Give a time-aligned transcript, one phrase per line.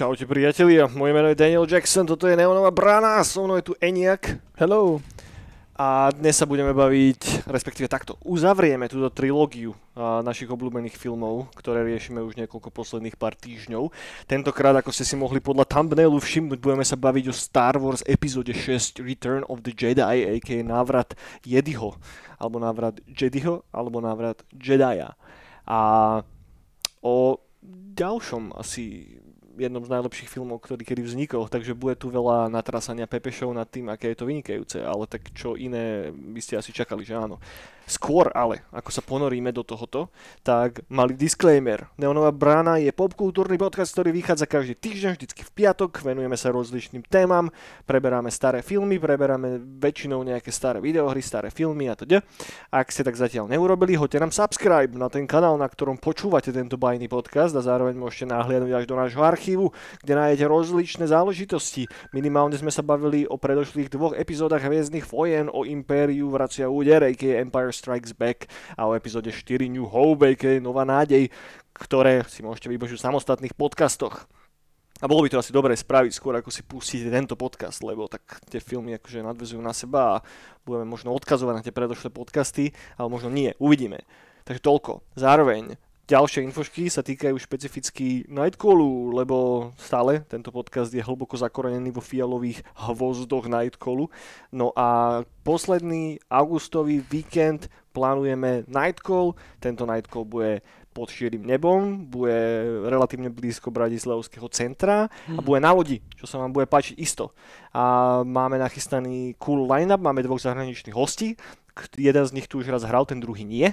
[0.00, 3.74] Čaute priatelia, moje meno je Daniel Jackson, toto je Neonová brána, so mnou je tu
[3.84, 4.40] Eniak.
[4.56, 5.02] Hello.
[5.80, 12.20] A dnes sa budeme baviť, respektíve takto, uzavrieme túto trilógiu našich obľúbených filmov, ktoré riešime
[12.20, 13.88] už niekoľko posledných pár týždňov.
[14.28, 18.52] Tentokrát, ako ste si mohli podľa thumbnailu všimnúť, budeme sa baviť o Star Wars epizóde
[18.52, 20.60] 6 Return of the Jedi, a.k.a.
[20.60, 21.16] návrat
[21.48, 21.96] Jediho,
[22.36, 25.16] alebo návrat Jediho, alebo návrat Jedia.
[25.64, 25.80] A
[27.00, 27.40] o
[27.96, 29.16] ďalšom asi
[29.58, 33.90] jednom z najlepších filmov, ktorý kedy vznikol, takže bude tu veľa natrasania pepešov nad tým,
[33.90, 37.42] aké je to vynikajúce, ale tak čo iné by ste asi čakali, že áno.
[37.90, 40.14] Skôr ale, ako sa ponoríme do tohoto,
[40.46, 41.90] tak mali disclaimer.
[41.98, 47.02] Neonová brána je popkultúrny podcast, ktorý vychádza každý týždeň, vždycky v piatok, venujeme sa rozličným
[47.10, 47.50] témam,
[47.90, 52.22] preberáme staré filmy, preberáme väčšinou nejaké staré videohry, staré filmy a teda.
[52.70, 56.78] Ak ste tak zatiaľ neurobili, hoďte nám subscribe na ten kanál, na ktorom počúvate tento
[56.78, 59.74] bajný podcast a zároveň môžete nahliadnúť až do nášho archívu,
[60.06, 61.90] kde nájdete rozličné záležitosti.
[62.14, 67.79] Minimálne sme sa bavili o predošlých dvoch epizódach Hviezdnych vojen, o Impériu vracia úder, Empire
[67.80, 71.32] Strikes Back a o epizóde 4 New Hope, aka Nová nádej,
[71.72, 74.28] ktoré si môžete vybožiť v samostatných podcastoch.
[75.00, 78.20] A bolo by to asi dobré spraviť skôr, ako si pustíte tento podcast, lebo tak
[78.52, 80.22] tie filmy akože nadvezujú na seba a
[80.68, 84.04] budeme možno odkazovať na tie predošlé podcasty, ale možno nie, uvidíme.
[84.44, 85.00] Takže toľko.
[85.16, 92.02] Zároveň ďalšie infošky sa týkajú špecificky Nightcallu, lebo stále tento podcast je hlboko zakorenený vo
[92.02, 94.10] fialových hvozdoch Nightcallu.
[94.50, 99.38] No a posledný augustový víkend plánujeme Nightcall.
[99.62, 102.34] Tento Nightcall bude pod širým nebom, bude
[102.90, 105.46] relatívne blízko Bratislavského centra a Mhm.
[105.46, 107.30] bude na lodi, čo sa vám bude páčiť isto.
[107.70, 111.38] A máme nachystaný cool line-up, máme dvoch zahraničných hostí,
[111.96, 113.72] jeden z nich tu už raz hral, ten druhý nie.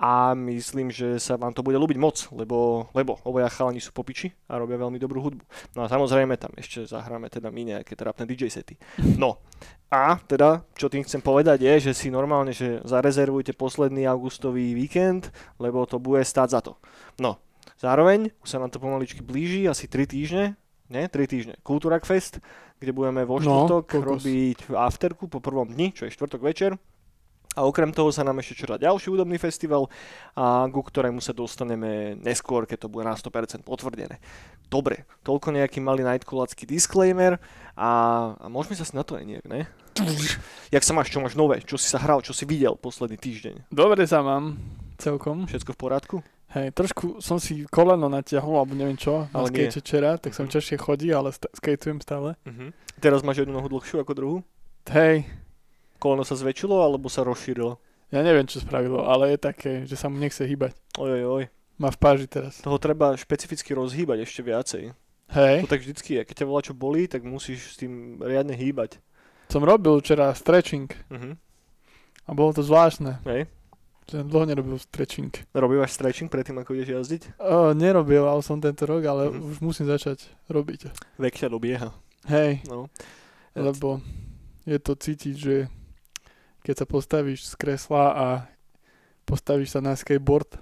[0.00, 4.32] A myslím, že sa vám to bude ľúbiť moc, lebo, lebo obaja chalani sú popiči
[4.48, 5.44] a robia veľmi dobrú hudbu.
[5.76, 8.80] No a samozrejme tam ešte zahráme teda my nejaké trápne DJ sety.
[9.20, 9.44] No
[9.92, 15.28] a teda, čo tým chcem povedať je, že si normálne, že zarezervujte posledný augustový víkend,
[15.60, 16.80] lebo to bude stáť za to.
[17.20, 17.36] No,
[17.76, 20.56] zároveň už sa nám to pomaličky blíži, asi 3 týždne,
[20.88, 22.40] ne, 3 týždne, Kultúrak Fest,
[22.80, 24.24] kde budeme vo No, štvrtok kokos.
[24.24, 26.80] robiť afterku po prvom dni, čo je štvrtok večer.
[27.52, 29.90] A okrem toho sa nám ešte čaká ďalší hudobný festival,
[30.32, 34.22] a ku ktorému sa dostaneme neskôr, keď to bude na 100% potvrdené.
[34.64, 37.42] Dobre, toľko nejaký malý nightculacký disclaimer
[37.74, 37.90] a,
[38.36, 39.66] a môžeme sa na to aj nejak, ne?
[40.70, 43.66] Jak sa máš, čo máš nové, čo si sa hral, čo si videl posledný týždeň?
[43.68, 44.54] Dobre sa mám
[44.96, 45.44] celkom.
[45.44, 46.16] Všetko v poriadku?
[46.50, 49.66] Hej, trošku som si koleno natiahol, alebo neviem čo, na Ale nie.
[49.66, 50.54] skate včera, tak som Mhm.
[50.54, 52.34] ťažšie chodí, ale st- skateujem stále.
[52.42, 52.70] Uh-huh.
[52.98, 54.36] Teraz máš jednu nohu dlhšiu ako druhú?
[54.88, 55.26] Hej,
[56.00, 57.76] Koleno sa zväčšilo alebo sa rozšírilo?
[58.10, 60.74] ja neviem, čo spravilo, ale je také, že sa mu nechce hýbať.
[60.98, 61.44] Oj, oj.
[61.76, 62.58] Má v páži teraz.
[62.58, 64.84] Toho treba špecificky rozhýbať ešte viacej.
[65.30, 66.22] Hej, To tak vždycky je.
[66.24, 68.98] Keď ťa volá čo bolí, tak musíš s tým riadne hýbať.
[69.46, 71.38] som robil včera stretching Uh-huh.
[72.22, 73.46] a bolo to zvláštne, Hej.
[74.06, 75.30] že dlho nerobil stretching.
[75.50, 77.22] Robívaš stretching predtým, ako ideš jazdiť?
[77.38, 79.38] O, nerobil, ale som tento rok, ale Mhm.
[79.40, 80.90] už musím začať robiť.
[81.16, 81.94] Vek ťa dobieha.
[82.26, 82.90] Hej, No.
[83.54, 84.02] lebo
[84.66, 85.54] je to cítiť, že
[86.60, 88.26] keď sa postavíš z kresla a
[89.24, 90.58] postavíš sa na skateboard,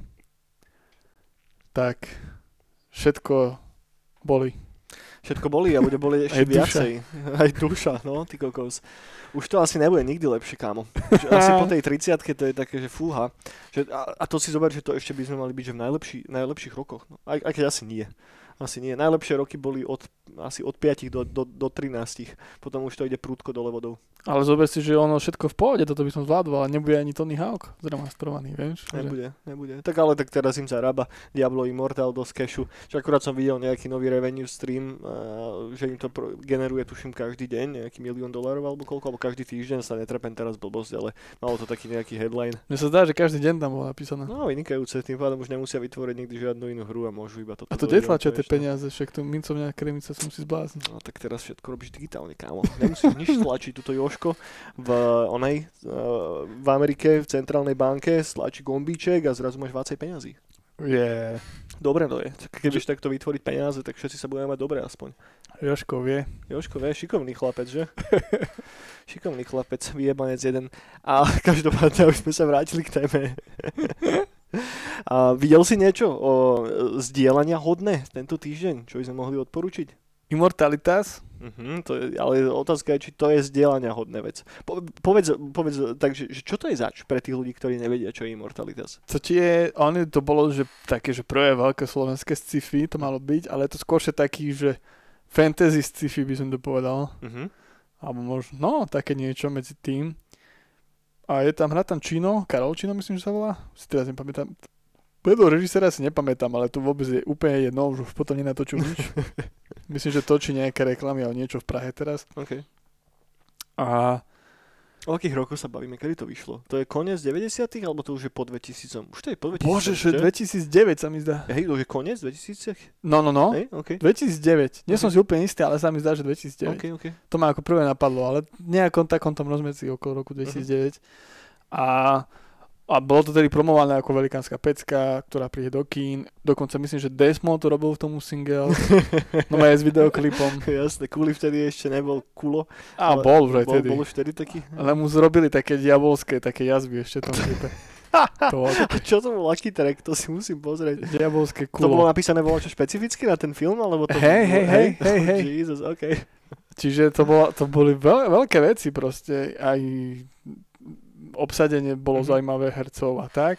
[1.72, 2.10] tak
[2.90, 3.58] všetko
[4.22, 4.54] boli.
[5.22, 6.56] Všetko bolí a bude bolieť ešte Aj duša.
[6.56, 6.90] viacej.
[7.42, 8.80] Aj duša, no, ty kokos.
[9.36, 10.88] Už to asi nebude nikdy lepšie, kámo.
[11.28, 13.28] Asi po tej 30 to je také, že fúha.
[13.76, 15.80] Že, a, a to si zober, že to ešte by sme mali byť že v
[15.84, 17.04] najlepší, najlepších rokoch.
[17.12, 18.08] No, aj, aj keď asi nie.
[18.56, 18.96] Asi nie.
[18.96, 20.00] Najlepšie roky boli od,
[20.36, 22.36] asi od 5 do, do, do 13.
[22.60, 23.96] Potom už to ide prúdko dole vodou.
[24.26, 27.14] Ale zober si, že ono všetko v pohode, toto by som zvládol, ale nebude ani
[27.14, 28.84] Tony Hawk zremastrovaný, vieš?
[28.90, 29.74] Že- Nebude, nebude.
[29.86, 32.66] Tak ale tak teraz im zarába Diablo Immortal do cashu.
[32.90, 37.14] Že akurát som videl nejaký nový revenue stream, a, že im to pro, generuje tuším
[37.14, 41.14] každý deň, nejaký milión dolárov alebo koľko, alebo každý týždeň sa netrepem teraz blbosť, ale
[41.38, 42.58] malo to taký nejaký headline.
[42.66, 44.26] Mne sa zdá, že každý deň tam bolo napísané.
[44.26, 47.70] No vynikajúce, tým pádom už nemusia vytvoriť nikdy žiadnu inú hru a môžu iba toto.
[47.70, 50.84] A to detlačia tie peniaze, však tu mincovňa kremica som si zbláznil.
[50.90, 52.66] No tak teraz všetko robíš digitálne, kámo.
[52.82, 53.72] Nemusíš nič tlačiť.
[53.78, 54.34] Tuto Joško
[54.76, 54.88] v
[55.30, 55.90] onej, eh,
[56.44, 60.32] v Amerike, v centrálnej banke stlačí gombíček a zrazu máš 20 peňazí.
[60.78, 61.38] Je,
[61.78, 62.30] Dobre to je.
[62.34, 65.14] Tak Keď vieš takto vytvoriť peniaze, tak všetci sa budeme mať dobre aspoň.
[65.62, 66.26] Joško vie.
[66.50, 67.86] Joško, vie, šikovný chlapec, že?
[69.10, 70.74] šikovný chlapec, vyjebanec jeden.
[71.06, 73.20] A každopádne už sme sa vrátili k téme.
[75.12, 76.60] A videl si niečo o e,
[77.04, 80.07] zdieľania hodné tento týždeň, čo by sme mohli odporučiť?
[80.28, 84.42] Immortalitas, Uh-huh, to je, ale otázka je, či to je zdieľania hodné vec.
[84.66, 88.26] Po, povedz, povedz takže, že čo to je zač pre tých ľudí, ktorí nevedia, čo
[88.26, 88.98] je Immortalitas?
[88.98, 93.22] co ti je, oni to bolo, že také, že prvé veľké slovenské sci-fi to malo
[93.22, 94.82] byť, ale je to skôršie taký, že
[95.30, 97.14] fantasy sci-fi by som to povedal.
[97.22, 97.46] Uh-huh.
[98.02, 100.18] Alebo možno, no, také niečo medzi tým.
[101.30, 103.54] A je tam, hrá tam Čino, Karol Čino myslím, že sa volá.
[103.78, 104.48] Si teraz nepamätám.
[105.28, 109.12] Meno režisera si nepamätám, ale to vôbec je úplne jedno, už potom nenatočil nič.
[109.92, 112.24] myslím, že točí nejaké reklamy alebo niečo v Prahe teraz.
[112.32, 112.64] OK.
[113.76, 114.20] A
[115.06, 115.96] O akých rokoch sa bavíme?
[115.96, 116.60] Kedy to vyšlo?
[116.68, 119.08] To je koniec 90 alebo to už je po 2000?
[119.08, 119.64] Už to je po 2000.
[119.64, 121.48] bože, že 2009 sa mi zdá.
[121.48, 122.76] Hej, to už je koniec 2000?
[123.06, 123.56] No, no, no.
[123.56, 123.96] Hej, OK.
[124.02, 124.84] 2009.
[124.84, 125.12] Nie som Ok.
[125.14, 126.76] si úplne istý, ale sa mi zdá, že 2009.
[126.76, 127.04] OK, OK.
[127.30, 131.00] To ma ako prvé napadlo, ale nejakom takom tom rozmedzi okolo roku 2009.
[131.72, 132.26] A,
[132.88, 136.24] a bolo to tedy promované ako velikánska pecka, ktorá príde do kín.
[136.40, 138.72] Dokonca myslím, že Desmo to robil v tomu single.
[139.52, 140.64] No aj s videoklipom.
[140.80, 142.64] Jasné, Kuli vtedy ešte nebol kulo.
[142.96, 143.88] A bol už aj bol, tedy.
[143.92, 144.64] bol už vtedy taký.
[144.72, 147.68] Ale mu zrobili také diabolské, také jazvy ešte v tom klipe.
[148.48, 150.00] To A čo to bol aký track?
[150.00, 151.12] To si musím pozrieť.
[151.12, 152.08] diabolské To bolo kulo.
[152.08, 153.76] napísané bolo čo špecificky na ten film?
[153.84, 155.40] Alebo to Hej, hej, hej, hej, hej.
[155.60, 156.16] Jesus, OK.
[156.72, 159.52] Čiže to, bolo, to boli veľ, veľké veci proste.
[159.60, 159.76] Aj
[161.38, 162.26] obsadenie bolo Mhm.
[162.26, 163.56] zaujímavé hercov a tak.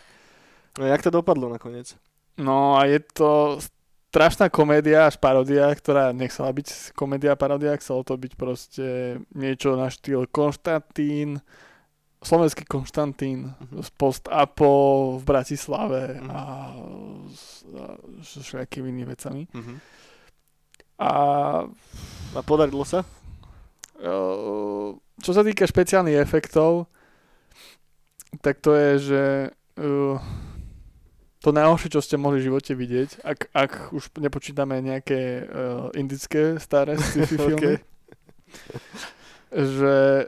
[0.76, 1.96] No jak to dopadlo nakoniec?
[2.38, 3.60] No a je to
[4.10, 8.88] strašná komédia až paródia, ktorá nechcela byť komédia paródia, chcelo to byť proste
[9.32, 11.42] niečo na štýl Konštantín,
[12.20, 13.80] slovenský Konštantín Mhm.
[13.80, 14.72] z post-apo
[15.20, 16.30] v Bratislave Mhm.
[16.30, 16.40] a
[17.30, 17.64] s,
[18.20, 19.48] s všetkými inými vecami.
[19.52, 19.74] Mhm.
[21.00, 21.12] A
[22.30, 23.02] A podarilo sa?
[25.20, 26.88] čo sa týka špeciálnych efektov,
[28.42, 29.24] tak to je, že
[29.82, 30.18] uh,
[31.40, 36.60] to najhoršie, čo ste mohli v živote vidieť, ak, ak už nepočítame nejaké uh, indické
[36.60, 37.74] staré sci-fi filmy,
[39.50, 40.28] že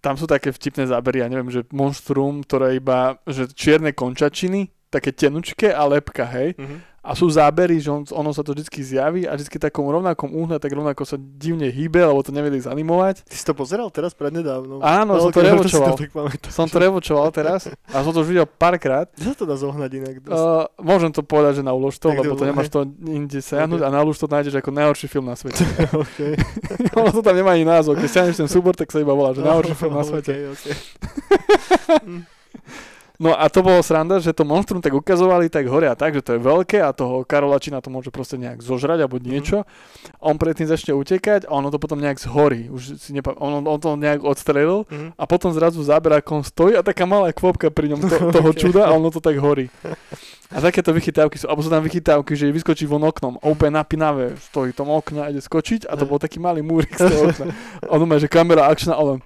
[0.00, 5.10] tam sú také vtipné zábery, ja neviem, že monštrum, ktoré iba, že čierne končačiny, také
[5.12, 6.54] tenučké a lepka, hej.
[6.58, 6.96] Mhm.
[7.06, 10.58] A sú zábery, že on, ono sa to vždy zjaví a vždy takom rovnakom úhle,
[10.58, 13.22] tak rovnako sa divne hýbe, lebo to nevedeli zanimovať.
[13.22, 14.82] Ty si to pozeral teraz prednedávno?
[14.82, 15.94] Áno, som to revočoval.
[15.94, 16.50] to pamätám.
[16.50, 19.06] Som to revočoval teraz a som to už videl párkrát.
[19.22, 20.14] Sa to dá zohnať inak?
[20.26, 23.86] Uh, môžem to povedať, že na uložto, Tak lebo to nemáš to inde siahnuť Ok.
[23.86, 25.62] a na uložto nájdeš ako najhorší film na svete.
[26.02, 26.18] OK.
[26.98, 28.02] ono to tam nemá ani názov.
[28.02, 30.50] Keď stiahneš ten súbor, tak sa iba volá, že najhorší film na svete.
[30.50, 30.66] OK, OK.
[33.16, 36.20] No a to bolo sranda, že to monštrum tak ukazovali tak hore a tak, že
[36.20, 39.64] to je veľké a toho Karolačina to môže proste nejak zožrať alebo niečo.
[40.16, 42.68] A on predtým začne utekať a ono to potom nejak zhorí.
[42.68, 45.14] Už si nepa- on, on to nejak odstrelil Mhm.
[45.14, 48.50] a potom zrazu záber, ako on stojí a taká malá kvopka pri ňom to, toho
[48.50, 48.58] Ok.
[48.58, 49.72] čuda a ono to tak horí.
[50.46, 54.70] A takéto vychytávky sú, alebo sú tam vychytávky, že vyskočí von oknom úplne napínavé stojí
[54.70, 57.44] tom okne a ide skočiť a to bol taký malý múrik z toho okna.
[57.92, 59.18] On má, že kamera akčná a len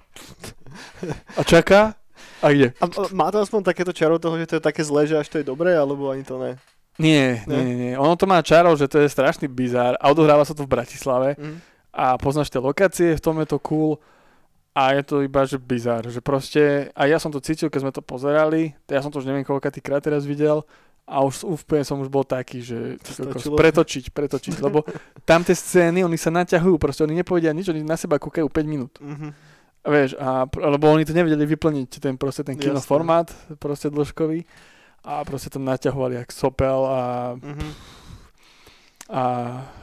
[1.35, 1.93] a čaká
[2.41, 2.73] a ide.
[2.77, 5.29] A, a má to aspoň takéto čaro toho, že to je také zlé, že až
[5.29, 6.57] to je dobré, alebo ani to ne?
[6.99, 7.93] Nie, nie, nie, nie.
[7.95, 11.39] Ono to má čaro, že to je strašný bizár a odohráva sa to v Bratislave
[11.39, 11.57] Mhm.
[11.93, 13.97] a poznáš tie lokácie, v tom je to cool
[14.71, 17.91] a je to iba, že bizár, že proste, a ja som to cítil, keď sme
[17.91, 20.63] to pozerali, ja som to už neviem koľkatý krát teraz videl
[21.03, 24.87] a už úplne som už bol taký, že kokos, pretočiť, pretočiť, lebo
[25.27, 28.63] tam tie scény, oni sa naťahujú, proste oni nepovedia nič, oni na seba kúkajú 5
[28.63, 28.95] minút.
[29.03, 29.50] Mhm.
[29.81, 34.45] Vieš, a, lebo oni to nevedeli vyplniť, ten proste ten kinoformát, proste dĺžkový
[35.01, 37.01] a proste to naťahovali jak sopel a,
[37.33, 37.67] Mhm.
[39.09, 39.23] a,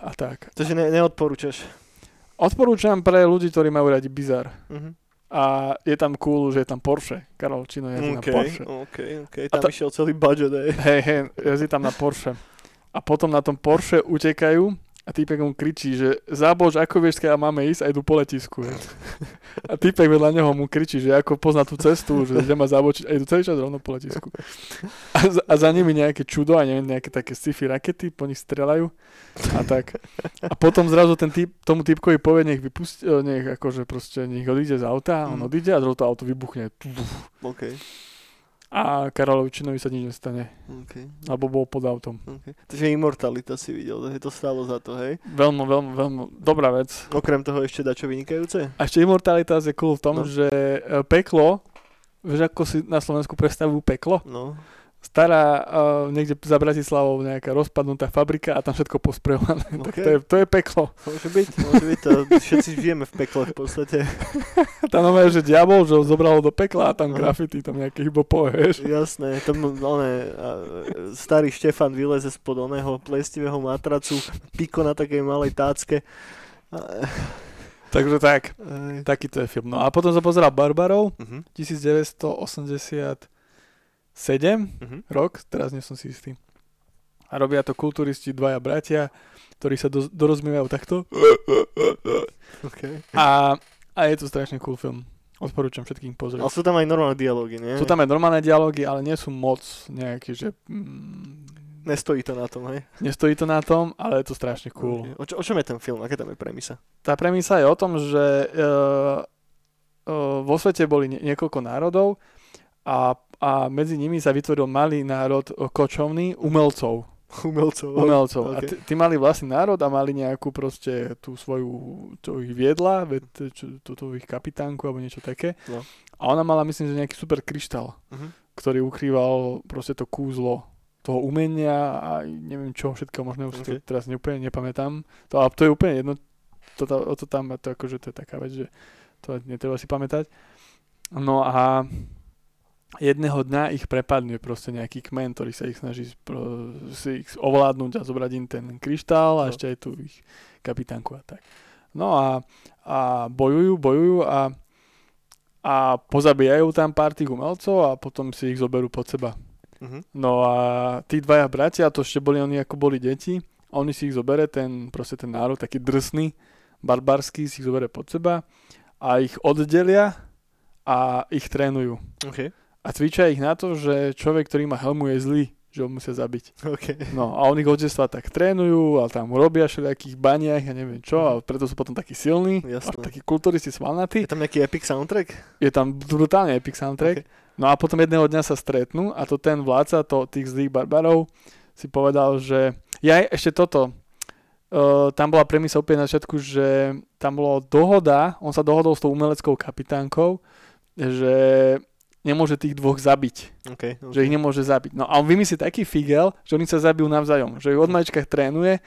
[0.00, 0.49] a tak.
[0.55, 1.67] Takže ne, neodporúčaš.
[2.37, 4.49] Odporúčam pre ľudí, ktorí majú radi bizar.
[4.71, 4.95] Mhm.
[5.28, 5.43] A
[5.83, 7.28] je tam cool, že je tam Porsche.
[7.37, 8.62] Karol Čino jazdí na OK, Porsche.
[8.64, 9.37] OK, OK.
[9.45, 10.73] A Tam to- išiel celý budget, hej.
[10.73, 12.33] Hej, hej, jazdí tam na Porsche.
[12.88, 14.73] A potom na tom Porsche utekajú
[15.09, 18.61] a týpek mu kričí, že zábož, ako vieš, keď máme ísť a idú po letisku.
[18.61, 18.77] hej.
[19.65, 23.09] A týpek vedľa neho mu kričí, že ako pozná tú cestu, že kde má zabočiť
[23.09, 24.29] a idú celý čas rovno po letisku.
[25.17, 28.37] A, za, a za nimi nejaké čudo a neviem, nejaké také sci-fi rakety, po nich
[28.37, 28.93] strelajú
[29.57, 29.97] a tak.
[30.45, 34.77] A potom zrazu ten typ, tomu typkovi povie, nech vypustí, nech akože proste nech odíde
[34.77, 35.49] z auta, on Mm.
[35.49, 36.69] odíde a zrazu to auto vybuchne.
[37.41, 37.62] OK,
[38.68, 42.20] A Karolovi Činovi sa nič nestane, OK, alebo bol pod autom.
[42.20, 42.52] OK.
[42.68, 45.16] Takže Immortalita si videl, to stálo za to, hej?
[45.25, 46.92] Veľmi, veľmi, veľmi dobrá vec.
[47.08, 48.68] Okrem toho ešte dačo vynikajúce?
[48.76, 50.25] A ešte Immortalitas je cool v tom, No.
[50.25, 50.28] no.
[50.28, 51.64] že e, peklo,
[52.20, 54.20] vieš ako si na Slovensku predstavujú peklo?
[54.28, 54.52] No.
[54.99, 59.62] Stará uh, niekde za Bratislavou nejaká rozpadnutá fabrika a tam všetko posprejované.
[59.78, 59.87] OK.
[59.87, 60.85] Tak to je, to je peklo.
[61.07, 64.02] Môže byť, môže byť, to všetci žijeme v pekle v podstate.
[64.93, 67.19] Tam je, že diabol, že ho zobral do pekla a tam Aha.
[67.21, 68.81] graffiti, tam nejaké hybopoe, vieš.
[68.81, 70.49] Jasné, tam oné, a,
[71.12, 74.17] starý Štefan vyleze spod oného plestivého matracu,
[74.57, 76.00] piko na takej malej tácke,
[77.88, 79.00] Takže tak, Aj.
[79.00, 79.73] takýto je film.
[79.73, 83.28] No a potom som pozeral Barbarov, Mhm, 1987
[84.82, 85.06] mhm.
[85.06, 86.34] rok, teraz nie som si istý.
[87.30, 89.14] A robia to kulturisti, dvaja bratia,
[89.62, 90.96] ktorí sa do, dorozmievajú takto.
[92.58, 93.04] Okay.
[93.14, 93.54] A,
[93.94, 95.06] a je to strašne cool film.
[95.38, 96.50] Odporúčam všetkým Ale pozrieť.
[96.50, 97.78] sú tam aj normálne dialógy, nie?
[97.78, 100.50] Sú tam aj normálne dialógy, ale nie sú moc nejaké, že...
[100.66, 101.46] Mm,
[101.87, 102.84] Nestojí to na tom, hej?
[103.00, 105.08] nestojí to na tom, ale je to strašne cool.
[105.08, 105.14] Okay.
[105.16, 106.04] O, čo, o čom je ten film?
[106.04, 106.76] Aká tam je premisa?
[107.00, 109.25] Tá premisa je o tom, že uh,
[110.04, 112.20] uh, vo svete boli nie, niekoľko národov
[112.84, 117.07] a, a medzi nimi sa vytvoril malý národ kočovný umelcov.
[117.45, 117.92] Umelcov.
[117.92, 118.45] umelcov.
[118.49, 118.68] A Okay.
[118.73, 121.68] tí, tí mali vlastný národ a mali nejakú proste tú svoju,
[122.18, 123.04] čo ich viedla,
[123.85, 125.52] túto ich kapitánku alebo niečo také.
[125.68, 125.85] No.
[126.16, 128.28] A ona mala, myslím, že nejaký super kryštál, Mhm.
[128.57, 130.64] ktorý ukrýval proste to kúzlo
[131.04, 133.78] toho umenia a neviem čo všetko možné, už Okay.
[133.85, 135.04] teraz neúplne nepamätám.
[135.28, 136.12] To, ale to je úplne jedno,
[136.80, 138.66] to, to, to tam, to, akože to je taká vec, že
[139.21, 140.26] to netreba si pamätať.
[141.12, 141.85] No a
[142.97, 148.00] jedného dňa ich prepadne proste nejaký kmen, ktorý sa ich snaží pro, si ich ovládnuť
[148.00, 149.50] a zobrať im ten kryštál a No.
[149.52, 150.25] ešte aj tu ich
[150.64, 151.45] kapitánku a tak.
[151.92, 152.40] No a,
[152.88, 154.52] a bojujú, bojujú a,
[155.61, 159.37] a pozabíjajú tam pár tých umelcov a potom si ich zoberú pod seba.
[159.85, 160.09] Mhm.
[160.16, 160.54] No a
[161.04, 164.88] tí dvaja bratia, to ešte boli oni ako boli deti, oni si ich zobere, ten,
[164.88, 166.33] proste ten národ, taký drsný,
[166.80, 168.42] barbarský, si ich zobere pod seba
[168.99, 170.16] a ich oddelia
[170.88, 172.00] a ich trénujú.
[172.26, 172.49] OK.
[172.88, 176.16] A cvičia ich na to, že človek, ktorý má helmu, je zlý, že ho musia
[176.16, 176.57] zabiť.
[176.73, 177.12] OK.
[177.12, 181.04] No a oni ich od detstva tak trénujú a tam robia všelijakých baniach a neviem
[181.04, 183.04] čo a preto sú potom takí silní, Jasné.
[183.04, 184.25] takí kulturisti svalnatí.
[184.25, 185.61] Je tam nejaký epic soundtrack?
[185.61, 187.28] Je tam brutálne epic soundtrack.
[187.28, 187.61] OK.
[187.61, 191.26] No a potom jedného dňa sa stretnú a to ten vládca to, tých zlých barbarov
[191.76, 192.73] si povedal, že
[193.04, 193.92] ja ešte toto,
[194.71, 199.02] uh, tam bola premisa úplne na začiatku, že tam bola dohoda, on sa dohodol s
[199.02, 200.38] tou umeleckou kapitánkou,
[200.95, 201.37] že
[202.26, 203.37] nemôže tých dvoch zabiť,
[203.68, 203.72] OK.
[203.75, 203.92] okay.
[204.10, 204.92] že ich nemôže zabiť.
[204.94, 208.20] No a on vymyslí taký figel, že oni sa zabijú navzájom, že ich od malička
[208.22, 208.82] trénuje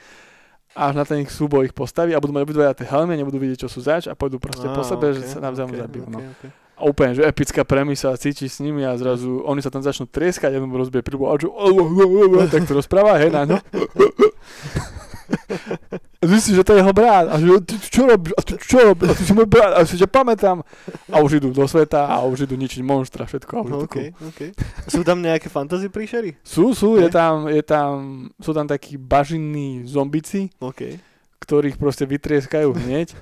[0.72, 3.64] až na ten ich súboj ich postaví a budú mať obidvaja tie helmy, nebudú vidieť,
[3.64, 6.04] čo sú zač a pôjdu proste po Á, sebe, že ok, sa navzájom ok, zabijú.
[6.08, 6.18] ok, No.
[6.32, 6.42] ok.
[6.72, 10.56] A úplne, že epická premisa, cítiš s nimi a zrazu oni sa tam začnú trieskať,
[10.56, 11.46] jeden mu rozbije príbu a že
[12.56, 13.58] tak to rozpráva, hej, na ňo.
[16.22, 17.26] Zistí, že to je jeho brat.
[17.26, 18.30] A že ty čo robíš?
[18.38, 19.10] A ty čo robíš?
[19.10, 19.74] A ty si môj brat.
[19.74, 20.62] A si ťa pamätám.
[21.10, 23.52] A už idú do sveta a už idú ničiť monstra, všetko.
[23.58, 24.30] A už je to OK, cool.
[24.30, 24.40] OK.
[24.86, 26.38] Sú tam nejaké fantasy príšery?
[26.46, 31.02] Sú, sú, je tam, je tam, sú tam takí bažinní zombici, OK.
[31.42, 33.18] ktorých proste vytrieskajú hneď.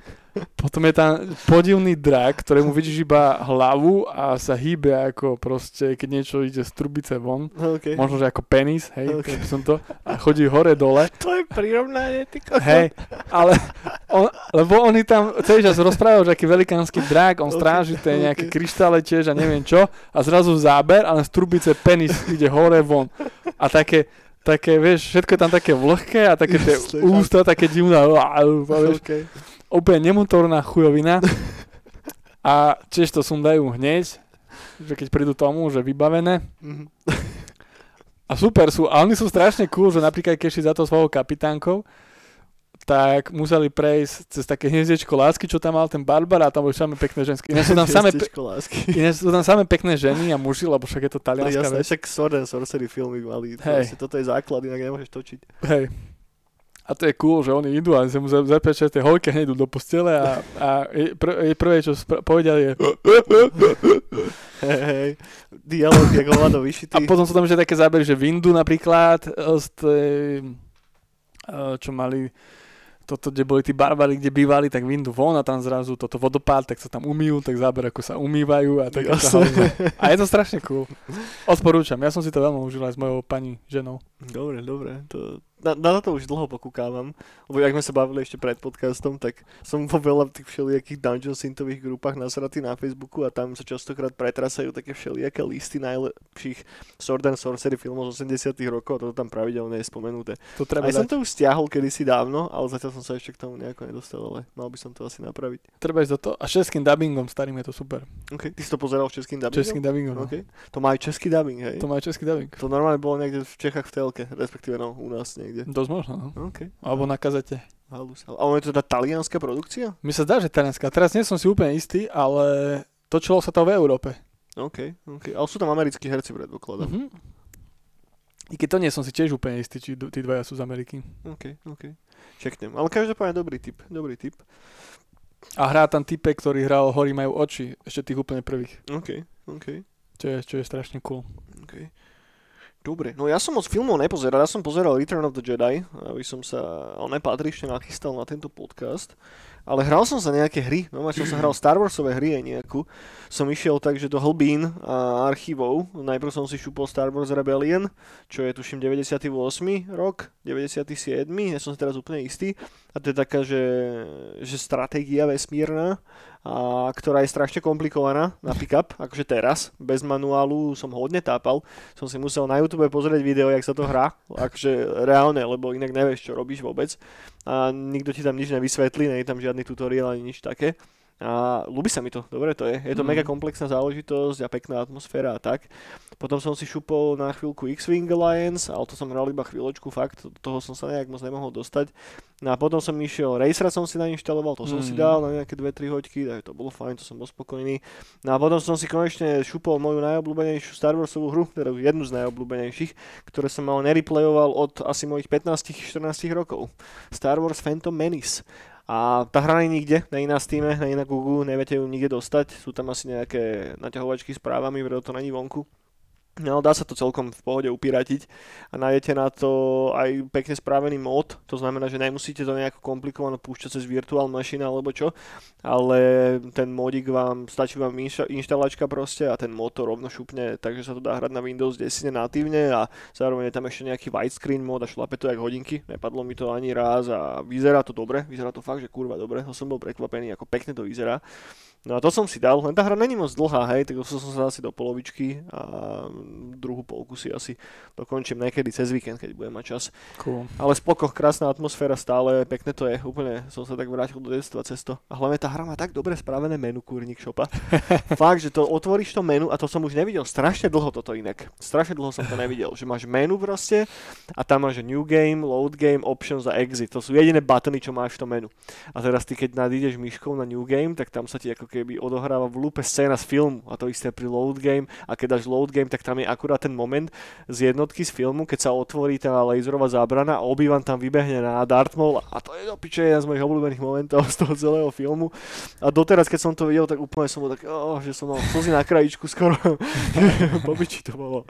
[0.55, 1.11] Potom je tam
[1.43, 6.71] podivný drak, ktorému vidíš iba hlavu a sa hýbe ako proste, keď niečo ide z
[6.71, 7.51] trubice von.
[7.51, 7.99] OK.
[7.99, 9.27] Možno, že ako penis, hej, Ok.
[9.27, 9.43] okay.
[9.43, 9.83] som to.
[10.07, 11.11] A chodí hore dole.
[11.19, 12.63] To je prirovnanie, ty kokos.
[12.63, 12.95] Hej,
[13.27, 13.59] ale
[14.07, 18.31] on, lebo oni tam celý čas rozprávajú, že aký velikánsky drak, on Ok, stráži tie
[18.31, 18.51] nejaké ok.
[18.55, 19.83] kryštále tiež a neviem čo.
[20.15, 23.11] A zrazu záber a len z trubice penis ide hore von.
[23.59, 24.07] A také,
[24.41, 27.99] také, vieš, všetko je tam také vlhké a také tie Jasne, ústa také divné.
[27.99, 29.11] Vieš, OK.
[29.71, 31.23] Úplne nemotorná chujovina.
[32.41, 34.17] A tiež to sundajú hneď,
[34.81, 36.41] že keď prídu tomu, že vybavené.
[36.59, 36.89] Mhm.
[38.25, 41.05] A super sú, a oni sú strašne cool, že napríklad keď šli za to svojou
[41.05, 41.83] kapitánkou,
[42.81, 46.73] tak museli prejsť cez také hniezdečko lásky, čo tam mal ten Barbar a tam boli
[46.73, 47.51] samé pekné ženské.
[47.53, 48.31] Ináč sú tam samé, pe-
[48.89, 51.77] ináč sú tam samé pekné ženy a muži, lebo však je to No talianská jasné,
[51.77, 51.85] vec.
[51.85, 53.53] však Sword and Sorcery filmy mali.
[53.59, 53.93] Hej.
[53.93, 53.99] Hej.
[54.01, 55.39] Toto je základ, inak nemôžeš točiť.
[55.69, 55.83] Hej.
[56.81, 59.39] A to je cool, že oni idú a sa mu za- zapečia tie holky a
[59.39, 62.71] idú do postele a, a je- pr- je prvé, čo spra- povedal je
[64.61, 65.11] Hej, hej.
[65.51, 66.93] Dialóg, jak hovado vyšitý.
[66.93, 70.11] a potom sú tam ešte také zábery, že Windu napríklad e, z tej,
[71.43, 72.29] e, čo mali
[73.03, 76.63] toto, kde boli tí barbary, kde bývali, tak Windu von a tam zrazu toto vodopád,
[76.65, 79.09] tak sa tam umýjú, tak záber, ako sa umývajú a tak.
[79.97, 80.85] A je to strašne cool.
[81.43, 83.99] Odporúčam, ja som si to veľmi užil aj s mojou pani ženou.
[84.23, 85.03] Dobre, dobre.
[85.09, 87.13] To, na, na to už dlho pokúkávam,
[87.47, 91.37] lebo jak sme sa bavili ešte pred podcastom, tak som vo veľa tých všelijakých Dungeon
[91.37, 96.65] Syntových grupách nasratý na Facebooku a tam sa častokrát pretrasajú také všelijaké listy najlepších
[96.97, 100.33] Sword and Sorcery filmov z 80 rokov a toto tam pravidelne je spomenuté.
[100.57, 103.35] To treba, Aj som dať, to už stiahol kedysi dávno, ale zatiaľ som sa ešte
[103.35, 105.59] k tomu nejako nedostal, ale mal by som to asi napraviť.
[105.77, 106.35] treba ísť do toho.
[106.39, 108.01] A českým dubbingom starým je to super.
[108.31, 108.55] Okay.
[108.55, 109.59] Ty si to pozeral s českým dubbingom?
[109.59, 110.15] Českým dubbingom.
[110.15, 110.23] no.
[110.25, 110.47] Okay.
[110.71, 111.77] To má aj český dubbing, hej?
[111.83, 112.49] To má aj český dubbing.
[112.55, 115.50] To normálne bolo niekde v Čechách v telke, respektíve no, u nás niekde.
[115.67, 116.27] Dosť možno, no.
[116.49, 116.71] OK.
[116.81, 117.59] Alebo na kazete.
[117.91, 118.23] Halus.
[118.23, 119.91] A ono je to teda talianská produkcia?
[119.99, 120.87] Mi sa zdá, že talianská.
[120.87, 122.81] Teraz nie som si úplne istý, ale
[123.11, 124.15] točilo sa to v Európe.
[124.55, 125.35] OK, OK.
[125.35, 126.87] Ale sú tam americkí herci, predpokladám.
[126.87, 127.07] Mhm.
[128.51, 130.99] I keď to nie som si tiež úplne istý, či tí dvaja sú z Ameriky.
[131.23, 131.95] OK, OK.
[132.35, 132.75] čeknem.
[132.75, 134.35] Ale každopádne dobrý tip, dobrý tip.
[135.55, 138.83] A hrá tam typek, ktorý hral Hory majú oči, ešte tých úplne prvých.
[138.91, 139.87] OK, OK,
[140.19, 141.23] Čo je, čo je strašne cool.
[141.63, 141.87] OK.
[142.81, 146.25] Dobre, no ja som moc filmov nepozeral, ja som pozeral Return of the Jedi, aby
[146.25, 149.13] som sa nepatrične nachystal na tento podcast.
[149.61, 152.81] Ale hral som sa nejaké hry, no som sa hral Star Warsové hry aj nejakú.
[153.29, 155.93] Som išiel takže do hlbín a archívov.
[155.93, 157.85] Najprv som si šupol Star Wars Rebellion,
[158.25, 159.29] čo je tuším 98.
[159.93, 161.29] rok, 97.
[161.29, 162.57] Ja som si teraz úplne istý.
[162.91, 163.63] A to je taká, že,
[164.43, 166.03] že stratégia vesmírna,
[166.43, 171.63] a, ktorá je strašne komplikovaná na pick-up, akože teraz, bez manuálu som hodne tápal.
[171.95, 175.95] Som si musel na YouTube pozrieť video, jak sa to hrá, akože reálne, lebo inak
[175.95, 176.99] nevieš, čo robíš vôbec.
[177.47, 180.75] A nikto ti tam nič nevysvetlí, nie je tam žiadny tutoriál ani nič také.
[181.21, 182.81] A ľúbi sa mi to, dobre to je.
[182.81, 183.09] Je to mm.
[183.13, 185.69] mega komplexná záležitosť a pekná atmosféra a tak.
[186.17, 190.25] Potom som si šupol na chvíľku X-Wing Alliance, ale to som hral iba chvíľočku, fakt,
[190.25, 191.93] do toho som sa nejak moc nemohol dostať.
[192.41, 194.85] No a potom som išiel, Racera som si nainštaloval, to som mm.
[194.89, 197.85] si dal na nejaké 2-3 hoďky, takže to bolo fajn, to som bol spokojný.
[198.25, 202.17] No a potom som si konečne šupol moju najobľúbenejšiu Star Warsovú hru, teda jednu z
[202.17, 202.97] najobľúbenejších,
[203.29, 206.01] ktoré som mal nereplayoval od asi mojich 15-14
[206.33, 206.73] rokov.
[207.13, 208.41] Star Wars Phantom Menace.
[208.91, 212.59] A tá hra nie nikde, na Steam, nie na Google, neviete ju nikde dostať.
[212.59, 215.63] Sú tam asi nejaké naťahovačky s právami, preto to není vonku.
[216.39, 218.23] No, dá sa to celkom v pohode upiratiť
[218.71, 219.51] a nájdete na to
[219.91, 224.63] aj pekne spravený mod, to znamená, že nemusíte to nejako komplikovano púšťať cez virtual machine
[224.63, 225.11] alebo čo,
[225.59, 230.55] ale ten modík vám, stačí vám inšta, inštalačka proste a ten mod to rovno šupne,
[230.55, 234.07] takže sa to dá hrať na Windows 10 natívne a zároveň je tam ešte nejaký
[234.07, 237.91] widescreen mod a šlape to jak hodinky, nepadlo mi to ani raz a vyzerá to
[237.91, 241.19] dobre, vyzerá to fakt, že kurva dobre, to som bol prekvapený, ako pekne to vyzerá.
[241.81, 244.21] No a to som si dal, len tá hra není moc dlhá, hej, tak som
[244.21, 246.05] sa asi do polovičky a
[246.61, 247.57] druhú polku si asi
[247.97, 249.83] dokončím niekedy cez víkend, keď budem mať čas.
[250.21, 250.45] Cool.
[250.61, 254.61] Ale spoko, krásna atmosféra stále, pekné to je, úplne som sa tak vrátil do detstva
[254.61, 254.93] cez to.
[255.09, 257.49] A hlavne tá hra má tak dobre spravené menu, kurník šopa.
[258.21, 261.49] Fakt, že to otvoríš to menu a to som už nevidel strašne dlho toto inak.
[261.57, 263.89] Strašne dlho som to nevidel, že máš menu proste
[264.37, 266.93] a tam máš new game, load game, options a exit.
[266.93, 268.47] To sú jediné buttony, čo máš v tom menu.
[268.93, 272.03] A teraz ty, keď nadídeš myškou na new game, tak tam sa ti ako keby
[272.03, 275.47] odohráva v lúpe scéna z filmu a to isté pri load game a keď dáš
[275.47, 277.07] load game, tak tam je akurát ten moment
[277.47, 281.63] z jednotky z filmu, keď sa otvorí tá laserová zábrana a obývan tam vybehne na
[281.63, 284.89] Darth Maul a to je do piče jeden z mojich obľúbených momentov z toho celého
[284.91, 285.31] filmu
[285.79, 288.43] a doteraz, keď som to videl, tak úplne som bol tak, oh, že som mal
[288.51, 289.55] slzy na krajičku skoro,
[290.67, 291.47] pobiči to bolo.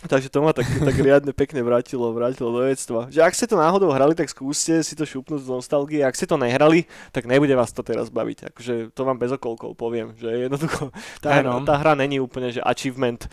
[0.00, 3.12] Takže to ma tak, tak riadne pekne vrátilo, vrátilo do detstva.
[3.12, 6.00] Že ak ste to náhodou hrali, tak skúste si to šupnúť z nostalgie.
[6.00, 8.48] Ak ste to nehrali, tak nebude vás to teraz baviť.
[8.48, 10.88] Akože to vám bez okolkov poviem, že jednoducho
[11.20, 11.60] tá, Áno.
[11.68, 13.28] tá hra není úplne, že achievement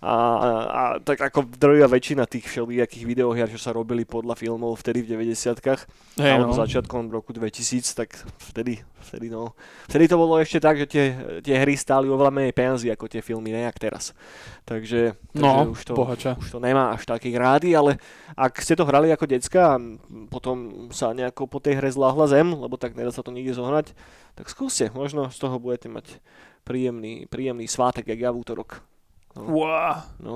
[0.00, 4.80] a, a, a tak ako drvia väčšina tých všelijakých videohier, čo sa robili podľa filmov
[4.80, 5.84] vtedy v 90-kách,
[6.16, 6.56] Hey, alebo no.
[6.56, 8.16] začiatkom roku 2000, tak
[8.48, 9.52] vtedy, vtedy no.
[9.92, 11.04] Vtedy to bolo ešte tak, že tie,
[11.44, 14.16] tie hry stáli oveľa menej peniazy ako tie filmy, nejak teraz.
[14.64, 16.32] Takže, takže No, už to, bohača.
[16.40, 18.00] už to nemá až taký rády, ale
[18.32, 19.82] ak ste to hrali ako decka a
[20.32, 23.92] potom sa nejako po tej hre zláhla zem, lebo tak nedá sa to nikde zohnať,
[24.32, 26.24] tak skúste, možno z toho budete mať
[26.64, 28.80] príjemný, príjemný svátek, jak ja v útorok.
[29.34, 30.02] Wow.
[30.18, 30.34] No.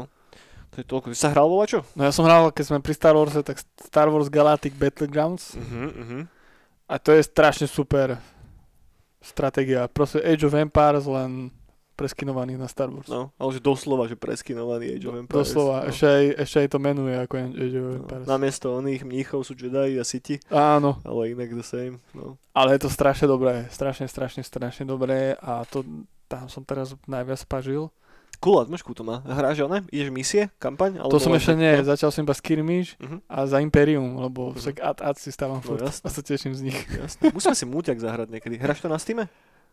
[0.70, 1.07] To je toľko.
[1.11, 1.83] Ty sa hral vo čo?
[1.94, 5.90] No ja som hral, keď sme pri Star Warse, tak Star Wars Galactic Battlegrounds Uh-huh,
[5.90, 6.22] uh-huh.
[6.87, 8.18] a to je strašne super
[9.22, 9.87] stratégia.
[9.88, 11.48] Proste Age of Empires len
[11.94, 13.07] preskinovaný na Star Wars.
[13.07, 15.46] No, ale že doslova, že preskinovaný Age of Empires.
[15.46, 15.94] Doslova, no.
[15.94, 17.98] ešte, aj, ešte aj to menuje ako Age of No.
[18.02, 18.26] Empires.
[18.26, 22.02] Namiesto oných mníchov sú Jedi a Siti, Áno, ale inak the same.
[22.11, 22.35] No.
[22.50, 25.87] ale je to strašne dobré, strašne, strašne, strašne dobré a to
[26.26, 27.94] tam som teraz najviac pažil.
[28.44, 29.24] Cool atmošku to má.
[29.24, 29.88] Hráš one?
[29.88, 30.42] Ideš misie?
[30.59, 31.00] Kampaň?
[31.00, 31.88] to som ešte nie, no?
[31.88, 33.24] začal som iba Skirmish Mhm.
[33.24, 34.61] a za Imperium, lebo Mhm.
[34.61, 36.04] však ad, ad si stávam No furt jasné.
[36.04, 36.76] a sa teším z nich.
[37.00, 37.33] Jasné.
[37.33, 38.61] Musíme si múťak zahrať niekedy.
[38.61, 39.24] Hráš to na Steam?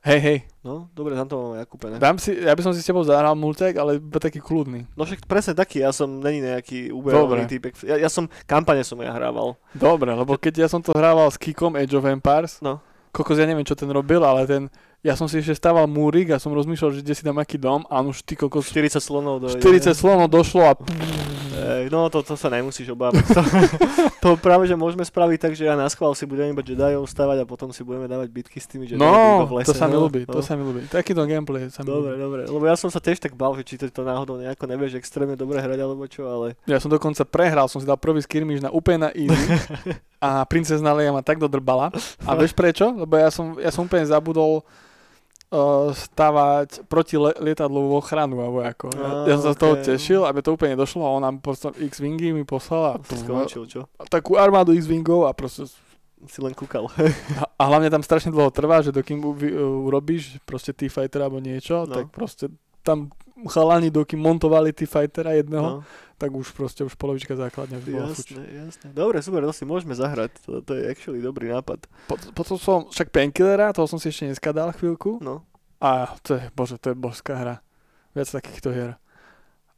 [0.01, 2.01] Hej, hej, No, dobre, tam to máme aj kúpené.
[2.01, 4.89] dám si, ja by som si s tebou zahral multek, ale iba taký kľudný.
[4.97, 7.77] No však presne taký, ja som není nejaký uberový typek.
[7.85, 9.53] Ja, ja som, kampane som ja hrával.
[9.77, 12.81] Dobre, lebo keď ja som to hrával s Kikom Age of Empires, No.
[13.13, 16.37] kokos ja neviem, čo ten robil, ale ten, ja som si ešte stával múrik a
[16.37, 19.41] som rozmýšľal, že kde si dám aký dom a on už ty kokos 40 slonov
[19.41, 19.57] dojde.
[19.57, 20.73] 40 slonov došlo a
[21.61, 23.21] Ej, no to, to sa nemusíš obávať.
[23.37, 23.41] To,
[24.23, 27.43] to práve, že môžeme spraviť tak, že ja na schvál si budem iba Jediov stavať
[27.43, 29.73] a potom si budeme dávať bitky s tými Jediami no, v lese.
[29.73, 30.33] to sa mi no, ľúbi, no.
[30.37, 30.89] to sa mi ľúbi.
[30.89, 32.21] Takýto gameplay sa mi Dobre, ľúbi.
[32.21, 34.97] dobre, lebo ja som sa tiež tak bal, že či to, to náhodou nejako nevieš
[34.97, 38.63] extrémne dobre hrať alebo čo, ale Ja som dokonca prehral, som si dal prvý skirmish
[38.63, 39.45] na úplne na easy
[40.25, 41.93] a princezna Leia ma tak dodrbala.
[42.25, 42.89] A vieš prečo?
[42.93, 44.65] Lebo ja som, ja som úplne zabudol
[45.93, 48.87] stavať proti lietadlovú ochranu alebo ako.
[48.89, 51.37] Ja, Á, ja som sa z toho tešil, aby to úplne došlo a on nám
[51.37, 53.79] proste X-Wingy mi poslal a skončil, čo?
[54.07, 55.67] takú armádu X-Wingov a proste
[56.21, 56.85] Si len kúkal.
[57.41, 61.17] a, a hlavne tam strašne dlho trvá, že dokým u- vy- uh, urobíš proste T-Fighter
[61.19, 61.91] alebo niečo, No.
[61.91, 63.09] tak proste tam
[63.47, 65.83] chalani, dokým montovali T-Fightera jedného, No,
[66.17, 68.87] tak už proste už polovička základne už bola jasné, jasné.
[68.91, 70.29] Dobre, super, to si môžeme zahrať.
[70.45, 71.89] To, to je actually dobrý nápad.
[72.05, 75.17] Po- Potom som, však Painkillera, toho som si ešte dneska dal chvíľku.
[75.17, 75.41] No,
[75.77, 77.55] A to je, bože, to je božská hra.
[78.13, 79.01] Viac takýchto hier.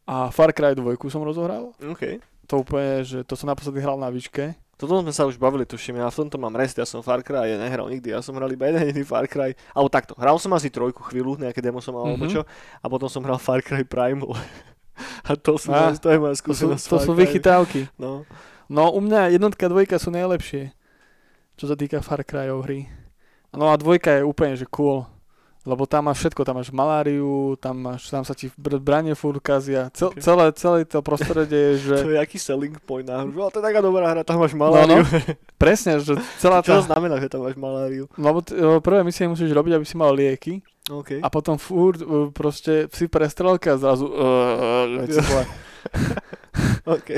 [0.03, 1.71] A Far Cry 2 som rozohral.
[1.79, 2.19] OK.
[2.51, 4.51] To úplne, že to som naposledy hral na výške.
[4.73, 7.55] Toto sme sa už bavili, tuším, ja v tomto mám rest, ja som Far Cry
[7.55, 10.67] nehral nikdy, ja som hral iba jeden jediný Far Cry, alebo takto, hral som asi
[10.67, 12.33] trojku chvíľu, nejaké demo som mal, alebo Mhm.
[12.33, 12.41] čo,
[12.81, 14.33] a potom som hral Far Cry Primal.
[15.29, 16.41] a to, sú, Á, to je moja To sú,
[16.73, 16.85] skúsenosť.
[16.85, 17.81] to sú vychytávky.
[17.95, 18.25] No,
[18.65, 20.73] No u mňa jednotka, dvojka sú najlepšie.
[21.53, 22.89] Čo sa týka Far Cryov hry.
[23.51, 25.05] No a dvojka je úplne, že cool.
[25.63, 29.39] Lebo tam máš všetko, tam máš maláriu, tam, máš, tam sa ti br- branie furt
[29.39, 29.87] kazia.
[29.95, 30.19] Cel, Ok.
[30.19, 33.47] celé, celé to prostredie je, že to je aký selling point na hru, že, "O,
[33.47, 35.07] to je taká dobrá hra, tam máš maláriu.
[35.63, 36.75] presne, že celá Čo tá...
[36.83, 38.11] to znamená, že tam máš maláriu?
[38.19, 40.59] Lebo t- e, prvé misie musíš robiť, aby si mal lieky.
[40.91, 41.23] OK.
[41.23, 44.99] A potom furt uh, proste si prestrelka a zrazu uh,
[45.85, 46.15] uh,
[46.95, 47.09] OK.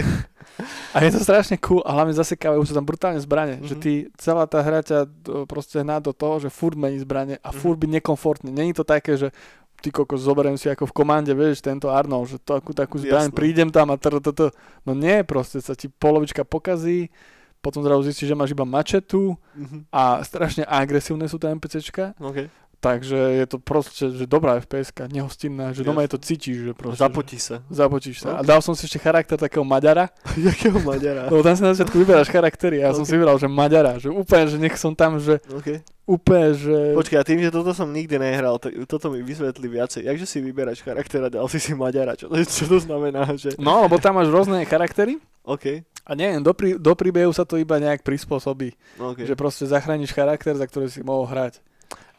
[0.91, 3.67] A je to strašne cool a hlavne zasekávajú sa tam brutálne zbranie, mm-hmm.
[3.67, 3.81] že Mhm.
[3.83, 7.51] ty, celá tá hra ťa uh, proste hná do toho, že furt mení zbranie a
[7.51, 7.57] Mhm.
[7.57, 8.49] furt byť nekomfortne.
[8.49, 9.35] Není to také, že
[9.83, 13.69] ty kokos, zoberiem si ako v komande, vieš, tento Arnold, že takú, takú zbraň, prídem
[13.69, 14.49] tam a tr, tr, tr.
[14.81, 17.11] No nie, proste sa ti polovička pokazí,
[17.59, 19.89] potom zrazu zistíš, že máš iba mačetu Mhm.
[19.91, 22.47] a strašne agresívne sú tie NPCčka, OK.
[22.77, 26.99] Takže je to proste, že dobrá FPS, nehostinná, že doma je to cítiš, že proste.
[26.99, 27.61] Zapotí sa.
[27.67, 28.37] Zapotíš sa.
[28.37, 28.47] A Ok.
[28.47, 31.27] dal som si ešte charakter takého Maďara, Jakého Maďara?
[31.27, 33.09] lebo tam si na začiatku vyberáš charaktery a ja som Ok.
[33.09, 35.81] si vybral, že Maďara, že úplne, že nech som tam, že OK.
[36.05, 36.93] úplne, že...
[36.93, 40.05] Počkaj, a tým, že toto som nikdy nehral, tak toto mi vysvetli viacej.
[40.05, 43.57] Jakže si vyberáš charaktera, dal si si Maďara, čo to, čo to znamená, že...
[43.57, 47.57] No, lebo tam máš rôzne charaktery OK, a neviem, do, prí, do príbehu sa to
[47.57, 48.73] iba nejak prispôsobí.
[48.97, 49.25] OK.
[49.25, 51.61] Že proste zachrániš charakter, za ktorý si mohol hrať.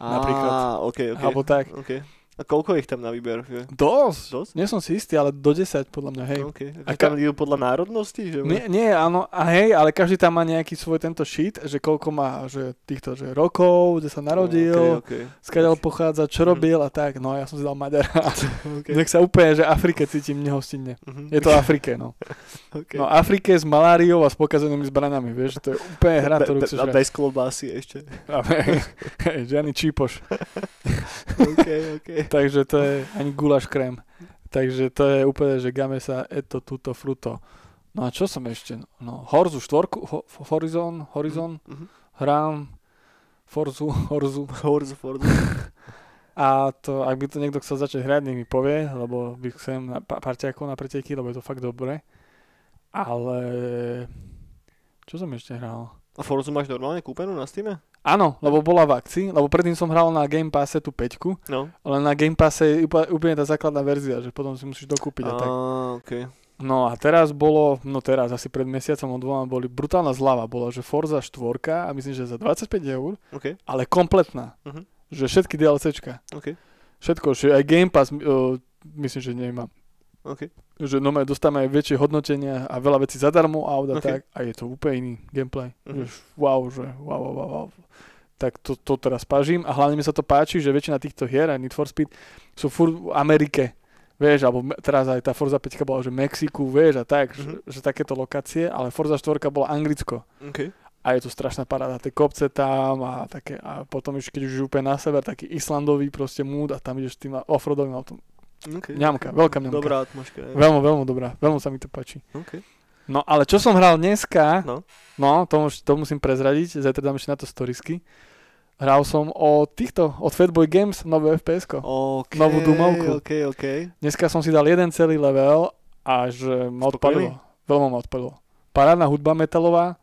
[0.00, 0.50] Napríklad.
[0.50, 1.22] Á, OK, OK.
[1.22, 1.64] Alebo tak.
[1.72, 2.15] OK.
[2.36, 3.42] A koľko ich tam na výber?
[3.42, 3.64] Že?
[3.70, 4.22] Dosť.
[4.30, 4.50] Dosť?
[4.52, 6.40] Nie som si istý, ale do 10 podľa mňa, hej.
[6.44, 6.60] OK.
[6.84, 8.20] A A tam idú podľa národnosti?
[8.22, 8.44] Že...
[8.44, 12.08] Nie, nie, áno, a hej, ale každý tam má nejaký svoj tento sheet, že koľko
[12.10, 15.12] má že týchto že rokov, kde sa narodil, OK, OK.
[15.40, 16.48] skáďal pochádza, čo Mhm.
[16.50, 17.16] robil a tak.
[17.16, 18.04] No ja som si dal Maďara.
[18.78, 18.88] OK.
[18.90, 21.00] Nech sa úplne, že Afrike cítim nehostinne.
[21.08, 21.32] Mhm.
[21.32, 22.12] Je to Afrike, no.
[22.76, 22.94] OK.
[22.94, 26.78] No Afrike s maláriou a s pokazenými zbraňami, vieš, to je úplne hra, ktorú chceš
[26.78, 28.04] a bez klobásy ešte.
[29.48, 30.20] Žiadny čípoš.
[31.38, 32.08] OK, OK.
[32.34, 33.98] Takže to je ani gulaš krém.
[34.46, 37.42] Takže to je úplne, že game sa eto, tuto, fruto.
[37.92, 38.76] No a čo som ešte?
[38.98, 41.86] No, Horzu štvorku, ho, Horizon, Horizon, Mhm.
[42.16, 42.54] hrám,
[43.44, 44.44] Forzu, Horzu.
[44.62, 45.26] Horzu, Forzu.
[46.36, 49.88] A to, ak by to niekto chcel začať hrať, nech mi povie, lebo by chcem
[49.88, 52.04] na pa- parťákov na preteky, lebo je to fakt dobre.
[52.92, 53.36] Ale...
[55.04, 55.88] Čo som ešte hral?
[56.12, 57.80] A Forzu máš normálne kúpenú na Steam?
[58.06, 61.66] Áno, lebo bola v akcii, lebo predtým som hral na Game Passe tú 5, No.
[61.82, 65.32] ale na Game Passe je úplne, tá základná verzia, že potom si musíš dokúpiť a
[65.34, 65.48] tak.
[65.50, 65.54] Á,
[65.98, 66.10] OK.
[66.62, 70.70] No a teraz bolo, no teraz asi pred mesiacom od dvoma boli brutálna zľava, bola,
[70.70, 71.34] že Forza 4
[71.84, 73.58] a myslím, že za 25 eur, OK.
[73.66, 74.54] ale kompletná.
[74.62, 74.86] Mhm.
[75.10, 76.12] Že všetky DLCčka.
[76.30, 76.54] OK.
[77.02, 78.54] Všetko, že aj Game Pass, uh,
[78.94, 79.68] myslím, že nemám.
[80.26, 80.42] OK.
[80.76, 84.02] Že no dostávame aj väčšie hodnotenia a veľa vecí zadarmo a a Ok.
[84.02, 84.20] tak.
[84.34, 85.70] A je to úplne iný gameplay.
[85.86, 86.02] Mhm.
[86.02, 87.68] Že wow, že wow, wow, wow, wow.
[88.36, 91.48] Tak to, to teraz pážim a hlavne mi sa to páči, že väčšina týchto hier,
[91.48, 92.12] aj Need for Speed,
[92.52, 93.72] sú furt v Amerike.
[94.16, 97.40] Vieš, alebo teraz aj tá Forza 5 bola, že Mexiku, vieš, a tak, Mhm.
[97.40, 100.24] že, že takéto lokácie, ale Forza 4 bola Anglicko.
[100.40, 100.68] OK.
[101.06, 104.66] A je to strašná paráda, tie kopce tam a také, a potom ešte keď už
[104.66, 108.18] úplne na sever, taký islandový proste mood a tam ideš s tým offroadovým autom.
[108.64, 108.94] Okay.
[108.96, 109.76] Ňamka, veľká ňamka.
[109.76, 110.52] Dobrá atmosféra.
[110.56, 112.24] Veľmi, veľmi dobrá, veľmi sa mi to páči.
[112.32, 112.60] OK.
[113.06, 114.82] No ale čo som hral dneska, No.
[115.14, 118.02] no to, to musím prezradiť, zajtra dám ešte na to storisky.
[118.76, 122.36] Hral som od týchto, od Fatboy Games, nové fps OK.
[122.36, 123.24] Novú Dumovku.
[123.24, 123.64] OK, OK.
[124.04, 125.72] Dneska som si dal jeden celý level
[126.04, 127.40] a že ma odpalilo.
[127.64, 128.36] Veľmi ma odpalilo.
[128.76, 129.96] Parádna hudba metalová,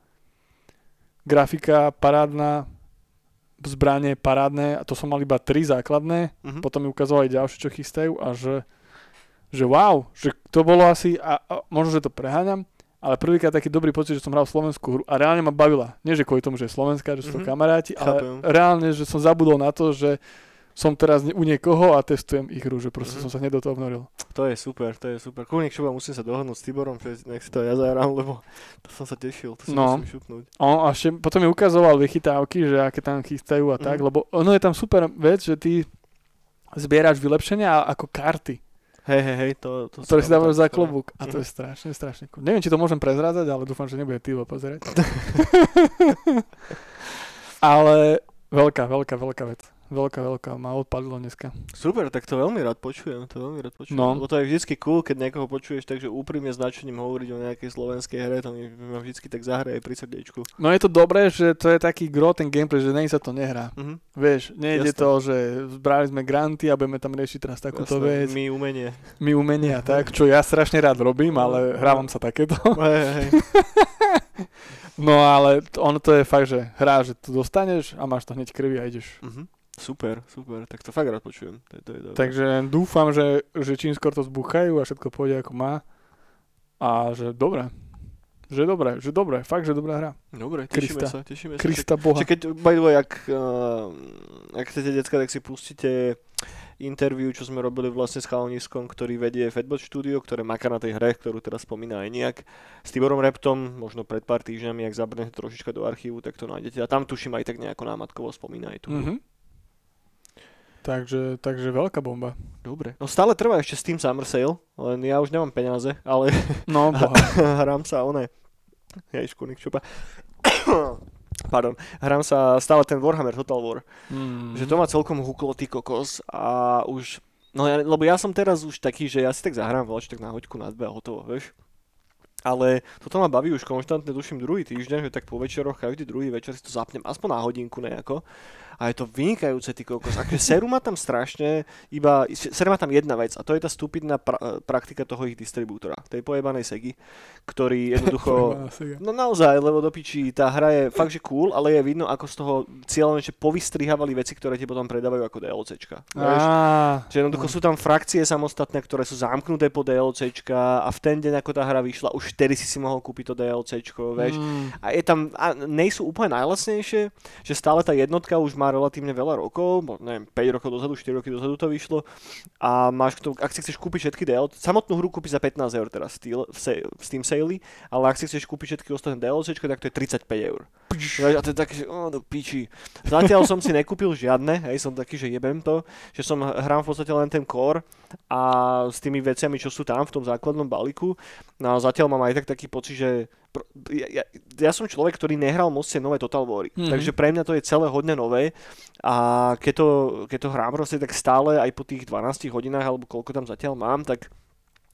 [1.21, 2.65] grafika parádna,
[3.65, 6.59] zbranie parádne, a to som mal iba tri základné, Mhm.
[6.59, 8.63] potom mi ukázali ďalšie, čo chystajú a že,
[9.49, 12.65] že wow, že to bolo asi, a, a možno, že to preháňam,
[12.97, 15.99] ale prvýkrát taký dobrý pocit, že som hral slovenskú hru a reálne ma bavila.
[16.01, 17.47] Nie, že kvôli tomu, že je slovenská, že sú to Mhm.
[17.47, 18.35] kamaráti, ale Chápem.
[18.41, 20.23] reálne, že som zabudol na to, že
[20.73, 23.21] som teraz u niekoho a testujem ich hru, že proste Mhm.
[23.21, 24.03] som sa hneď do toho vnoril.
[24.33, 25.43] To je super, to je super.
[25.43, 28.41] Kúnik šuba, musím sa dohodnúť s Tiborom, že nech si to ja zahrám, lebo
[28.81, 29.95] to som sa tešil, to si No.
[29.95, 30.43] musím šupnúť.
[30.55, 34.03] A on a ešte potom mi ukazoval vychytávky, že aké tam chystajú a tak, Mhm.
[34.03, 35.85] lebo ono je tam super vec, že ty
[36.73, 38.57] zbierač vylepšenia ako karty,
[39.03, 41.11] Hej, hej, hej, to, to ktoré si dávaš za klobúk.
[41.17, 41.43] A to Mhm.
[41.43, 42.39] je strašne, strašne cool.
[42.39, 44.79] Neviem, či to môžem prezrádzať, ale dúfam, že nebude Tivo pozerať.
[47.61, 49.61] ale veľká, veľká, veľká vec.
[49.93, 50.57] Veľká, veľká.
[50.57, 51.53] Ma odpadlo dneska.
[51.69, 53.93] Super, tak to veľmi rád počujem, to veľmi rád počujem.
[53.93, 54.17] No.
[54.17, 58.19] Lebo to je vždycky cool, keď niekoho počuješ, takže úprimne značením hovoriť o nejakej slovenskej
[58.25, 58.57] hre, to
[58.89, 60.41] ma vždycky tak zahraje pri srdiečku.
[60.57, 63.29] No je to dobré, že to je taký gro ten gameplay, že nej sa to
[63.29, 63.69] nehrá.
[63.77, 64.01] Mhm.
[64.17, 65.01] Vieš, nejde Jasné.
[65.01, 65.35] to, že
[65.77, 68.27] zbrali sme granty a budeme tam riešiť teraz takúto Jasné, vec.
[68.33, 68.89] My umenie.
[69.21, 72.57] My umenia, tak, čo ja strašne rád robím, ale hrávam sa takéto.
[72.81, 73.29] hej, hej.
[74.97, 78.53] No ale ono to je fakt, že hrá, že tu dostaneš a máš to hneď
[78.53, 79.17] krvi a ideš.
[79.25, 79.49] Mhm.
[79.73, 81.57] Super, super, tak to fakt rád počujem.
[81.63, 82.15] To, je- to je dobré.
[82.15, 85.73] Takže dúfam, že, že čím skôr to zbuchajú a všetko pôjde ako má.
[86.77, 87.73] A že dobre.
[88.47, 90.11] Že dobre, že dobre, fakt, že dobrá hra.
[90.29, 91.07] Dobre, tešíme Krista.
[91.07, 91.59] sa, tešíme sa.
[91.59, 92.15] Krista Boha.
[92.15, 93.89] Čiže keď, by the way, ak, uh,
[94.53, 96.21] ak chcete decka, tak si pustíte
[96.77, 100.93] interview, čo sme robili vlastne s chalaniskom, ktorý vedie Fatbot Studio, ktoré maká na tej
[100.93, 102.37] hre, ktorú teraz spomína aj nejak.
[102.83, 106.77] S Tiborom Reptom, možno pred pár týždňami, ak zabrnete trošička do archívu, tak to nájdete.
[106.77, 108.89] A tam tuším aj tak nejako námatkovo spomína aj tú.
[108.91, 109.17] hru.
[110.83, 112.35] Takže, takže veľká bomba.
[112.59, 112.99] Dobre.
[112.99, 116.31] No stále trvá ešte Steam Summer Sale, len ja už nemám peniaze, ale
[116.67, 117.15] No, boha.
[117.63, 118.27] hrám sa one.
[119.15, 119.79] Hej, škurník čupa.
[121.53, 121.73] Pardon.
[121.99, 123.79] Hrám sa stále ten Warhammer Total War.
[124.11, 124.53] Mm.
[124.59, 127.19] Že to ma celkom huklo ty kokos a už...
[127.53, 130.21] No ja, lebo ja som teraz už taký, že ja si tak zahrám veľač tak
[130.21, 131.53] na hoďku, na dve a hotovo, vieš.
[132.43, 136.27] Ale toto ma baví už konštantne, tuším druhý týždeň, že tak po večeroch, každý druhý
[136.27, 138.19] večer si to zapnem aspoň na hodinku nejako.
[138.79, 140.17] A je to vynikajúce, ty kokos.
[140.17, 143.69] Akože seru ma tam strašne, iba, seru ma tam jedna vec a to je tá
[143.69, 146.91] stupidná pra, praktika toho ich distribútora, tej pojebanej Segy,
[147.45, 148.69] ktorý jednoducho...
[149.03, 152.25] No naozaj, lebo do piči, tá hra je fakt, že cool, ale je vidno, ako
[152.29, 152.53] z toho
[152.87, 155.97] cieľene, že povystrihávali veci, ktoré ti potom predávajú ako DLCčka.
[156.15, 156.43] Vieš?
[157.11, 161.43] Že jednoducho sú tam frakcie samostatné, ktoré sú zamknuté po DLCčka a v ten deň,
[161.43, 164.39] ako tá hra vyšla, už vtedy si si mohol kúpiť to DLCčko, vieš.
[164.39, 167.11] mm, A je tam, a nejsú úplne najlacnejšie,
[167.43, 171.19] že stále tá jednotka už má relatívne veľa rokov, bo neviem, 5 rokov dozadu, 4
[171.19, 172.05] roky dozadu to vyšlo
[172.61, 175.73] a máš k tomu, ak si chceš kúpiť všetky DLC, samotnú hru kúpiš za 15
[175.73, 177.59] eur teraz v, se- v Steam Sale,
[177.91, 180.61] ale ak si chceš kúpiť všetky ostatné DLCčka, tak to je 35 eur.
[181.33, 182.69] A to je také, že oh, do piči.
[183.01, 185.81] Zatiaľ som si nekúpil žiadne, hej, som taký, že jebem to,
[186.13, 187.81] že som hrám v podstate len ten core
[188.27, 188.41] a
[188.89, 191.13] s tými veciami, čo sú tam v tom základnom balíku.
[191.57, 193.09] No a zatiaľ mám aj tak taký pocit, že
[193.93, 194.23] ja, ja,
[194.57, 196.89] ja som človek, ktorý nehral moc tie nové Total Wary, Mhm.
[196.89, 198.49] takže pre mňa to je celé hodne nové
[199.05, 199.15] a
[199.61, 199.87] keď to,
[200.25, 203.77] keď to hrám proste, tak stále aj po tých 12 hodinách, alebo koľko tam zatiaľ
[203.77, 204.33] mám, tak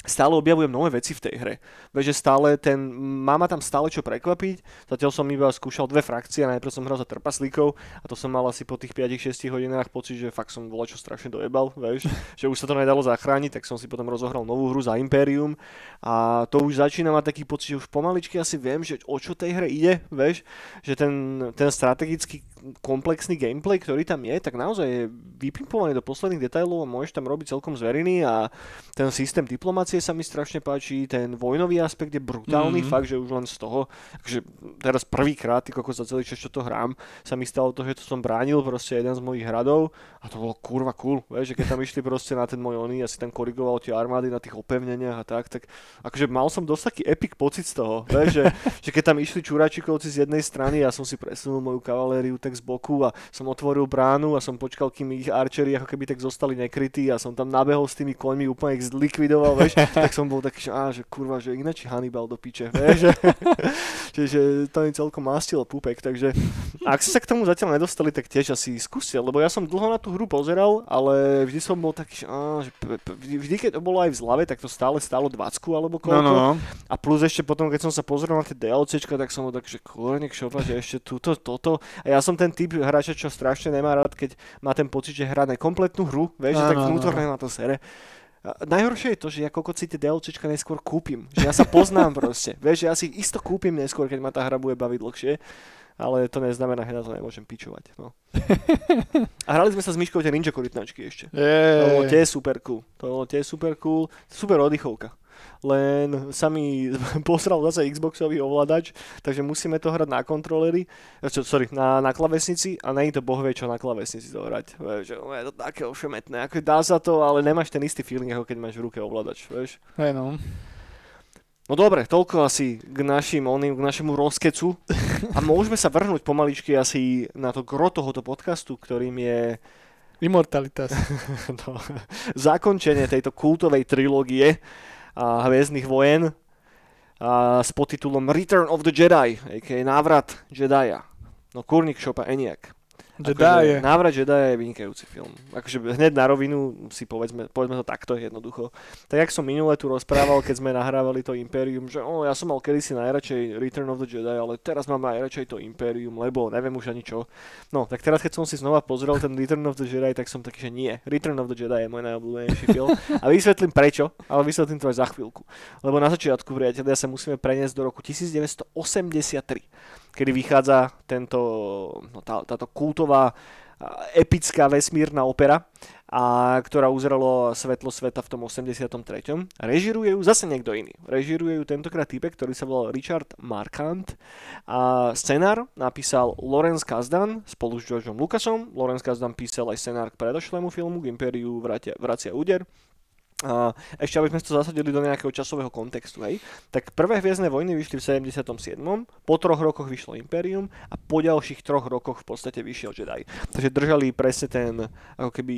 [0.07, 1.55] stále objavujem nové veci v tej hre.
[1.91, 4.87] Veď, že stále ten, má ma tam stále čo prekvapiť.
[4.87, 8.47] Zatiaľ som iba skúšal dve frakcie, najprv som hral za trpaslíkov a to som mal
[8.47, 12.07] asi po tých 5-6 hodinách pocit, že fakt som bol čo strašne dojebal, vieš,
[12.39, 15.59] že už sa to nedalo zachrániť, tak som si potom rozohral novú hru za Imperium
[15.99, 19.35] a to už začína mať taký pocit, že už pomaličky asi viem, že o čo
[19.35, 20.47] tej hre ide, vieš,
[20.79, 21.11] že ten,
[21.59, 22.39] ten strategický
[22.79, 25.03] komplexný gameplay, ktorý tam je, tak naozaj je
[25.39, 28.51] vypimpovaný do posledných detailov a môžeš tam robiť celkom zveriny a
[28.93, 32.85] ten systém diplomácie sa mi strašne páči, ten vojnový aspekt je brutálny, Mhm.
[32.85, 32.91] mm-hmm.
[32.91, 33.87] fakt, že už len z toho,
[34.27, 34.39] že
[34.79, 36.93] teraz prvýkrát, ty kokos za celý čas, čo to hrám,
[37.23, 40.35] sa mi stalo to, že to som bránil proste jeden z mojich hradov a to
[40.37, 43.15] bolo kurva cool, vieš, že keď tam išli proste na ten môj oný, ja si
[43.15, 45.63] tam korigoval tie armády na tých opevneniach a tak, tak
[46.03, 48.43] akože mal som dosť taký epic pocit z toho, vieš, že,
[48.83, 52.48] že keď tam išli čuračikovci z jednej strany, ja som si presunul moju kavalériu tak
[52.55, 56.19] z boku a som otvoril bránu a som počkal, kým ich arčeri ako keby tak
[56.23, 60.25] zostali nekrytí a som tam nabehol s tými koňmi, úplne ich zlikvidoval, vieš, tak som
[60.25, 63.11] bol taký, že, á, že kurva, že ináč Hannibal do piče, vieš, že,
[64.15, 66.33] že, že to mi celkom mastilo púpek, takže
[66.87, 69.91] ak ste sa k tomu zatiaľ nedostali, tak tiež asi skúste, lebo ja som dlho
[69.91, 72.71] na tú hru pozeral, ale vždy som bol taký, že, á, že
[73.19, 76.23] vždy, keď to bolo aj v zlave, tak to stále stálo 20 alebo koľko.
[76.23, 76.53] no, no, no.
[76.87, 79.67] A plus ešte potom, keď som sa pozrel na tie DLCčka, tak som bol tak,
[79.67, 81.83] že kurník šopa, že ešte túto, toto.
[82.05, 85.27] A ja som ten typ hráča, čo strašne nemá rád, keď má ten pocit, že
[85.27, 87.83] hrá nekompletnú hru, vieš, že tak vnútorne ma to sere.
[88.39, 91.27] A najhoršie je to, že ja kokot si tie DLCčka neskôr kúpim.
[91.35, 92.55] Že ja sa poznám proste.
[92.63, 95.33] Vieš, že ja si ich isto kúpim neskôr, keď ma tá hra bude baviť dlhšie.
[95.99, 97.91] Ale to neznamená, že na to nemôžem pičovať.
[97.99, 98.15] No.
[99.47, 101.27] A hrali sme sa s Myškou tie ninja korytnačky ešte.
[101.27, 102.87] To bolo Je, tiež super cool.
[103.03, 104.07] To bolo tiež super cool.
[104.31, 105.11] Super oddychovka.
[105.63, 106.89] Len sa mi
[107.29, 110.87] posral zase Xboxový ovládač, takže musíme to hrať na kontrolery,
[111.27, 114.79] čo, sorry, na, na klavesnici a není to bohvie čo na klavesnici to hrať.
[114.79, 118.31] Vieš, že, je to také ošemetné, ako dá sa to, ale nemáš ten istý feeling,
[118.31, 119.77] ako keď máš v ruke ovládač, vieš.
[119.99, 120.39] hej, no.
[121.69, 124.73] No dobre, toľko asi k, našim, oným, k našemu rozkecu.
[125.37, 129.61] A môžeme sa vrhnúť pomaličky asi na to gro tohoto podcastu, ktorým je
[130.19, 130.91] Immortalitas.
[131.61, 131.77] no,
[132.33, 134.57] zakončenie tejto kultovej trilógie
[135.15, 136.33] a Hviezdnych vojen
[137.61, 139.83] s podtitulom Return of the Jedi, a.k.a.
[139.83, 141.03] návrat Jedia.
[141.55, 142.78] No kurník šopa Eniak.
[143.19, 143.75] Jedi Akože je.
[143.83, 145.27] Návrat Jedi je vynikajúci film.
[145.51, 148.71] Akože hneď na rovinu si povedzme, povedzme to takto jednoducho.
[149.11, 152.47] Tak jak som minule tu rozprával, keď sme nahrávali to Imperium, že oh, ja som
[152.47, 156.71] mal kedysi najradšej Return of the Jedi, ale teraz mám najradšej to Imperium, lebo neviem
[156.71, 157.27] už ani čo.
[157.75, 160.39] No, tak teraz keď som si znova pozrel ten Return of the Jedi, tak som
[160.39, 160.95] taký, že nie.
[161.03, 162.95] Return of the Jedi je môj najobľúbenejší film.
[163.19, 165.43] A vysvetlím prečo, ale vysvetlím to aj za chvíľku.
[165.83, 171.39] Lebo na začiatku, priatelia, sa musíme preniesť do roku 1983 kedy vychádza tento,
[172.13, 173.33] no tá, táto kultová
[174.11, 175.63] epická vesmírna opera,
[176.09, 178.89] a ktorá uzrelo svetlo sveta v tom 83.
[179.61, 180.89] Režiruje ju zase niekto iný.
[181.05, 184.17] Režiruje ju tentokrát typek, ktorý sa volal Richard Marquand
[184.65, 188.73] a scenár napísal Lorenz Kazdan spolu s Georgeom Lucasom.
[188.73, 192.65] Lorenz Kazdan písal aj scenár k predošlému filmu, k Impériu vracia, vracia úder.
[193.39, 196.43] A ešte aby sme to zasadili do nejakého časového kontextu, hej,
[196.75, 198.75] tak prvé Hviezdne vojny vyšli v 77.
[199.23, 203.23] Po troch rokoch vyšlo Imperium a po ďalších troch rokoch v podstate vyšiel Jedi.
[203.55, 204.73] Takže držali presne ten,
[205.15, 205.55] ako keby,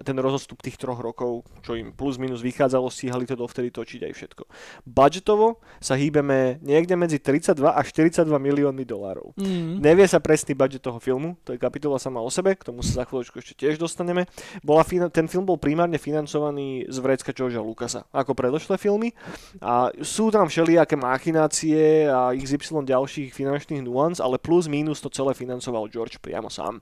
[0.00, 4.12] ten rozostup tých troch rokov, čo im plus minus vychádzalo, stíhali to dovtedy točiť aj
[4.16, 4.42] všetko.
[4.88, 9.36] Budgetovo sa hýbeme niekde medzi 32 až 42 miliónmi dolárov.
[9.36, 9.84] Mm.
[9.84, 13.02] Nevie sa presný budget toho filmu, to je kapitola sama o sebe, k tomu sa
[13.02, 14.24] za chvíľočku ešte tiež dostaneme.
[14.64, 19.10] Bola, ten film bol primárne financovaný z vrecka Georgea Lucasa, ako predošlé filmy.
[19.58, 25.34] A sú tam všelijaké machinácie a XY ďalších finančných nuans, ale plus minus to celé
[25.34, 26.78] financoval George priamo sám,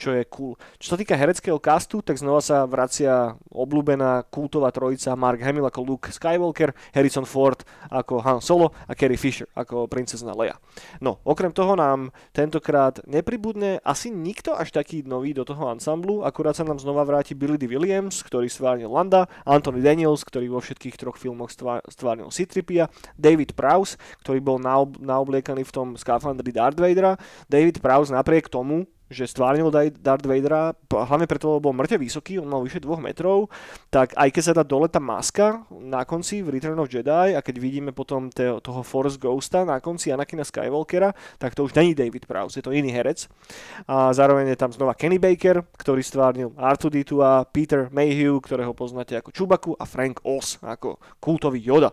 [0.00, 0.56] čo je cool.
[0.80, 5.84] Čo sa týka hereckého castu, tak znova sa vracia obľúbená kultová trojica Mark Hamill ako
[5.84, 7.60] Luke Skywalker, Harrison Ford
[7.92, 10.56] ako Han Solo a Carrie Fisher ako princezna Leia.
[11.04, 16.56] No, okrem toho nám tentokrát nepribudne asi nikto až taký nový do toho ansamblu, akurát
[16.56, 17.68] sa nám znova vráti Billy D.
[17.68, 22.88] Williams, ktorý stvárnil Landa, Anthony Daniels, ktorý vo všetkých troch filmoch stvá- stvárnil Citripia,
[23.20, 27.18] David Prowse, ktorý bol naob- naobliekaný v tom skafandri Darth Vadera.
[27.50, 32.46] David Prowse napriek tomu, že stvárnil Darth Vadera, hlavne preto, lebo bol mŕte vysoký, on
[32.46, 33.50] mal vyše dvoch metrov,
[33.90, 37.42] tak aj keď sa dá dole tá maska na konci v Return of Jedi a
[37.42, 41.10] keď vidíme potom te- toho Force Ghosta na konci Anakina Skywalkera,
[41.42, 43.26] tak to už není David Prowse, je to iný herec.
[43.90, 49.18] A zároveň je tam znova Kenny Baker, ktorý stvárnil R2D2 a Peter Mayhew, ktorého poznáte
[49.18, 51.90] ako Chewbacca a Frank Oz ako kultový Yoda.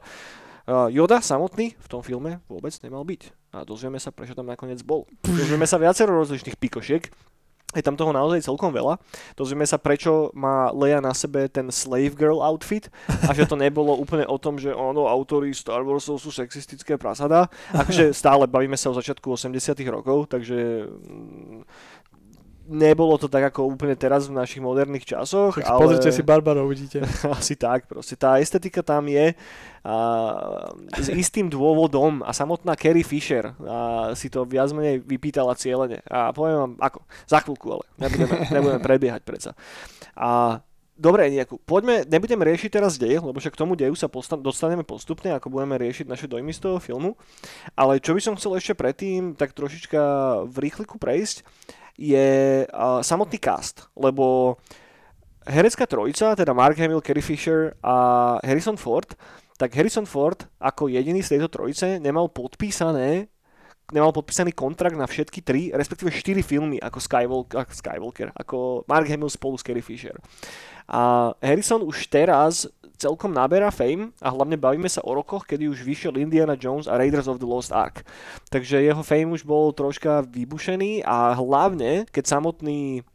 [0.68, 3.47] Yoda samotný v tom filme vôbec nemal byť.
[3.58, 5.10] A dozvieme sa, prečo tam nakoniec bol.
[5.26, 7.10] Dozvieme sa viacero rozličných pikošiek.
[7.76, 8.96] Je tam toho naozaj celkom veľa.
[9.36, 12.88] Dozvieme sa, prečo má Leia na sebe ten slave girl outfit
[13.28, 17.52] a že to nebolo úplne o tom, že ono, autori Star Warsov sú sexistické prasada.
[17.76, 21.60] Akože stále bavíme sa o začiatku 80 rokov, takže mm,
[22.68, 25.58] nebolo to tak ako úplne teraz v našich moderných časoch.
[25.58, 25.80] Tak ale...
[25.80, 27.02] Pozrite si Barbara, uvidíte.
[27.40, 29.34] Asi tak, proste tá estetika tam je
[29.82, 29.96] a,
[31.00, 36.04] s istým dôvodom a samotná Carrie Fisher a, si to viac menej vypýtala cieľene.
[36.12, 39.52] A poviem vám, ako, za chvíľku, ale nebudeme, nebudeme prebiehať predsa.
[40.14, 40.62] A
[40.98, 41.62] Dobre, nejakú.
[41.62, 45.54] Poďme, nebudeme riešiť teraz dej, lebo však k tomu deju sa posta- dostaneme postupne, ako
[45.54, 47.14] budeme riešiť naše dojmy z toho filmu.
[47.78, 50.02] Ale čo by som chcel ešte predtým, tak trošička
[50.50, 51.46] v rýchliku prejsť,
[51.98, 54.56] je uh, samotný cast, lebo
[55.50, 59.10] herecká trojica, teda Mark Hamill, Carrie Fisher a Harrison Ford,
[59.58, 63.28] tak Harrison Ford ako jediný z tejto trojice nemal podpísané
[63.88, 69.08] nemal podpísaný kontrakt na všetky tri, respektíve štyri filmy ako Skywalker, ako, Skywalker, ako Mark
[69.08, 70.16] Hamill spolu s Carrie Fisher.
[70.92, 75.86] A Harrison už teraz celkom naberá fame a hlavne bavíme sa o rokoch, kedy už
[75.86, 78.02] vyšiel Indiana Jones a Raiders of the Lost Ark.
[78.50, 83.06] Takže jeho fame už bol troška vybušený a hlavne, keď samotný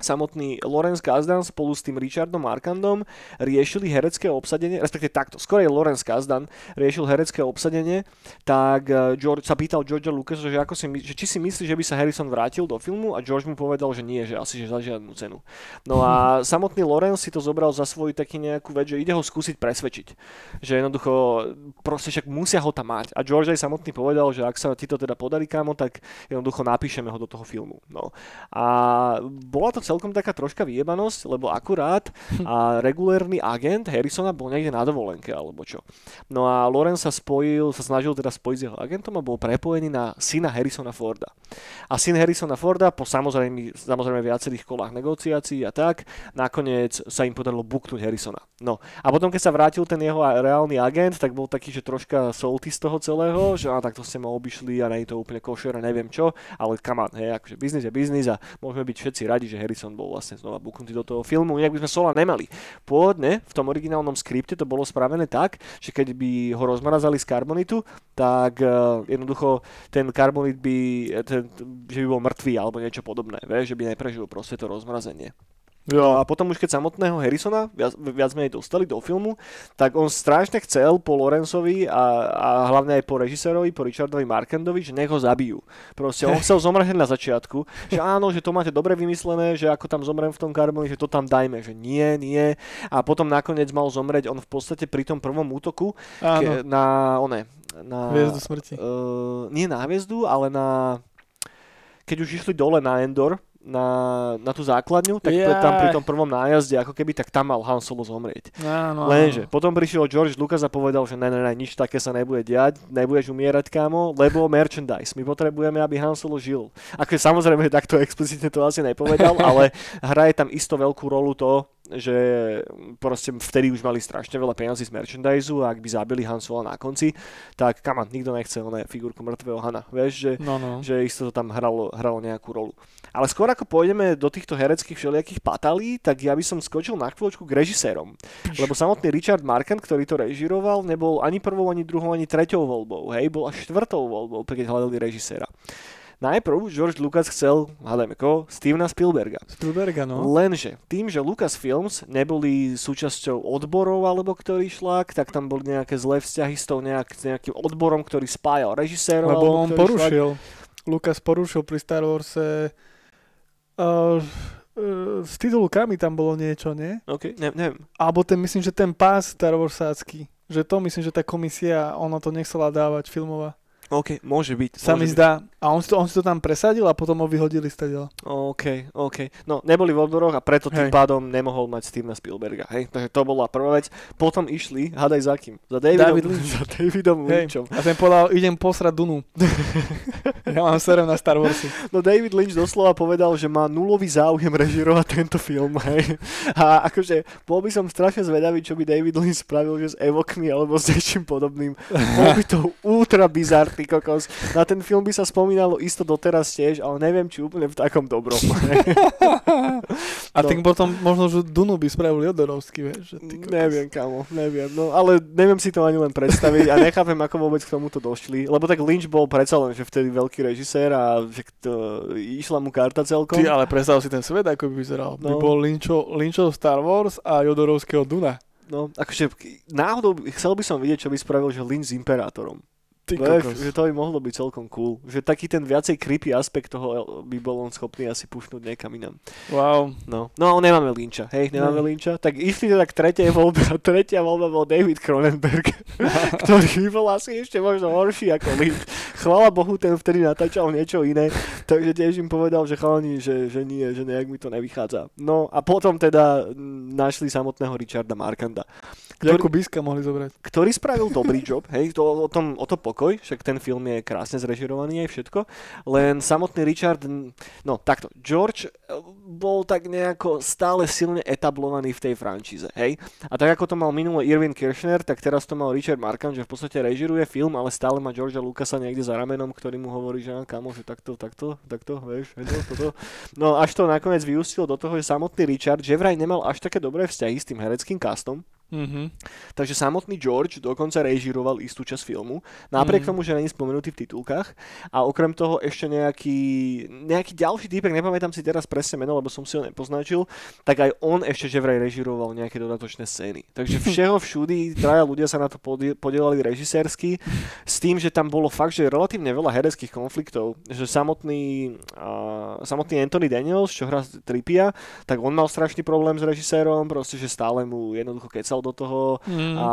[0.00, 3.04] samotný Lorenz Kazdan spolu s tým Richardom Markandom
[3.38, 8.04] riešili herecké obsadenie, respektíve takto, skorej Lorenz Kazdan riešil herecké obsadenie,
[8.44, 11.76] tak eh, George, sa pýtal Georgea Lucasa, že, ako si, že či si myslí, že
[11.76, 14.66] by sa Harrison vrátil do filmu a George mu povedal, že nie, že asi že
[14.68, 15.38] za žiadnu cenu.
[15.84, 16.12] No a
[16.52, 20.06] samotný Lorenz si to zobral za svoj taký nejakú vec, že ide ho skúsiť presvedčiť.
[20.64, 21.12] Že jednoducho,
[21.84, 23.12] proste však musia ho tam mať.
[23.14, 26.00] A George aj samotný povedal, že ak sa ti to teda podarí, kámo, tak
[26.32, 27.82] jednoducho napíšeme ho do toho filmu.
[27.90, 28.14] No.
[28.54, 28.64] A
[29.26, 32.06] bola to celkom taká troška vyjebanosť, lebo akurát
[32.46, 35.82] a regulérny agent Harrisona bol niekde na dovolenke alebo čo.
[36.30, 39.90] No a Loren sa spojil, sa snažil teda spojiť s jeho agentom a bol prepojený
[39.90, 41.34] na syna Harrisona Forda.
[41.90, 46.06] A syn Harrisona Forda po samozrejme, samozrejme viacerých kolách negociácií a tak,
[46.38, 48.38] nakoniec sa im podarilo buknúť Harrisona.
[48.60, 52.30] No a potom keď sa vrátil ten jeho reálny agent, tak bol taký, že troška
[52.36, 55.16] salty z toho celého, že a tak to ste ma obišli a nie je to
[55.16, 58.96] úplne košer a neviem čo, ale on, hej, akože biznis je biznis a môžeme byť
[59.00, 61.88] všetci radi, že Harrison Harrison bol vlastne znova buknutý do toho filmu, inak by sme
[61.88, 62.44] Sola nemali.
[62.84, 67.24] Pôvodne v tom originálnom skripte to bolo spravené tak, že keď by ho rozmrazali z
[67.24, 67.80] karbonitu,
[68.12, 70.76] tak uh, jednoducho ten karbonit by,
[71.24, 71.48] ten,
[71.88, 75.32] že by bol mŕtvý alebo niečo podobné, vieš, že by neprežil proste to rozmrazenie.
[75.90, 79.34] No a potom už keď samotného Harrisona viac, viac menej dostali do filmu,
[79.74, 84.86] tak on strašne chcel po Lawrenceovi a, a hlavne aj po režisérovi, po Richardovi Markendovi,
[84.86, 85.58] že nech ho zabijú.
[85.98, 89.90] Proste on chcel zomrieť na začiatku, že áno, že to máte dobre vymyslené, že ako
[89.90, 92.54] tam zomrem v tom karboni, že to tam dajme, že nie, nie.
[92.86, 97.50] A potom nakoniec mal zomrieť on v podstate pri tom prvom útoku ke, na, one,
[97.82, 98.14] na...
[98.14, 98.74] Hviezdu smrti.
[98.78, 100.98] Uh, nie na hviezdu, ale na...
[102.06, 103.86] Keď už išli dole na Endor, na,
[104.40, 105.60] na tú základňu, tak yeah.
[105.60, 108.56] tam pri tom prvom nájazde, ako keby, tak tam mal Han Solo zomrieť.
[108.64, 112.10] Áno, Lenže potom prišiel George Lucas a povedal, že ne, ne, ne, nič také sa
[112.16, 115.12] nebude diať, nebudeš umierať, kámo, lebo merchandise.
[115.12, 116.72] My potrebujeme, aby Han Solo žil.
[116.96, 122.16] Ako samozrejme, takto explicitne to asi nepovedal, ale hraje tam isto veľkú rolu to, že
[123.02, 126.66] proste vtedy už mali strašne veľa peniazí z merchandiseu a ak by zabili Han Solo
[126.66, 127.10] na konci,
[127.58, 129.82] tak kama, nikto nechce oné figurku mŕtvého Hana.
[129.90, 130.78] Vieš, že, no, no.
[130.84, 132.72] že isto to tam hralo, hralo nejakú rolu.
[133.10, 137.10] Ale skôr ako pôjdeme do týchto hereckých všelijakých patalí, tak ja by som skočil na
[137.10, 138.14] chvíľočku k režisérom.
[138.54, 143.10] Lebo samotný Richard Marken, ktorý to režiroval, nebol ani prvou, ani druhou, ani treťou voľbou.
[143.16, 145.50] Hej, bol až štvrtou voľbou, keď hľadali režiséra.
[146.20, 149.40] Najprv George Lucas chcel, hádajme koho, Stevena Spielberga.
[149.48, 150.20] Spielberga, no.
[150.20, 156.20] Lenže tým, že Lucasfilms neboli súčasťou odborov alebo ktorý šlak, tak tam boli nejaké zlé
[156.20, 159.32] vzťahy s tou nejak, s nejakým odborom, ktorý spájal režisérov.
[159.32, 160.36] Lebo on porušil.
[160.36, 160.84] Šlak.
[160.84, 162.76] Lucas porušil pri Star Warse
[163.80, 164.20] uh,
[164.76, 167.00] uh, s titulkami tam bolo niečo, nie?
[167.08, 167.80] OK, ne, neviem.
[167.96, 170.28] Alebo ten, myslím, že ten pás Star Warsácky.
[170.52, 173.56] Že to myslím, že tá komisia, ona to nechcela dávať filmová.
[173.90, 174.78] OK, môže byť.
[174.78, 175.14] Sa môže mi byť.
[175.14, 175.30] zdá.
[175.60, 178.08] A on si, to, on si to tam presadil a potom ho vyhodili stadiaľ.
[178.24, 179.28] OK, OK.
[179.44, 180.94] No, neboli v odboroch a preto tým Hej.
[180.94, 182.64] pádom nemohol mať Stevena Spielberga.
[182.72, 183.92] Hej, takže to bola prvá vec.
[184.16, 185.60] Potom išli, hádaj za kým?
[185.68, 186.48] Za Davidom, David Lynch.
[186.48, 187.44] za Davidom Hej.
[187.44, 187.64] Lynchom.
[187.76, 189.20] A ten povedal, idem posrať Dunu.
[190.54, 191.68] ja mám serem na Star Warsy.
[191.92, 196.16] No David Lynch doslova povedal, že má nulový záujem režirovať tento film, hej.
[196.56, 200.48] A akože bol by som strašne zvedavý, čo by David Lynch spravil, že s Evokmi
[200.48, 201.76] alebo s niečím podobným.
[201.92, 204.28] Bol by to ultra bizar, ty kokos.
[204.52, 208.04] Na ten film by sa spomínalo isto doteraz tiež, ale neviem, či úplne v takom
[208.04, 208.36] dobrom.
[210.30, 210.46] A No.
[210.46, 213.02] tým potom možno, že Dunu by spravili Odorovský, vieš.
[213.06, 213.50] Že ty kokos.
[213.50, 214.68] neviem, kamo, neviem.
[214.70, 218.44] No, ale neviem si to ani len predstaviť a nechápem, ako vôbec k tomuto došli.
[218.44, 221.72] Lebo tak Lynch bol predsa len, že vtedy veľký režisér a že to,
[222.14, 223.34] išla mu karta celkom.
[223.34, 225.12] Ty ale predstav si ten svet, ako by vyzeral.
[225.16, 225.38] By No.
[225.38, 228.38] bol Lynchov, Lynchov Star Wars a Jodorovského Duna.
[228.66, 229.34] No, akože
[229.68, 232.62] náhodou chcel by som vidieť, čo by spravil, že Lynch s Imperátorom.
[233.10, 233.58] Ty Vieš, kokos.
[233.58, 235.02] že to by mohlo byť celkom cool.
[235.02, 239.18] Že taký ten viacej creepy aspekt toho by bol on schopný asi pušnúť niekam inam.
[239.50, 239.90] Wow.
[240.06, 241.86] No, no ale nemáme Lynča, hej, nemáme Ne.
[241.90, 242.22] Lynča.
[242.22, 245.74] Tak išli teda k tretej voľbe a tretia voľba bol David Cronenberg,
[246.46, 248.82] ktorý bol asi ešte možno horší ako Lynch.
[249.18, 251.28] Chvala Bohu, ten vtedy natáčal niečo iné,
[251.66, 255.10] takže tiež im povedal, že chalani, že, že nie, že nejak mi to nevychádza.
[255.18, 256.48] No a potom teda
[256.94, 258.64] našli samotného Richarda Markanda,
[259.20, 260.32] Jakub Biska mohli zobrať.
[260.40, 264.00] ktorý spravil dobrý job, hej, to, o, tom, o to pokoj, však ten film je
[264.00, 265.40] krásne zrežirovaný aj všetko,
[265.92, 267.04] len samotný Richard,
[267.64, 268.72] no takto, George eh,
[269.28, 272.96] bol tak nejako stále silne etablovaný v tej franšíze, hej,
[273.28, 276.44] a tak ako to mal minule Irvin Kirchner, tak teraz to mal Richard Markham, že
[276.44, 280.24] v podstate režiruje film, ale stále má Georgea Lucasa niekde za ramenom, ktorý mu hovorí,
[280.24, 282.88] že "Á, kamo, že takto, takto, takto, vieš, to, toto.
[283.36, 286.80] No až to nakoniec vyústilo do toho, že samotný Richard, že vraj nemal až také
[286.80, 288.40] dobré vzťahy s tým hereckým castom,
[288.70, 289.10] Mhm.
[289.54, 292.38] Takže samotný George dokonca režiroval istú časť filmu,
[292.70, 293.08] napriek Mhm.
[293.10, 294.54] tomu, že není spomenutý v titulkách.
[294.90, 296.38] A okrem toho ešte nejaký,
[297.04, 300.24] nejaký ďalší týpek, nepamätám si teraz presne meno, lebo som si ho nepoznačil,
[300.62, 303.42] tak aj on ešte že vraj režiroval nejaké dodatočné scény.
[303.50, 307.18] Takže všeho všudy, traja ľudia sa na to podie- podielali režisérsky,
[307.66, 313.02] s tým, že tam bolo fakt, že relatívne veľa hereckých konfliktov, že samotný, uh, samotný
[313.02, 314.70] Anthony Daniels, čo hrá Tripia,
[315.10, 319.00] tak on mal strašný problém s režisérom, proste, že stále mu jednoducho kecal do toho
[319.26, 319.56] Mm.
[319.58, 319.68] a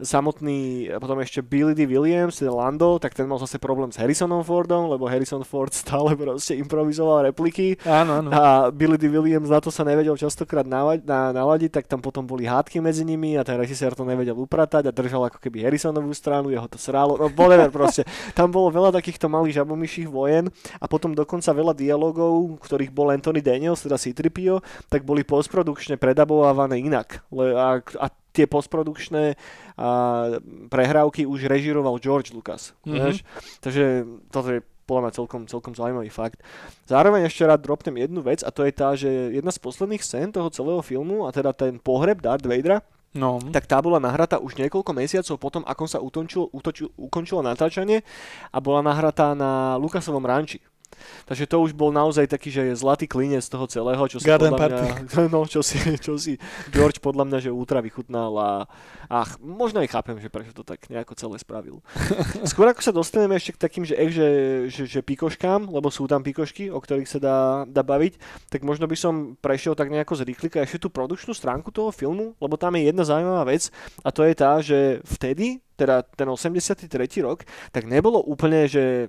[0.00, 1.84] samotný, a potom ešte Billy D.
[1.84, 6.56] Williams, Lando, tak ten mal zase problém s Harrisonom Fordom, lebo Harrison Ford stále proste
[6.56, 8.28] improvizoval repliky Áno, áno.
[8.32, 9.06] a Billy D.
[9.06, 13.04] Williams na to sa nevedel častokrát nava- na, naladiť, tak tam potom boli hádky medzi
[13.04, 16.78] nimi a ten režisér to nevedel upratať a držal ako keby Harrisonovú stranu, jeho to
[16.80, 18.02] srálo, no whatever proste.
[18.38, 23.42] Tam bolo veľa takýchto malých žabomyších vojen a potom dokonca veľa dialogov, ktorých bol Anthony
[23.42, 24.14] Daniels, teda c
[24.88, 27.22] tak boli postprodukčne predabovávané inak.
[27.30, 29.34] Le- a, a tie postprodukčné
[29.76, 30.38] a,
[30.70, 32.74] prehrávky už režiroval George Lucas.
[32.86, 32.94] Mhm.
[32.94, 33.16] Mm-hmm.
[33.62, 33.84] Takže
[34.30, 34.60] toto je
[34.90, 36.42] podľa mňa celkom, celkom zaujímavý fakt.
[36.90, 40.34] Zároveň ešte rád dropnem jednu vec a to je tá, že jedna z posledných scén
[40.34, 44.54] toho celého filmu, a teda ten pohreb Darth Vadera, No, tak tá bola nahratá už
[44.54, 48.06] niekoľko mesiacov potom, ako sa utončil, utočil, ukončilo natáčanie
[48.54, 50.62] a bola nahratá na Lukasovom ranči.
[51.26, 54.54] Takže to už bol naozaj taký, že je zlatý klinec toho celého, čo si Garden
[54.54, 56.36] podľa mňa, no, čo si, čo si
[56.70, 58.50] George podľa mňa, že ultra vychutnal a
[59.10, 61.82] ach, možno aj chápem, že prečo to tak nejako celé spravil.
[62.50, 64.28] Skôr ako sa dostaneme ešte k takým, že, že,
[64.70, 68.16] že, že pikoškám, lebo sú tam pikošky, o ktorých sa dá, dá baviť,
[68.48, 72.38] tak možno by som prešiel tak nejako z rýchlika ešte tú produkčnú stránku toho filmu,
[72.38, 73.72] lebo tam je jedna zaujímavá vec
[74.06, 76.86] a to je tá, že vtedy, teda ten 83.
[77.24, 79.08] rok, tak nebolo úplne, že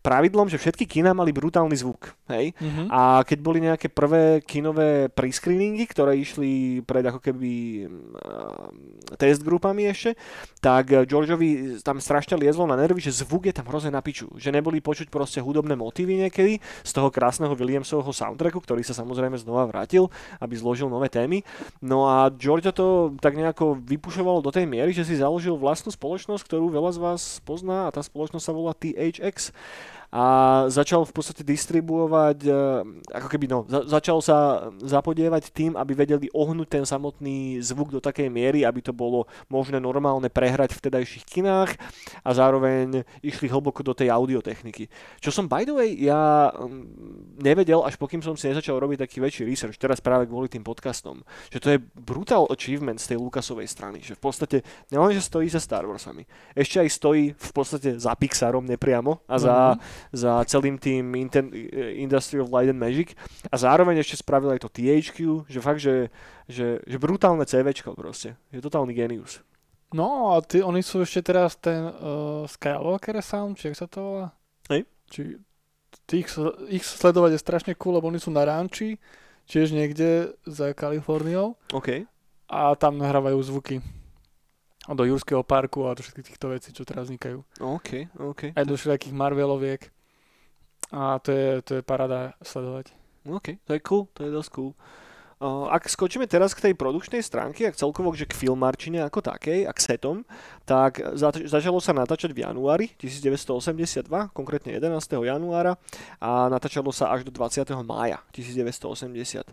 [0.00, 2.16] pravidlom, že všetky kina mali brutálny zvuk.
[2.32, 2.56] Hej?
[2.56, 2.88] Mhm.
[2.88, 7.52] A keď boli nejaké prvé kinové prescreeningy, ktoré išli pred ako keby
[7.86, 8.72] uh,
[9.20, 10.16] test grupami ešte,
[10.64, 14.32] tak eh, Georgeovi tam strašne liezlo na nervy, že zvuk je tam hrozne na piču.
[14.36, 19.36] Že neboli počuť proste hudobné motívy niekedy z toho krásneho Williamsovho soundtracku, ktorý sa samozrejme
[19.36, 20.08] znova vrátil,
[20.40, 21.44] aby zložil nové témy.
[21.84, 26.42] No a Georgia to tak nejako vypušovalo do tej miery, že si založil vlastnú spoločnosť,
[26.46, 29.52] ktorú veľa z vás pozná a tá spoločnosť sa volá THX
[30.10, 30.24] a
[30.66, 32.50] začal v podstate distribuovať, e,
[33.14, 38.02] ako keby no, za, začal sa zapodievať tým, aby vedeli ohnúť ten samotný zvuk do
[38.02, 41.78] takej miery, aby to bolo možné normálne prehrať v tedajších kinách
[42.26, 44.90] a zároveň išli hlboko do tej audiotechniky.
[45.22, 49.22] Čo som by the way, ja mm, nevedel, až pokým som si nezačal robiť taký
[49.22, 51.22] väčší research, teraz práve kvôli tým podcastom,
[51.54, 55.62] že to je brutal achievement z tej Lucasovej strany, že v podstate nielenže stojí za
[55.62, 56.26] Star Warsami,
[56.58, 59.99] ešte aj stojí v podstate za Pixarom nepriamo a za Mhm.
[60.12, 61.52] Za celým tým Inten-
[61.96, 63.12] Industry of Light and Magic
[63.48, 66.08] a zároveň ešte spravil aj to THQ, že fakt, že,
[66.48, 68.40] že, že brutálne CVčko proste.
[68.50, 69.44] Je totálny genius.
[69.90, 74.26] No a ty, oni sú ešte teraz ten uh, Skywalker Sound, či sa to volá?
[74.70, 74.86] Hej.
[75.10, 75.42] Či
[76.06, 76.30] tých,
[76.70, 79.02] ich sledovať je strašne cool, lebo oni sú na ranči,
[79.50, 82.06] tiež niekde za Kaliforniou OK.
[82.46, 83.82] a tam nahrávajú zvuky.
[84.88, 87.44] A do Jurského parku a do všetkých týchto vecí, čo teraz vznikajú.
[87.60, 88.56] OK, OK.
[88.56, 89.92] Aj do všetkých Marveloviek.
[90.90, 92.90] A to je, to je parada sledovať.
[93.28, 94.72] OK, to je cool, to je dosť cool.
[95.40, 99.64] Uh, ak skočíme teraz k tej produkčnej stránke, ak celkovo že k filmarčine ako takej,
[99.64, 100.28] a k setom,
[100.70, 105.26] tak zač- začalo sa natáčať v januári 1982, konkrétne 11.
[105.26, 105.74] januára
[106.22, 107.66] a natáčalo sa až do 20.
[107.82, 109.50] mája 1982,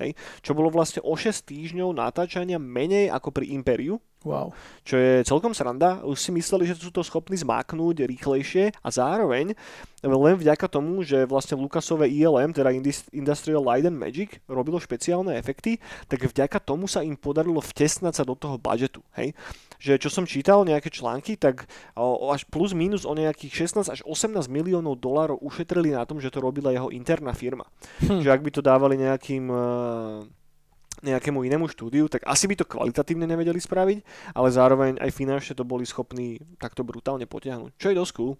[0.00, 4.52] hej, čo bolo vlastne o 6 týždňov natáčania menej ako pri Imperiu, Wow.
[4.84, 6.04] čo je celkom sranda.
[6.04, 9.56] Už si mysleli, že sú to schopní zmáknúť rýchlejšie a zároveň
[10.04, 15.40] len vďaka tomu, že vlastne Lucasové ILM, teda Indus- Industrial Light and Magic, robilo špeciálne
[15.40, 19.00] efekty, tak vďaka tomu sa im podarilo vtesnať sa do toho budžetu.
[19.16, 19.32] Hej?
[19.80, 21.64] Že čo som čítal nejaké články, tak
[21.96, 26.44] až plus minus o nejakých 16 až 18 miliónov dolárov ušetrili na tom, že to
[26.44, 27.64] robila jeho interná firma.
[28.04, 28.20] Hm.
[28.20, 30.28] Že ak by to dávali nejakým eh,
[31.00, 33.98] nejakému inému štúdiu, tak asi by to kvalitatívne nevedeli spraviť,
[34.36, 38.36] ale zároveň aj finančne to boli schopní takto brutálne potiahnuť, čo je dosť cool.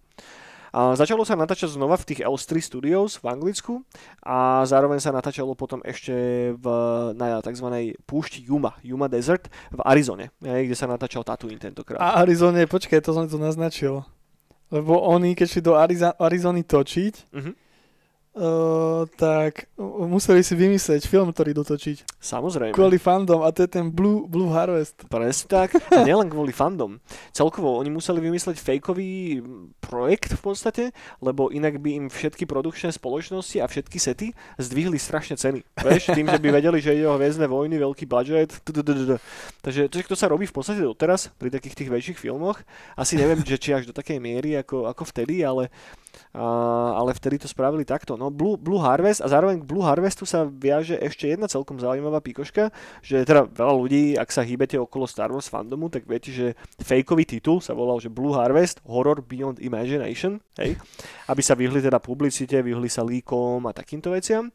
[0.71, 3.83] A začalo sa natáčať znova v tých L3 Studios v Anglicku
[4.21, 6.15] a zároveň sa natáčalo potom ešte
[6.53, 6.65] v,
[7.13, 7.67] na tzv.
[8.05, 11.99] púšti Yuma, Yuma Desert v Arizone, kde sa natáčal Tatooine tentokrát.
[11.99, 14.07] A Arizone, počkaj, to som tu naznačil.
[14.69, 17.53] Lebo oni, keď šli do Ariza- Arizony točiť, Mhm.
[18.37, 22.21] Uh, tak museli si vymyslieť film, ktorý dotočiť.
[22.21, 22.75] Samozrejme.
[22.77, 25.09] Kvôli fandom a to je ten Blue, Blue Harvest.
[25.11, 25.75] Presne tak.
[25.91, 27.01] A nielen kvôli fandom.
[27.35, 29.43] Celkovo oni museli vymysleť fejkový
[29.83, 30.85] projekt v podstate,
[31.19, 34.27] lebo inak by im všetky produkčné spoločnosti a všetky sety
[34.61, 35.65] zdvihli strašne ceny.
[35.81, 38.55] Vieš, tým, že by vedeli, že ide o hviezdne vojny, veľký budget.
[39.65, 42.61] Takže to, to sa robí v podstate doteraz pri takých tých väčších filmoch.
[42.95, 45.73] Asi neviem, že či až do takej miery ako, ako vtedy, ale
[46.35, 48.15] ale vtedy to spravili takto.
[48.15, 52.23] No Blue, Blue Harvest a zároveň k Blue Harvestu sa viaže ešte jedna celkom zaujímavá
[52.23, 52.71] pikoška,
[53.03, 57.27] že teda veľa ľudí, ak sa hýbete okolo Star Wars fandomu, tak viete, že fejkový
[57.27, 60.79] titul sa volal, že Blue Harvest Horror Beyond Imagination, hej,
[61.29, 64.49] aby sa vyhli teda publicite, vyhli sa líkom a takýmto veciam.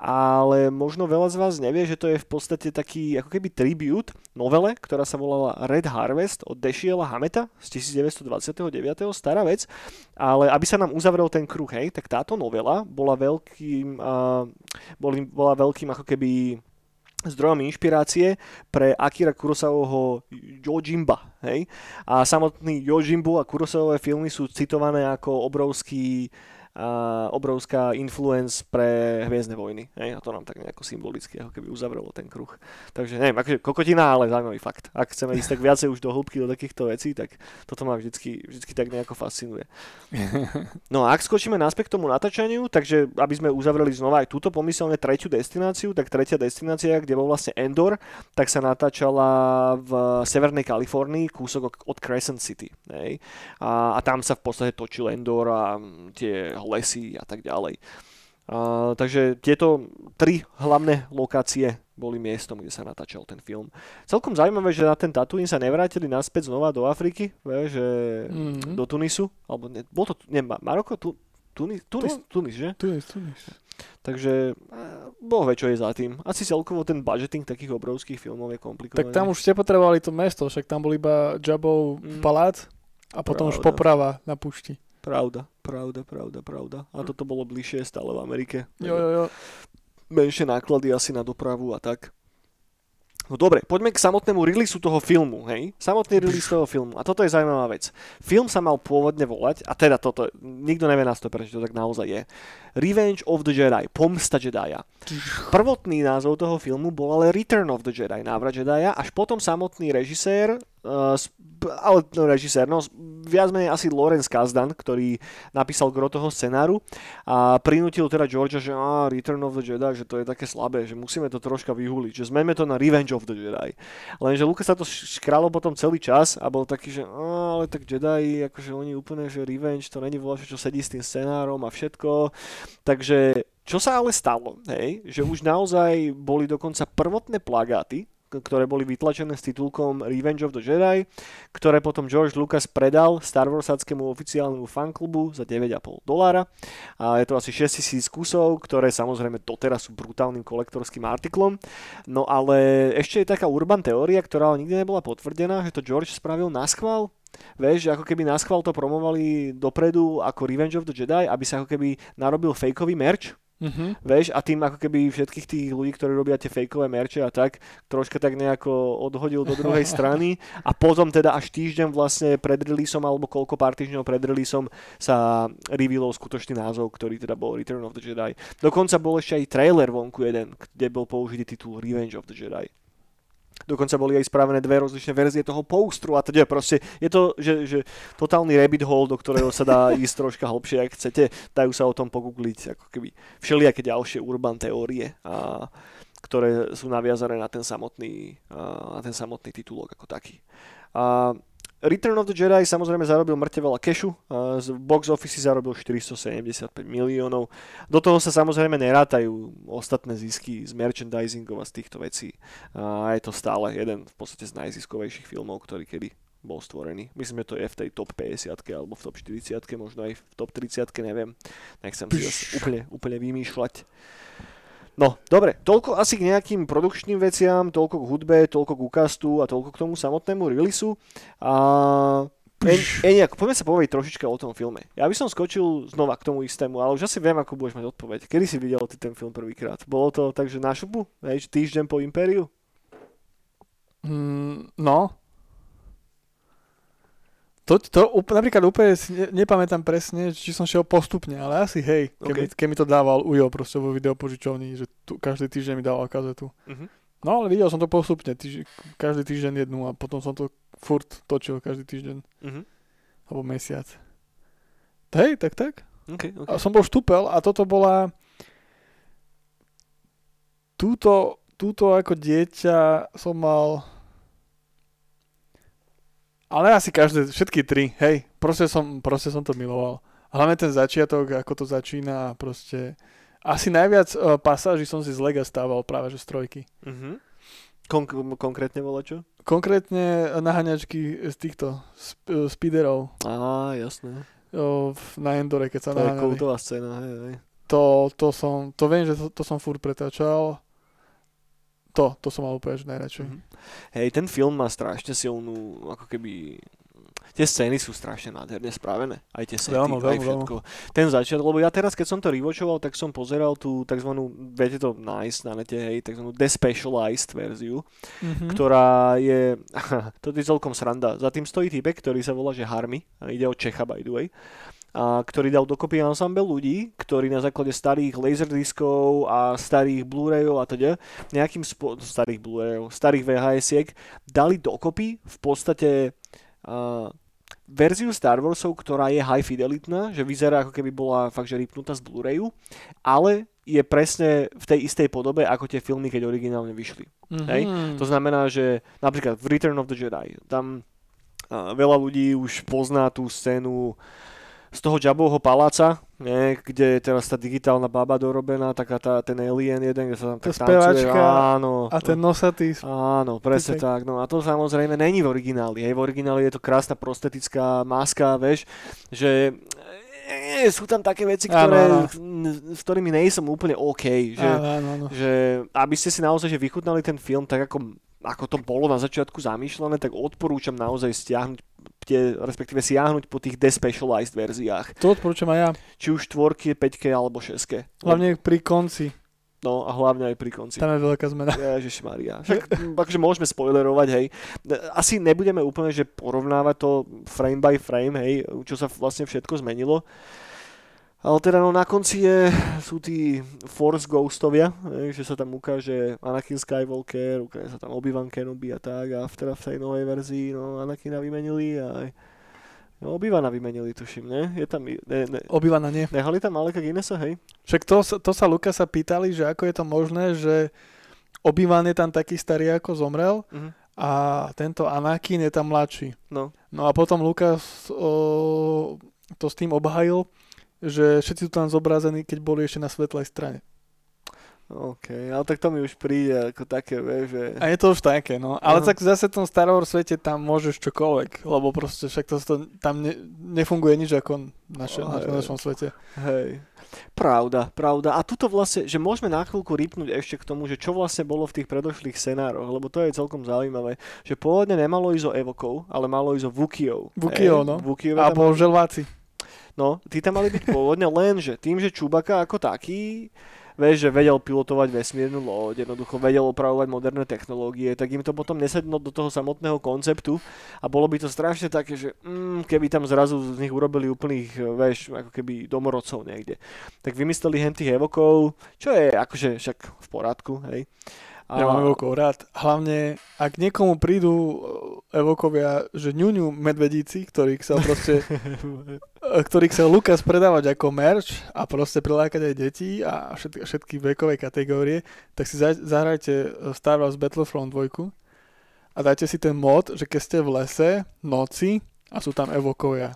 [0.00, 4.10] Ale možno veľa z vás nevie, že to je v podstate taký ako keby tribute
[4.32, 8.72] novele, ktorá sa volala Red Harvest od Deshiela Hameta z 1929.
[9.12, 9.68] stará vec,
[10.16, 14.48] ale aby sa nám uzavrel ten kruh, hej, tak táto novela bola veľkým, uh,
[14.96, 16.56] boli, bola veľkým ako keby
[17.26, 18.38] zdrojom inšpirácie
[18.70, 20.24] pre Akira Kurosawovho
[20.64, 21.68] Yojimba, hej?
[22.06, 26.30] A samotný Yojimbu a Kurosawové filmy sú citované ako obrovský
[26.76, 29.88] a obrovská influence pre Hviezdne vojny.
[29.96, 30.12] Hej?
[30.12, 32.52] A to nám tak nejako symbolicky ako keby uzavrelo ten kruh.
[32.92, 34.92] Takže neviem, akože kokotina, ale zaujímavý fakt.
[34.92, 37.32] Ak chceme ísť tak viacej už do hĺbky do takýchto vecí, tak
[37.64, 39.64] toto ma vždycky, vždycky tak nejako fascinuje.
[40.86, 44.54] No a ak skočíme naspäť k tomu natáčaniu, takže aby sme uzavreli znova aj túto
[44.54, 47.98] pomyselne tretiu destináciu, tak tretia destinácia, kde bol vlastne Endor,
[48.38, 52.70] tak sa natáčala v Severnej Kalifornii, kúsok od Crescent City.
[52.92, 53.18] Hej?
[53.58, 55.80] A, a tam sa v podstate točil Endor a
[56.14, 57.78] tie lesy a tak ďalej.
[58.46, 63.72] Uh, takže tieto tri hlavné lokácie boli miestom, kde sa natáčal ten film.
[64.06, 67.86] Celkom zaujímavé, že na ten Tatooine sa nevrátili naspäť znova do Afriky, vie, že
[68.30, 68.78] mm-hmm.
[68.78, 71.18] do Tunisu, alebo ne, bol to, ne, Maroko, tu,
[71.56, 72.76] Tunis, Tunis, Tunis, že?
[72.76, 73.42] Tunis, Tunis.
[74.04, 74.54] Takže
[75.20, 76.20] boh vie, čo je za tým.
[76.22, 79.00] Asi celkovo ten budgeting takých obrovských filmov je komplikovaný.
[79.00, 82.20] Tak tam už ste potrebovali to mesto, však tam bol iba Jabov mm.
[82.22, 82.68] palác
[83.10, 83.58] a potom Pravda.
[83.58, 84.78] už poprava na pušti.
[85.06, 86.78] Pravda, pravda, pravda, pravda.
[86.90, 88.66] A toto bolo bližšie stále v Amerike.
[88.82, 89.24] Jo, jo, jo.
[90.10, 92.10] Menšie náklady asi na dopravu a tak.
[93.26, 95.74] No dobre, poďme k samotnému releaseu toho filmu, hej?
[95.82, 96.94] Samotný release toho filmu.
[96.94, 97.90] A toto je zaujímavá vec.
[98.22, 101.74] Film sa mal pôvodne volať, a teda toto, nikto nevie na 100%, že to tak
[101.74, 102.20] naozaj je.
[102.78, 104.86] Revenge of the Jedi, Pomsta Jedi'a.
[105.50, 109.90] Prvotný názov toho filmu bol ale Return of the Jedi, návrat Jedi'a, až potom samotný
[109.90, 111.18] režisér uh,
[111.70, 112.82] ale no, režisér, no
[113.26, 115.18] viac menej asi Lorenz Kazdan, ktorý
[115.50, 116.78] napísal gro toho scenáru
[117.26, 120.86] a prinútil teda Georgia, že á, Return of the Jedi, že to je také slabé,
[120.86, 123.74] že musíme to troška vyhuliť, že zmenme to na Revenge of the Jedi.
[124.22, 127.86] Lenže Lucas sa to škralo potom celý čas a bol taký, že á, ale tak
[127.86, 131.70] Jedi, akože oni úplne, že Revenge, to není voľa, čo sedí s tým scenárom a
[131.70, 132.30] všetko.
[132.86, 138.82] Takže čo sa ale stalo, hej, že už naozaj boli dokonca prvotné plagáty ktoré boli
[138.82, 141.06] vytlačené s titulkom Revenge of the Jedi,
[141.54, 146.50] ktoré potom George Lucas predal Star Warsackému oficiálnemu fanklubu za 9,5 dolára.
[146.98, 151.58] A je to asi 6000 kusov, ktoré samozrejme doteraz sú brutálnym kolektorským artiklom.
[152.10, 156.10] No ale ešte je taká urban teória, ktorá ale nikdy nebola potvrdená, že to George
[156.10, 157.14] spravil na schvál,
[157.60, 161.60] Vieš, ako keby na schvál to promovali dopredu ako Revenge of the Jedi, aby sa
[161.60, 163.96] ako keby narobil fejkový merch, Uh-huh.
[164.04, 167.56] Vieš, a tým ako keby všetkých tých ľudí, ktorí robia tie fejkové merče a tak,
[167.88, 173.00] troška tak nejako odhodil do druhej strany a potom teda až týždeň vlastne pred releaseom
[173.08, 174.68] alebo koľko pár týždňov pred releaseom
[175.00, 178.36] sa revealol skutočný názov, ktorý teda bol Return of the Jedi.
[178.60, 182.68] Dokonca bol ešte aj trailer vonku jeden, kde bol použitý titul Revenge of the Jedi.
[183.64, 187.54] Dokonca boli aj spravené dve rozličné verzie toho postru a teda proste je to, že,
[187.66, 187.78] že
[188.14, 191.32] totálny rabbit hole, do ktorého sa dá ísť troška hlbšie, ak chcete.
[191.56, 193.08] Dajú sa o tom pogoogliť ako keby
[193.42, 195.66] všelijaké ďalšie urban teórie, a,
[196.22, 200.38] ktoré sú naviazané na ten samotný, a, na ten samotný titulok ako taký.
[200.94, 201.34] A,
[201.84, 204.08] Return of the Jedi samozrejme zarobil mŕte veľa kešu,
[204.64, 207.52] z box office zarobil 475 miliónov.
[207.92, 212.32] Do toho sa samozrejme nerátajú ostatné zisky z merchandisingov a z týchto vecí.
[212.72, 217.12] A je to stále jeden v podstate z najziskovejších filmov, ktorý kedy bol stvorený.
[217.12, 220.22] Myslím, že to je v tej top 50 alebo v top 40 možno aj v
[220.38, 221.36] top 30 neviem.
[221.84, 223.84] Nechcem si úplne, úplne vymýšľať.
[224.96, 229.48] No, dobre, toľko asi k nejakým produkčným veciam, toľko k hudbe, toľko k ukastu a
[229.48, 230.96] toľko k tomu samotnému releaseu.
[231.36, 231.52] A
[233.04, 234.80] Eniak, poďme sa povedať trošička o tom filme.
[234.96, 237.92] Ja by som skočil znova k tomu istému, ale už asi viem, ako budeš mať
[237.92, 238.20] odpoveď.
[238.24, 239.84] Kedy si videl ty ten film prvýkrát?
[239.84, 241.04] Bolo to tak, že na šupu?
[241.20, 242.48] Hej, týždeň po Impériu?
[244.00, 245.12] Mm, no,
[247.66, 248.00] to, to
[248.30, 252.42] napríklad úplne si ne, nepamätám presne, či som šiel postupne, ale asi hej, keď, okay.
[252.46, 256.06] mi, keď mi to dával Ujo proste vo videopožičovni, že tu, každý týždeň mi dával
[256.06, 256.54] kazetu.
[256.70, 256.86] Uh-huh.
[257.26, 258.62] No ale videl som to postupne, týž,
[258.94, 262.16] každý týždeň jednu a potom som to furt točil každý týždeň.
[262.22, 262.62] Uh-huh.
[263.26, 263.90] Alebo mesiac.
[265.10, 265.82] Hej, tak tak.
[266.06, 266.46] Okay, okay.
[266.46, 268.14] A som bol štúpel a toto bola
[270.78, 273.82] túto, túto ako dieťa som mal
[276.46, 280.02] ale asi každé, všetky tri, hej, proste som, proste som to miloval.
[280.30, 282.98] Hlavne ten začiatok, ako to začína a proste...
[283.46, 286.60] Asi najviac uh, pasáží som si z Lega stával práve, že z trojky.
[286.82, 287.14] Uh-huh.
[287.86, 289.22] Kon- konkrétne bolo čo?
[289.46, 293.14] Konkrétne naháňačky z týchto sp- uh, speederov.
[293.22, 294.26] Á, jasné.
[295.14, 296.10] Na Endore, keď sa to naháňali.
[296.10, 297.36] To je kultová scéna, hej, hej.
[297.70, 300.58] To, to som, to viem, že to, to som furt pretáčal
[301.96, 303.24] to, to som mal úplne najradšej.
[303.24, 303.42] Mm-hmm.
[303.96, 306.60] Hej, ten film má strašne silnú, ako keby
[307.36, 309.20] tie scény sú strašne nádherne spravené.
[309.36, 310.54] Aj tie sety, veľmi, aj všetko.
[310.56, 310.92] Veľmi.
[310.96, 314.08] Ten začiatok, lebo ja teraz, keď som to revočoval, tak som pozeral tú tzv.
[314.56, 316.32] viete to nájsť na nete, hej, tzv.
[316.32, 317.84] despecialized verziu,
[318.24, 318.48] mm-hmm.
[318.56, 319.60] ktorá je,
[320.24, 321.20] to je celkom sranda.
[321.20, 324.26] Za tým stojí typek, ktorý sa volá, že Harmy, ide o Čecha, by the way.
[324.96, 330.64] A, ktorý dal dokopy ensemble ľudí, ktorí na základe starých laserdiskov a starých Blu-rayov a
[330.64, 330.96] teda
[331.36, 333.88] nejakým spo- starých Blu-rayov, starých VHS-iek
[334.24, 336.16] dali dokopy v podstate
[336.64, 337.12] a,
[337.68, 341.92] verziu Star Warsov, ktorá je high fidelitná, že vyzerá ako keby bola fakt, že ripnutá
[341.92, 342.48] z Blu-rayu,
[343.04, 347.04] ale je presne v tej istej podobe ako tie filmy, keď originálne vyšli.
[347.34, 347.46] Mhm.
[347.50, 347.62] Hej?
[347.98, 350.86] To znamená, že napríklad v Return of the Jedi, tam
[351.50, 353.98] a, veľa ľudí už pozná tú scénu
[354.76, 359.36] z toho Jabovho paláca, nie, kde je teraz tá digitálna baba dorobená, taká tá, ten
[359.38, 360.76] alien jeden, kde sa tam Tá tak tancuje.
[360.76, 361.20] speváčka
[361.56, 361.88] Áno.
[361.88, 362.76] A ten nosatý...
[362.82, 363.82] Áno, presne Typek.
[363.82, 364.00] tak.
[364.02, 365.80] No a to samozrejme není v origináli.
[365.80, 368.64] Hej, v origináli je to krásna prostetická maska, vieš,
[369.08, 369.56] že
[370.28, 371.98] e, sú tam také veci, Áno, ktoré, áno.
[372.16, 374.04] n- s ktorými nejsem úplne OK.
[374.34, 375.06] Že, Áno, áno, áno.
[375.10, 375.32] že
[375.70, 379.36] aby ste si naozaj že vychutnali ten film tak, ako, ako to bolo na začiatku
[379.38, 381.60] zamýšľané, tak odporúčam naozaj stiahnuť
[382.04, 384.98] tie, respektíve siahnuť po tých despecialized verziách.
[385.02, 385.70] To odporúčam aj ja.
[385.98, 388.04] Či už 4, 5 alebo 6.
[388.04, 389.10] Hlavne pri konci.
[389.64, 390.78] No a hlavne aj pri konci.
[390.78, 391.50] Tam je veľká zmena.
[391.80, 392.44] Ježiš Maria.
[392.44, 394.26] Však akože môžeme spoilerovať, hej.
[394.92, 396.90] Asi nebudeme úplne, že porovnávať to
[397.26, 400.04] frame by frame, hej, čo sa vlastne všetko zmenilo.
[401.26, 404.70] Ale teda no na konci je, sú tí Force Ghostovia,
[405.10, 409.34] že sa tam ukáže Anakin Skywalker, ukáže sa tam Obi-Wan Kenobi a tak a v,
[409.34, 412.08] teda v tej novej verzii no Anakina vymenili a aj
[413.02, 414.54] no, Obi-Wana vymenili, tuším, ne?
[414.54, 416.06] Je tam, ne, ne, Obývaná nie.
[416.14, 417.34] nehali tam Aleka Guinnessa, hej?
[417.66, 420.70] Však to, to sa Lukasa pýtali, že ako je to možné, že
[421.42, 423.74] Obi-Wan je tam taký starý, ako zomrel Mhm.
[423.98, 424.10] a
[424.54, 426.14] tento Anakin je tam mladší.
[426.30, 426.54] No.
[426.70, 428.94] No a potom Lukas o,
[429.42, 430.22] to s tým obhajil,
[430.80, 433.60] že všetci sú tam zobrazení, keď boli ešte na svetlej strane.
[434.66, 437.44] OK, ale tak to mi už príde ako také, vieš, že...
[437.62, 438.58] A je to už také, no.
[438.58, 438.86] Ale Aha.
[438.90, 442.54] tak zase v tom Star Wars svete tam môžeš čokoľvek, lebo proste však to, to
[442.82, 443.14] tam ne,
[443.54, 445.94] nefunguje nič ako naše, No, na, našom svete.
[446.18, 446.58] Hej.
[447.14, 448.18] Pravda, pravda.
[448.18, 451.46] A tuto vlastne, že môžeme na chvíľku rýpnuť ešte k tomu, že čo vlastne bolo
[451.46, 455.86] v tých predošlých scenároch, lebo to je celkom zaujímavé, že pôvodne nemalo ísť o Evokov,
[455.86, 457.14] ale malo ísť o Vukiov.
[457.14, 457.78] Vukiov, Hej, no.
[457.78, 459.06] Vukiové tam Alebo mali- želváci.
[459.76, 463.28] No, tí tam mali byť pôvodne, lenže tým, že Čubaka ako taký,
[463.76, 468.56] vieš, že vedel pilotovať vesmírnu loď, jednoducho vedel opravovať moderné technológie, tak im to potom
[468.56, 470.40] nesedlo do toho samotného konceptu
[470.80, 474.56] a bolo by to strašne také, že mm, keby tam zrazu z nich urobili úplných,
[474.56, 476.56] vieš, ako keby domorodcov niekde.
[477.04, 480.88] Tak vymysleli hen evokov, čo je akože však v poriadku, hej.
[481.46, 482.42] Ja mám evokov rád.
[482.58, 484.56] Hlavne, ak niekomu prídu e,
[485.22, 488.26] evokovia, že ňuňu medvedíci, ktorých sa proste,
[489.48, 494.34] ktorých sa Lukas predávať ako merch a proste prilákať aj deti a všetky, všetky vekové
[494.34, 495.06] kategórie,
[495.38, 498.10] tak si za, zahrajte Star Wars Battlefront 2
[498.96, 500.90] a dajte si ten mod, že keď ste v lese,
[501.22, 501.78] noci
[502.10, 503.14] a sú tam evokovia.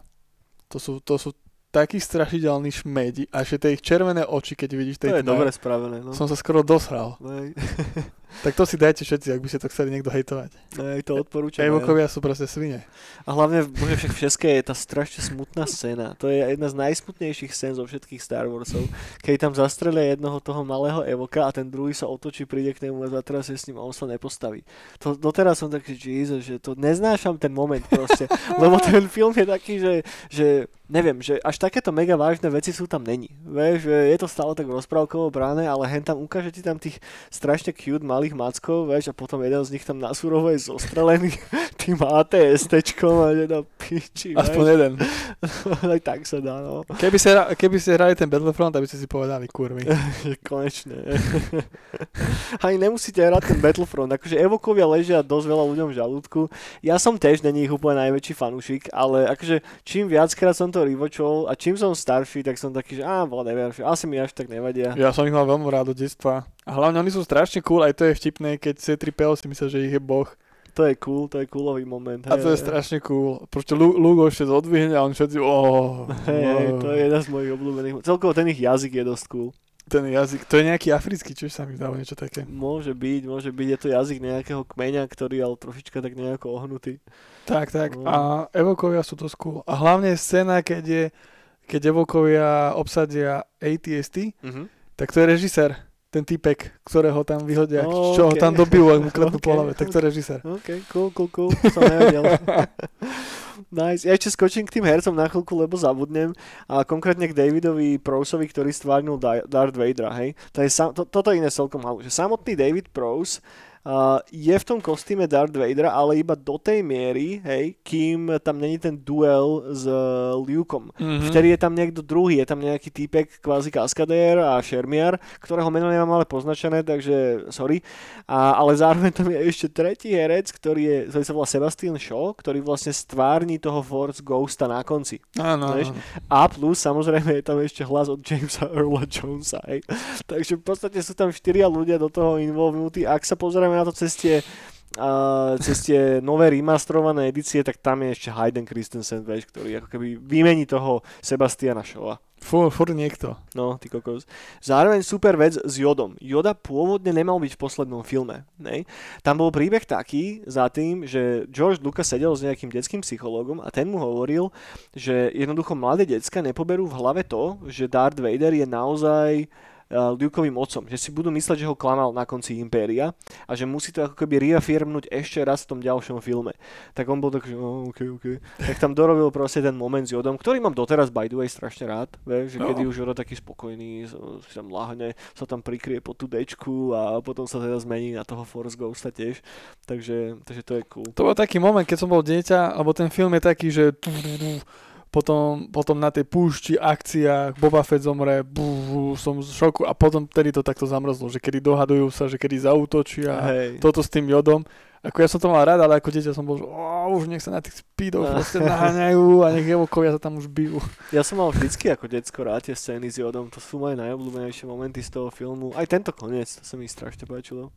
[0.70, 1.34] To sú, to sú
[1.70, 5.30] takí strašidelní šmedi a ešte tie ich červené oči, keď vidíš To tej je tme,
[5.34, 6.14] dobre spravené, no.
[6.14, 7.14] som sa skoro dosral.
[7.22, 7.54] Hej,
[8.40, 10.50] Tak to si dajte všetci, ak by ste to chceli niekto hejtovať.
[10.78, 11.66] hej, to odporúčam.
[11.66, 12.86] Evokovia sú proste svine.
[13.26, 16.16] A hlavne, bože, však v Českej je tá strašne smutná scéna.
[16.22, 18.88] To je jedna z najsmutnejších scén zo všetkých Star Warsov.
[19.20, 23.04] Keď tam zastrelia jednoho toho malého Evoka a ten druhý sa otočí, príde k nemu
[23.04, 24.64] a zatrasie s ním a on sa nepostaví.
[25.04, 28.24] To, doteraz som taký, Jesus, že to neznášam ten moment proste.
[28.62, 29.94] lebo ten film je taký, že,
[30.32, 30.46] že
[30.90, 33.30] neviem, že až takéto mega vážne veci sú tam není.
[33.46, 36.98] Vieš, že je to stále tak rozprávkovo bráne, ale hen tam ukáže ti tam tých
[37.30, 41.32] strašne cute malých mackov, vieš, a potom jeden z nich tam na surovo je zostrelený
[41.80, 44.72] tým ATSTčkom a že do piči, Aspoň vieš.
[44.76, 44.92] jeden.
[45.96, 46.84] tak, tak sa dá, no.
[47.00, 49.88] Keby ste, keby ste hrali ten Battlefront, aby ste si povedali, kurvy.
[50.48, 51.00] Konečne.
[52.64, 54.12] Ani nemusíte hrať ten Battlefront.
[54.12, 56.40] Akože evokovia ležia dosť veľa ľuďom v žalúdku.
[56.84, 61.48] Ja som tiež není ich úplne najväčší fanúšik, ale akože čím viackrát som to rivočol
[61.48, 64.52] a čím som starší, tak som taký, že á, whatever, že asi mi až tak
[64.52, 64.92] nevadia.
[65.00, 66.44] Ja som ich mal veľmi rád od detstva.
[66.68, 69.78] A hlavne oni sú strašne cool, aj to je vtipné, keď C-3PO si myslel, že
[69.80, 70.28] ich je boh.
[70.78, 72.22] To je cool, to je coolový moment.
[72.30, 72.62] A to je hej.
[72.62, 73.42] strašne cool.
[73.50, 76.78] Proste Lu- Luke ho ešte zodvihne a on všetci, oh, Hej, hej, oh.
[76.78, 77.94] to je jeden z mojich obľúbených.
[78.06, 79.50] Celkovo ten ich jazyk je dosť cool.
[79.90, 82.46] Ten jazyk, to je nejaký africký, čiže sa mi zdá niečo také.
[82.46, 86.54] Môže byť, môže byť, je to jazyk nejakého kmeňa, ktorý je ale trošička tak nejako
[86.54, 87.02] ohnutý.
[87.50, 87.98] Tak, tak.
[87.98, 88.06] No.
[88.06, 88.16] A
[88.54, 89.66] evokovia sú to cool.
[89.66, 91.04] A hlavne scéna, keď je,
[91.66, 94.70] keď evokovia obsadia ATST, Mhm.
[94.94, 95.89] tak to je režisér.
[96.10, 98.18] Ten typek, ktorého tam vyhodia, OK.
[98.18, 100.38] čo ho tam dobijú, ak mu klepnú OK, po hlave, tak to je režisér.
[100.42, 102.34] OK, cool, cool, cool, som nevedel.
[103.80, 104.02] nice.
[104.02, 106.34] Ja ešte skočím k tým hercom na chvíľku, lebo zabudnem.
[106.66, 110.34] A konkrétne k Davidovi Prousovi, ktorý stvárnil Darth Vadera, hej.
[110.50, 113.38] To je sam, to, toto je iné celkom malo, že samotný David Prous
[113.80, 118.60] Uh, je v tom kostýme Darth Vader, ale iba do tej miery, hej, kým tam
[118.60, 120.92] není ten duel s uh, Lukeom.
[121.00, 121.32] Mm-hmm.
[121.32, 125.88] Vtedy je tam niekto druhý, je tam nejaký týpek, kvázi kaskadér a šermiar, ktorého meno
[125.88, 127.80] nemám ale poznačené, takže sorry.
[128.28, 132.36] A, ale zároveň tam je ešte tretí herec, ktorý, je, ktorý sa volá Sebastian Shaw,
[132.36, 135.24] ktorý vlastne stvárni toho Force Ghosta na konci.
[135.40, 135.88] Áno, Vieš?
[135.88, 136.04] áno.
[136.28, 139.64] A plus samozrejme je tam ešte hlas od Jamesa Earla Jonesa.
[139.64, 139.88] Hej.
[140.28, 143.08] Takže v podstate sú tam štyria ľudia do toho involvnutí.
[143.08, 144.36] Ak sa pozrieme na to cez tie,
[144.98, 149.88] uh, cez tie nové remasterované edície, tak tam je ešte Hayden Christensen, vieš, ktorý ako
[149.90, 152.18] keby vymení toho Sebastiana Shawa.
[152.40, 153.36] Fúr, fúr niekto.
[153.52, 154.24] No, ty kokos.
[154.64, 156.16] Zároveň super vec s Jodom.
[156.24, 158.48] Joda pôvodne nemal byť v poslednom filme.
[158.56, 158.88] Ne?
[159.20, 163.68] Tam bol príbeh taký za tým, že George Lucas sedel s nejakým detským psychológom a
[163.68, 164.48] ten mu hovoril,
[164.96, 170.54] že jednoducho mladé decka nepoberú v hlave to, že Darth Vader je naozaj uh, Lukeovým
[170.54, 173.10] otcom, že si budú mysleť, že ho klamal na konci Impéria
[173.50, 176.54] a že musí to ako keby reafirmnúť ešte raz v tom ďalšom filme.
[176.94, 178.38] Tak on bol tak, že oh, okay, okay.
[178.62, 181.90] Tak tam dorobil proste ten moment s Jodom, ktorý mám doteraz by the way strašne
[181.90, 182.70] rád, vieš, že No.
[182.70, 184.06] kedy už Jodo taký spokojný,
[184.46, 188.22] si tam lahne, sa tam prikrie pod tú dečku a potom sa teda zmení na
[188.22, 189.42] toho Force Ghosta tiež.
[189.90, 191.08] Takže, takže to je cool.
[191.18, 193.90] To bol taký moment, keď som bol dieťa, alebo ten film je taký, že
[195.10, 200.22] potom, potom na tej púšti, akciách, Boba Fett zomre, bú, som v šoku a potom
[200.24, 203.82] tedy to takto zamrzlo, že kedy dohadujú sa, že kedy zautočia Hej.
[203.82, 204.62] toto s tým jodom.
[205.00, 207.40] Ako ja som to mal rád, ale ako dieťa som bol, že "Ó, už nech
[207.40, 208.36] sa na tých speedoch No.
[208.36, 210.76] proste naháňajú a nech evokovia sa tam už bijú.
[211.08, 214.68] Ja som mal vždycky ako decko rád tie scény s Jodom, to sú moje najobľúbenejšie
[214.68, 215.72] momenty z toho filmu.
[215.72, 217.72] Aj tento koniec, to sa mi strašne páčilo.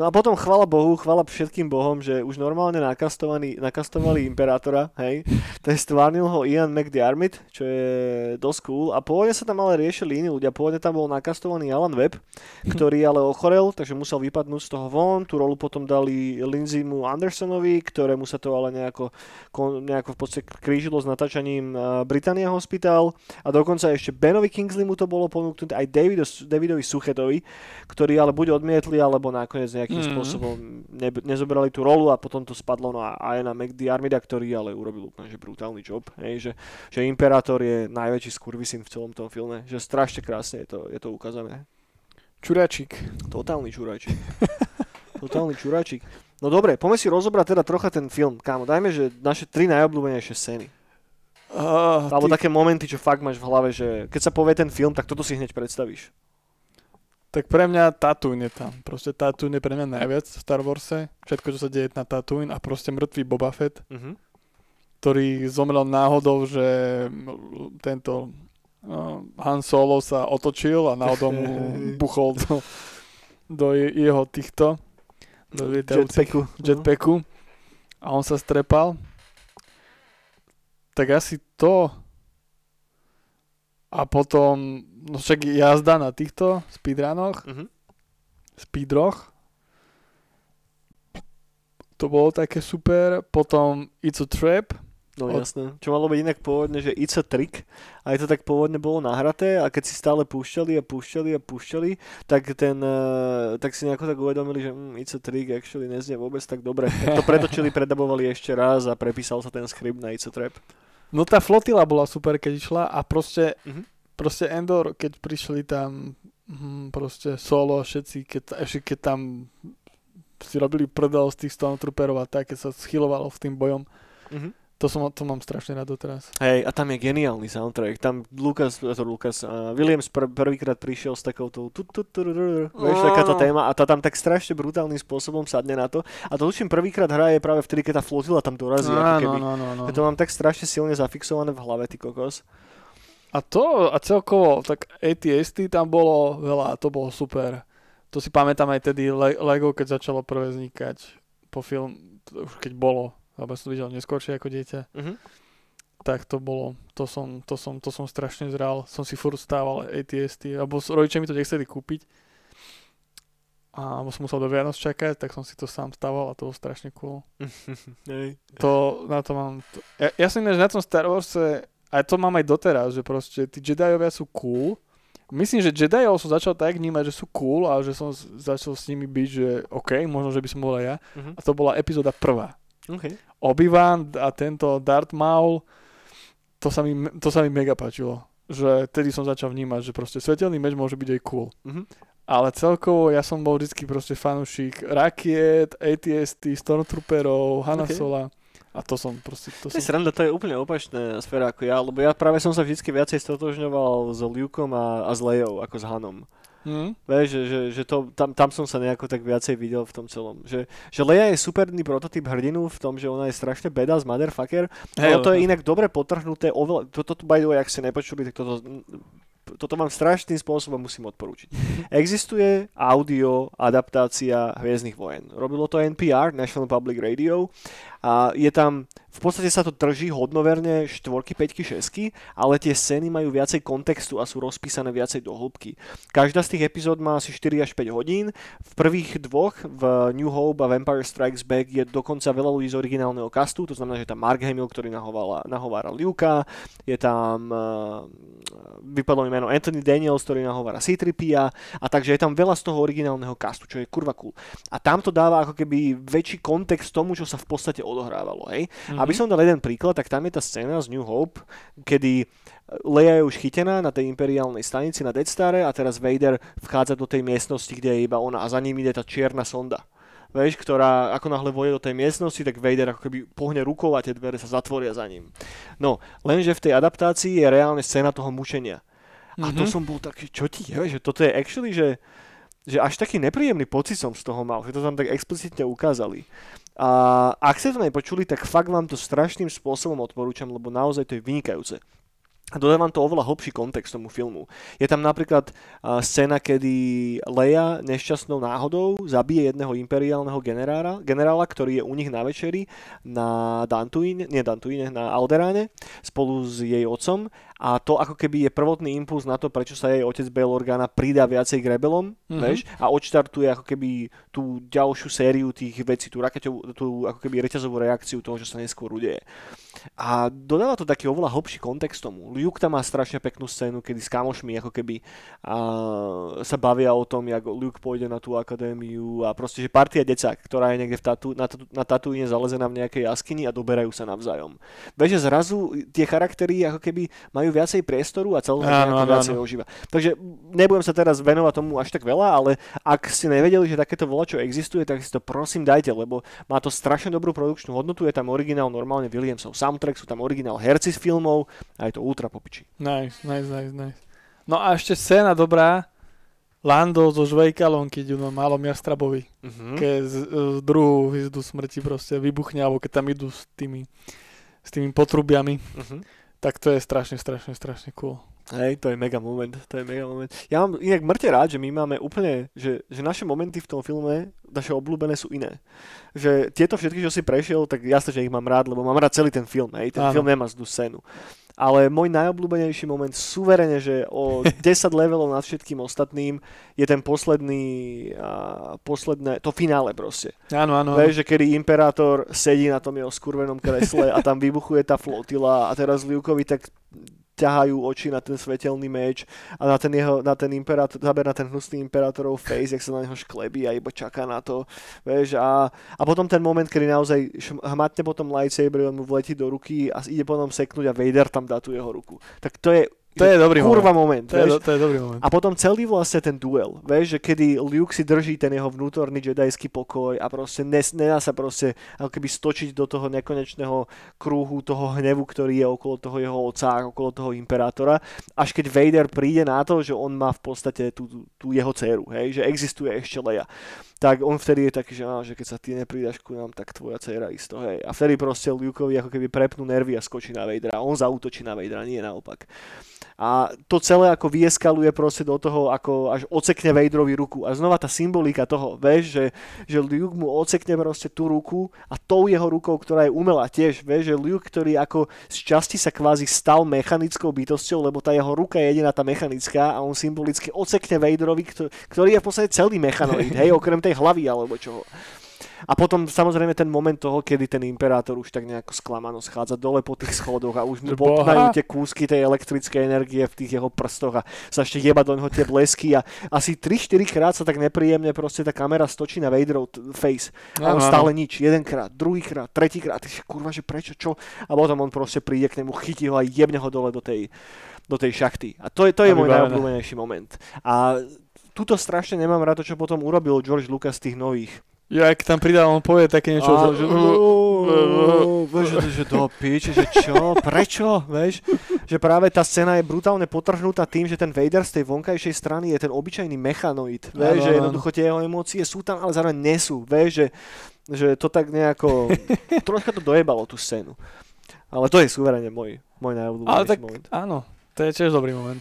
[0.00, 5.26] No a potom chvala Bohu, chvala všetkým Bohom, že už normálne nakastovaní, nakastovali Imperátora, hej.
[5.62, 7.86] To je stvárnil ho Ian McDiarmid, čo je
[8.40, 8.86] dosť cool.
[8.96, 10.48] A pôvodne sa tam ale riešili iní ľudia.
[10.48, 12.16] Pôvodne tam bol nakastovaný Alan Webb,
[12.66, 15.28] ktorý ale ochorel, takže musel vypadnúť z toho von.
[15.28, 19.12] Tú rolu potom dali Lindsaymu Andersonovi, ktorému sa to ale nejako,
[19.84, 23.12] nejako v podstate krížilo s natáčaním uh, Britannia Hospital.
[23.44, 27.44] A dokonca ešte Benovi Kingsleymu to bolo ponúknuté aj Davido, Davidovi Suchetovi,
[27.86, 30.08] ktorí ale buď odmietli, alebo nakoniec nejakým Mhm.
[30.16, 30.56] spôsobom
[30.88, 35.28] ne, nezoberali tú rolu a potom to spadlo na Iana McDiarmida, ktorý ale urobil úplne
[35.28, 36.08] že brutálny job.
[36.16, 36.52] Hej, že,
[36.88, 39.60] že Imperátor je najväčší skurvisin v celom tom filme.
[39.68, 41.68] Že strašne krásne je to, je to ukázané.
[42.40, 42.96] Čuračík.
[43.28, 44.16] Totálny čuráčik.
[45.22, 46.00] Totálny čuráčik.
[46.40, 48.40] No dobre, poďme si rozobrať teda trocha ten film.
[48.40, 50.66] Kámo, dajme, že naše tri najobľúbenejšie scény.
[51.52, 54.96] Uh, Alebo také momenty, čo fakt máš v hlave, že keď sa povie ten film,
[54.96, 56.08] tak toto si hneď predstavíš.
[57.32, 58.72] Tak pre mňa Tatooine je tam.
[58.82, 61.08] Proste Tatooine je pre mňa najviac v Star Warse.
[61.22, 64.20] Všetko, čo sa deje na Tatooine a proste mŕtvý Boba Fett, Mhm.
[64.98, 66.62] ktorý zomrel náhodou, že
[67.78, 68.30] tento
[68.82, 71.48] uh, Han Solo sa otočil a náhodou mu
[71.98, 72.60] buchol do,
[73.48, 74.76] do je- jeho týchto
[75.48, 76.48] do Jetpacku.
[76.58, 77.24] jetpacku
[77.98, 78.96] a on sa strepal.
[80.92, 81.88] Tak asi to.
[83.92, 87.68] A potom, no však jazda na týchto speedrunoch, Mhm.
[88.56, 89.28] speedroch.
[91.96, 93.22] To bolo také super.
[93.22, 94.74] Potom It's a Trap.
[95.12, 95.76] No Od- jasné.
[95.78, 97.68] Čo malo byť inak pôvodne, že it's a trick.
[98.00, 101.38] A je to tak pôvodne bolo nahraté a keď si stále púšťali a púšťali a
[101.38, 101.90] púšťali,
[102.24, 106.16] tak ten, eh, tak si nejako tak uvedomili, že mm, it's a trick actually neznie
[106.16, 106.88] vôbec tak dobre.
[106.88, 110.56] Tak to pretočili, predabovali ešte raz a prepísal sa ten skript na it's a trap.
[111.12, 113.82] No tá flotila bola super, keď išla a proste, Mhm.
[114.16, 116.16] proste Endor, keď prišli tam
[116.48, 119.48] hm, proste solo všetci, keď, ešte keď tam
[120.42, 123.86] si robili prdel z tých Stormtrooperov a tak, keď sa schylovalo v tým bojom.
[124.28, 124.50] Mhm.
[124.82, 126.34] To, som, to mám strašne rád doteraz.
[126.42, 128.02] Hej, a tam je geniálny soundtrack.
[128.02, 131.70] Tam Lucas, to Lucas, uh, Williams pr- prvýkrát prišiel s takouto
[132.74, 136.02] vieš, takáto téma a tá tam tak strašne brutálnym spôsobom sadne na to.
[136.26, 138.90] A to tuším prvýkrát hraje práve vtedy, keď tá flotila tam dorazí.
[138.90, 139.38] ako Áno, keby.
[139.38, 139.82] no, no, no.
[139.86, 142.42] Ja to mám tak strašne silne zafixované v hlave, ty kokos.
[143.30, 147.62] A to, a celkovo, tak ATST tam bolo veľa, to bolo super.
[148.10, 151.00] To si pamätám aj tedy Le- Lego, keď začalo prvé vznikať
[151.54, 155.14] po film, už keď bolo, alebo som to videl neskôršie ako dieťa, Mhm.
[156.02, 159.86] tak to bolo, to som, to som, to som strašne zral, som si furt stával
[159.86, 162.02] ATST, alebo rodičia mi to nechceli kúpiť,
[163.72, 166.52] a som musel do Vianoc čakať, tak som si to sám stával a to bolo
[166.52, 167.24] strašne cool.
[168.60, 172.20] To, na to mám, to, ja, ja som ináč na tom Star Warse, aj to
[172.20, 174.76] mám aj doteraz, že proste tí Jediovia sú cool.
[175.32, 178.84] Myslím, že Jediov som začal tak vnímať, že sú cool a že som začal s
[178.92, 180.96] nimi byť, že OK, možno, že by som bol aj ja.
[181.16, 181.32] Mhm.
[181.32, 182.52] A to bola epizóda prvá.
[182.88, 183.14] Okay.
[183.38, 185.62] Obi-Wan a tento Darth Maul,
[186.58, 188.26] to sa mi, to sa mi mega páčilo.
[188.50, 191.48] Že tedy som začal vnímať, že proste svetelný meč môže byť aj cool.
[191.62, 191.84] Mhm.
[192.22, 197.98] Ale celkovo ja som bol vždy proste fanúšik rakiet, ATST, Stormtrooperov, Hanna Okay.
[198.72, 199.52] A to som proste...
[199.60, 199.92] To To je som...
[199.92, 203.20] sranda, to je úplne opačná sféra ako ja, lebo ja práve som sa vždy viacej
[203.20, 206.24] stotožňoval s Lukeom a, a s Leou ako s Hanom.
[206.62, 206.94] Hm?
[207.06, 210.06] Vieš, že, že, že to, tam, tam som sa nejako tak viacej videl v tom
[210.06, 210.42] celom.
[210.46, 214.70] Že, že Leia je superný prototyp hrdinu v tom, že ona je strašne badass motherfucker.
[214.98, 218.30] Ono to je inak dobre potrhnuté, oveľa, toto tu by the way, ak ste nepočuli,
[218.30, 218.62] tak toto,
[219.58, 221.50] toto vám strašným spôsobom musím odporúčiť.
[222.02, 225.28] Existuje audio adaptácia Hviezdnych vojen.
[225.34, 227.50] Robilo to NPR, National Public Radio,
[228.02, 233.06] a je tam, v podstate sa to drží hodnoverne štvorky, peťky, šesky, ale tie scény
[233.14, 235.78] majú viacej kontextu a sú rozpísané viacej do hĺbky.
[236.10, 238.34] Každá z tých epizód má asi 4 až 5 hodín.
[238.58, 242.80] V prvých dvoch, v New Hope a Vampire Strikes Back, je dokonca veľa ľudí z
[242.80, 246.42] originálneho castu, to znamená, že je tam Mark Hamill, ktorý nahovára, nahovára Luka,
[246.82, 248.02] je tam, uh,
[248.82, 252.82] vypadlo mi meno Anthony Daniels, ktorý nahovára c a takže je tam veľa z toho
[252.82, 254.34] originálneho castu, čo je kurva cool.
[254.74, 258.48] A tam to dáva ako keby väčší kontext tomu, čo sa v podstate odohrávalo.
[258.50, 258.66] Hej?
[258.88, 258.98] Mhm.
[258.98, 261.44] Aby som dal jeden príklad, tak tam je tá scéna z New Hope,
[261.84, 262.24] kedy
[262.88, 266.96] Leia je už chytená na tej imperiálnej stanici na Death Stare a teraz Vader vchádza
[266.96, 269.84] do tej miestnosti, kde je iba ona a za ním ide tá čierna sonda.
[270.32, 274.00] Vieš, ktorá ako náhle vojde do tej miestnosti, tak Vader ako keby pohne rukou a
[274.00, 275.28] tie dvere sa zatvoria za ním.
[275.76, 278.80] No, lenže v tej adaptácii je reálne scéna toho mučenia.
[279.36, 279.68] A to Mhm.
[279.68, 282.00] som bol taký, čo ti je, že toto je actually, že,
[282.66, 286.22] že až taký nepríjemný pocit som z toho mal, že to tam tak explicitne ukázali.
[286.78, 286.88] A
[287.36, 291.24] ak ste to nepočuli, tak fakt vám to strašným spôsobom odporúčam, lebo naozaj to je
[291.24, 291.76] vynikajúce.
[292.52, 294.44] A dodávam to oveľa hlbší kontext tomu filmu.
[294.76, 301.80] Je tam napríklad uh, scéna, kedy Leia nešťastnou náhodou zabije jedného imperiálneho generála, generála, ktorý
[301.80, 302.68] je u nich na večeri
[303.08, 305.72] na Dantuine, nie Dantuine, na Alderáne
[306.04, 307.32] spolu s jej otcom
[307.62, 310.90] a to ako keby je prvotný impuls na to, prečo sa jej otec Bail Organa
[310.90, 312.18] pridá viacej k rebelom, Mhm.
[312.26, 312.42] mm-hmm.
[312.42, 317.46] vieš, a odštartuje ako keby tú ďalšiu sériu tých vecí, tú rakeťovú, tú ako keby
[317.46, 319.22] reťazovú reakciu toho, čo sa neskôr udeje.
[319.94, 322.34] A dodáva to taký oveľa hlbší kontext tomu.
[322.34, 324.98] Luke tam má strašne peknú scénu, kedy s kamošmi ako keby
[325.46, 325.56] a,
[326.42, 330.40] sa bavia o tom, jak Luke pôjde na tú akadémiu a proste, že partia decák,
[330.44, 333.92] ktorá je niekde v tatu, na, tatu, na Tatooine zalezená v nejakej jaskyni a doberajú
[333.92, 334.56] sa navzájom.
[334.96, 335.56] Vieš, že zrazu
[335.92, 339.44] tie charaktery ako keby majú viacej priestoru a celé Áno, áno, viacej áno.
[339.44, 339.64] ožíva.
[339.92, 340.16] Takže
[340.56, 342.50] nebudem sa teraz venovať tomu až tak veľa, ale
[342.82, 346.72] ak ste nevedeli, že takéto čo existuje, tak si to prosím dajte, lebo má to
[346.72, 350.98] strašne dobrú produkčnú hodnotu, je tam originál normálne Williamsov soundtrack, sú tam originál herci z
[350.98, 351.46] filmov
[351.76, 352.64] a je to ultra popiči.
[352.80, 354.00] Nice, nice, nice, nice.
[354.48, 355.86] No a ešte scéna dobrá.
[356.62, 359.26] Lando so Žvejkalom, keď na malom jastrabovi.
[359.42, 359.74] Mhm.
[359.82, 363.82] Keď z, z druhú hviezdu smrti proste vybuchne, alebo keď tam idú s tými,
[364.62, 365.58] s tými potrubiami.
[365.58, 366.21] Mhm.
[366.42, 368.18] Tak to je strašne, strašne, strašne cool.
[368.50, 370.26] Hej, to je mega moment, to je mega moment.
[370.50, 373.80] Ja mám inak mŕte rád, že my máme úplne, že, že naše momenty v tom
[373.86, 375.62] filme, naše obľúbené sú iné.
[376.18, 379.14] Že tieto všetky, čo si prešiel, tak jasne, že ich mám rád, lebo mám rád
[379.14, 380.18] celý ten film, hej, ten Áno.
[380.18, 380.98] film nemá zlú scénu.
[381.56, 386.42] Ale môj najobľúbenejší moment, suverene, že o 10 levelov nad všetkým ostatným,
[386.74, 387.64] je ten posledný,
[388.16, 390.32] a, posledné, to finále proste.
[390.50, 390.96] Áno, áno.
[390.96, 395.68] Vieš, že kedy Imperátor sedí na tom jeho skurvenom kresle a tam vybuchuje tá flotila
[395.68, 396.68] a teraz Lukeovi tak
[397.42, 399.26] ťahajú oči na ten svetelný meč
[399.58, 402.94] a na ten, jeho, na ten imperátor, zaber na ten hnusný imperátorov face, jak sa
[402.94, 404.62] na neho šklebí a iba čaká na to,
[405.02, 407.34] vieš, a, a potom ten moment, kedy naozaj
[407.66, 411.44] hmatne potom lightsaber, on mu vletí do ruky a ide potom seknúť a Vader tam
[411.44, 412.22] dá tú jeho ruku.
[412.38, 414.24] Tak to je, To je dobrý kurva moment.
[414.24, 415.20] moment, To je, do- to je dobrý moment.
[415.20, 419.20] A potom celý vlastne ten duel, vieš, že kedy Luke si drží ten jeho vnútorný
[419.20, 423.84] jedajský pokoj a proste nes, nedá sa proste ako keby stočiť do toho nekonečného
[424.16, 428.00] krúhu toho hnevu, ktorý je okolo toho jeho oca, okolo toho imperátora,
[428.32, 432.08] až keď Vader príde na to, že on má v podstate tú, tú jeho dceru,
[432.16, 433.44] hej, že existuje ešte Leia.
[434.02, 436.74] Tak on vtedy je taký, že, á, že keď sa ty nepridaš ku nám, tak
[436.74, 437.78] tvoja dcera isto, hej.
[437.86, 440.82] A vtedy proste Lukeovi ako keby prepnú nervy a skočí na Vadera.
[440.82, 442.50] On zautočí na Vadera, nie naopak.
[443.14, 447.46] A to celé ako vyeskaluje proste do toho, ako až ocekne Vaderovi ruku.
[447.46, 449.24] A znova tá symbolika toho, vieš, že,
[449.70, 453.86] že Luke mu ocekne proste tú ruku a tou jeho rukou, ktorá je umelá tiež,
[453.86, 458.34] vieš, že Luke, ktorý ako z časti sa kvázi stal mechanickou bytosťou, lebo tá jeho
[458.34, 462.50] ruka je jediná tá mechanická a on symbolicky ocekne Vaderovi, kto- ktorý je v podstate
[462.50, 464.82] celý mechanoid, hej, okrem tej hlavy alebo čoho.
[465.66, 469.82] A potom samozrejme ten moment toho, kedy ten imperátor už tak nejako sklamano schádza dole
[469.82, 473.70] po tých schodoch a už mu bobnajú tie kúsky tej elektrickej energie v tých jeho
[473.70, 477.58] prstoch a sa ešte jeba do neho tie blesky a asi 3-4 krát sa tak
[477.58, 480.34] nepríjemne proste tá kamera stočí na Vaderov face.
[480.58, 481.38] A on stále nič.
[481.38, 482.98] Jedenkrát, druhýkrát, tretíkrát.
[483.02, 484.18] Ty si, kurva, že prečo, čo?
[484.46, 487.30] A potom on proste príde k nemu, chytí ho a jebne ho dole do tej,
[487.86, 488.58] do tej šachty.
[488.58, 490.30] A to je, to je môj najobľúbenejší moment.
[490.62, 490.98] A
[491.52, 494.52] tuto strašne nemám rád to, čo potom urobil George Lucas z tých nových.
[494.92, 496.84] Ja, ak tam pridal, on povie také niečo, A- že...
[498.92, 501.40] že do piči, že čo, prečo, vieš?
[501.88, 505.72] Že práve tá scéna je brutálne potrhnutá tým, že ten Vader z tej vonkajšej strany
[505.72, 509.80] je ten obyčajný mechanoid, vieš, že jednoducho tie jeho emócie sú tam, ale zároveň nesú,
[509.88, 510.26] vieš, že,
[510.92, 512.12] že to tak nejako,
[512.68, 513.96] troška to dojebalo tú scénu.
[514.68, 517.04] Ale to je suverene môj, môj najobľúbenejší moment.
[517.08, 518.60] áno, to je tiež dobrý moment.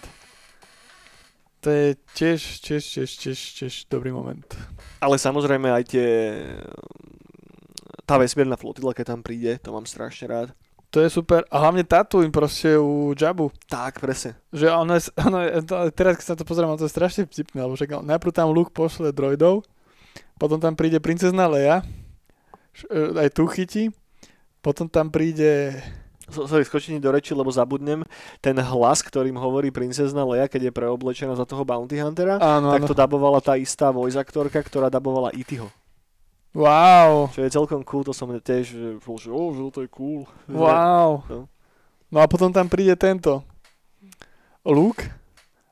[1.61, 4.49] To je tiež, tiež, tiež, tiež, tiež dobrý moment.
[4.97, 6.09] Ale samozrejme aj tie,
[8.09, 10.49] tá vesmírna flotila, keď tam príde, to mám strašne rád.
[10.91, 11.47] To je super.
[11.47, 13.47] A hlavne tátu im proste u Jabu.
[13.71, 14.35] Tak, presne.
[14.51, 17.61] Že ono je, ono je to, teraz keď sa to pozriem, to je strašne vtipné,
[17.61, 19.63] lebo však najprv tam Luke pošle droidov,
[20.41, 21.85] potom tam príde princezna Leia,
[22.89, 23.93] e, aj tu chytí,
[24.65, 25.77] potom tam príde...
[26.31, 28.07] Sorry, skočím do reči, lebo zabudnem.
[28.39, 32.87] Ten hlas, ktorým hovorí princezna Leia, keď je preoblečená za toho Bounty Huntera, Áno, tak
[32.87, 35.67] to dabovala tá istá voice aktorka, ktorá dabovala E.T.ho.
[36.51, 39.89] Wow, Čo je celkom cool, to som tiež, že, bol, že, oh, že to je
[39.91, 40.27] cool.
[40.51, 41.23] wow.
[41.31, 41.47] No.
[42.11, 43.39] No a potom tam príde tento.
[44.67, 45.07] Luke,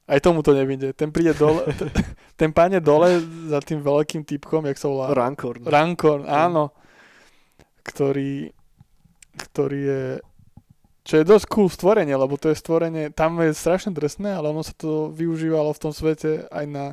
[0.07, 0.95] aj tomu to nevidie.
[0.95, 1.91] Ten príde dole, t-
[2.39, 3.19] ten páne dole
[3.51, 5.11] za tým veľkým typkom, jak sa volá?
[5.11, 5.59] Rancor.
[5.59, 5.67] no.
[5.67, 6.71] Rancor, áno.
[7.83, 8.47] Ktorý,
[9.35, 10.03] ktorý je
[11.09, 14.61] čo je dosť cool stvorenie, lebo to je stvorenie, tam je strašne drsné, ale ono
[14.61, 16.85] sa to využívalo v tom svete aj na,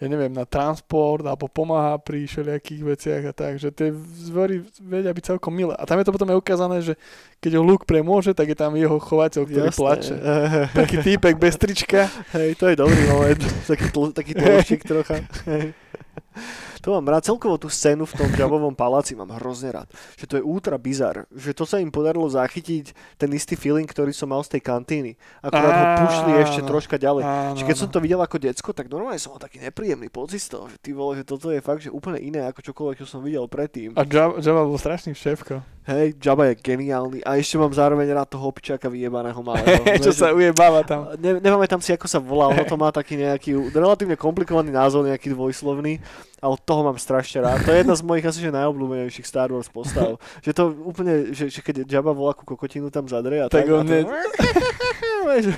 [0.00, 3.92] ja neviem, na transport, alebo pomáha pri všelijakých veciach a tak, že tie
[4.24, 5.76] zvory vedia byť celkom milé.
[5.76, 6.96] A tam je to potom aj ukázané, že
[7.44, 9.76] keď ho Luke premôže, tak je tam jeho chovateľ, ktorý Jasné.
[9.76, 10.14] plače.
[10.80, 12.08] Taký týpek bez trička.
[12.32, 13.42] Hej, to je dobrý moment.
[13.68, 14.32] taký, tl- taký
[14.80, 15.20] trocha.
[16.82, 17.26] To mám rád.
[17.26, 19.88] Celkovo tú scénu v tom Jabovom paláci mám hrozne rád.
[20.14, 21.26] Že to je ultra bizar.
[21.34, 25.18] Že to sa im podarilo zachytiť ten istý feeling, ktorý som mal z tej kantíny.
[25.42, 27.26] Akurát ho pušli ešte troška ďalej.
[27.58, 30.70] Keď som to videl ako decko, tak normálne som mal taký nepríjemný pocit z toho,
[30.70, 33.44] že ty vole, že toto je fakt, že úplne iné ako čokoľvek, čo som videl
[33.50, 33.98] predtým.
[33.98, 34.06] A
[34.38, 35.62] Jabba bol strašný šéfko.
[35.88, 39.80] Hej, Jabba je geniálny a ešte mám zároveň rád toho opičáka vyjebaného malého.
[40.04, 41.08] Čo sa ujebáva tam.
[41.16, 45.32] Ne, nepamätám si, ako sa volá, ono to má taký nejaký relatívne komplikovaný názov, nejaký
[45.32, 45.96] dvojslovný,
[46.44, 47.64] ale toho mám strašne rád.
[47.64, 50.20] To je jedna z mojich asi že najobľúbenejších Star Wars postav.
[50.44, 53.72] že to úplne, že, že keď Jabba volá ku kokotinu tam zadre a Tak tak,
[53.72, 54.12] on a, ne- to,
[55.28, 55.56] Vieš,